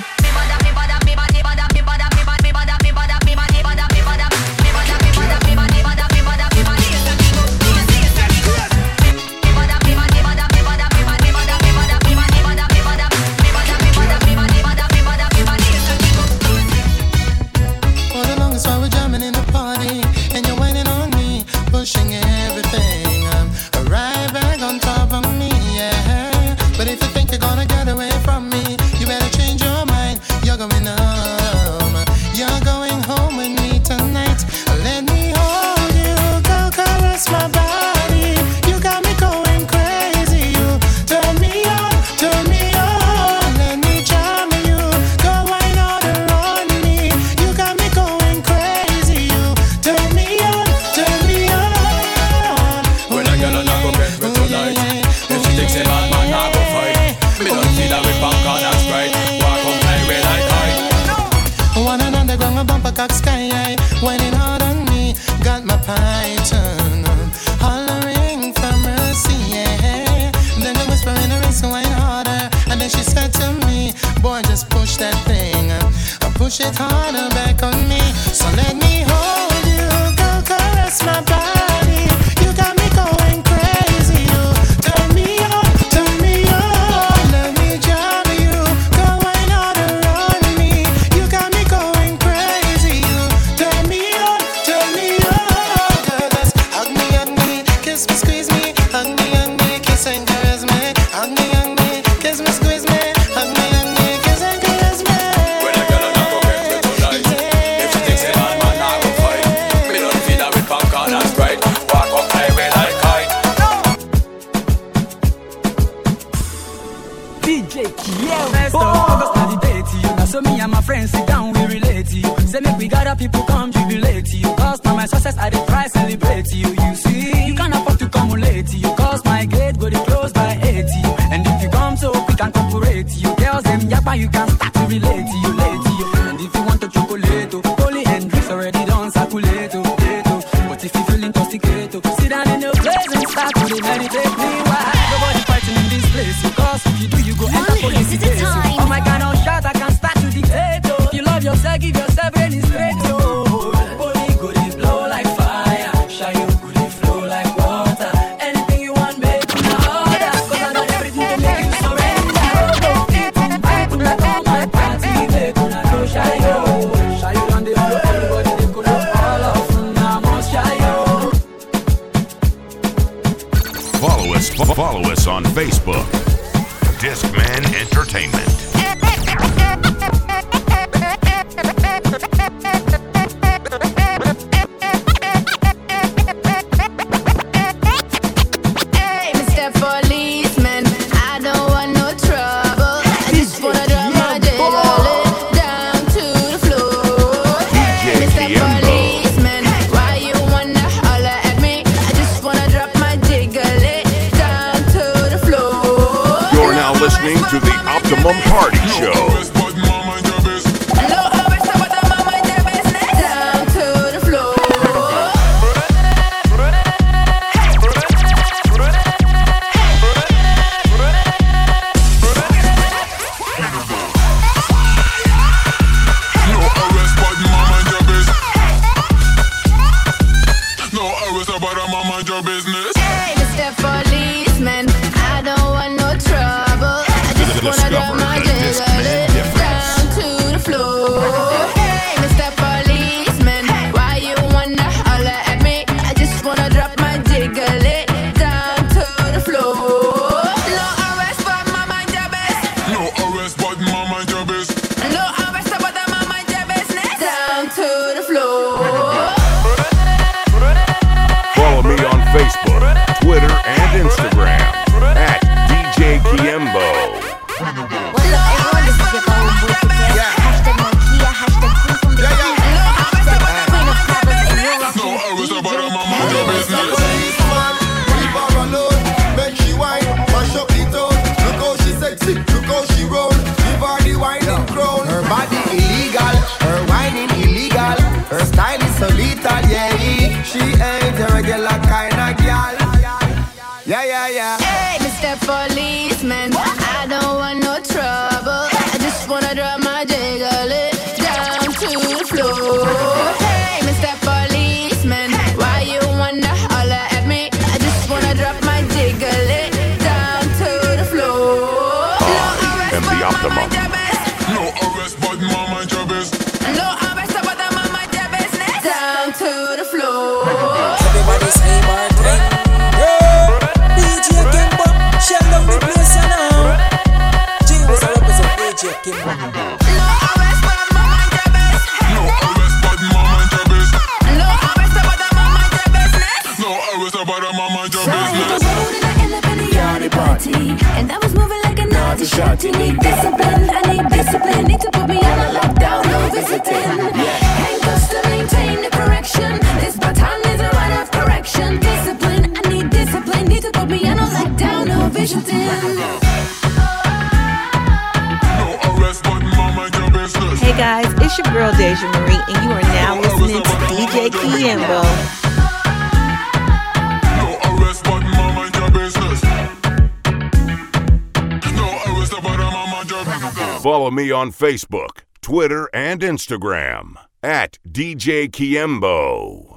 On 374.32 374.50
Facebook, 374.50 375.20
Twitter, 375.40 375.88
and 375.92 376.22
Instagram 376.22 377.14
at 377.42 377.78
DJ 377.86 378.50
Kiembo. 378.50 379.71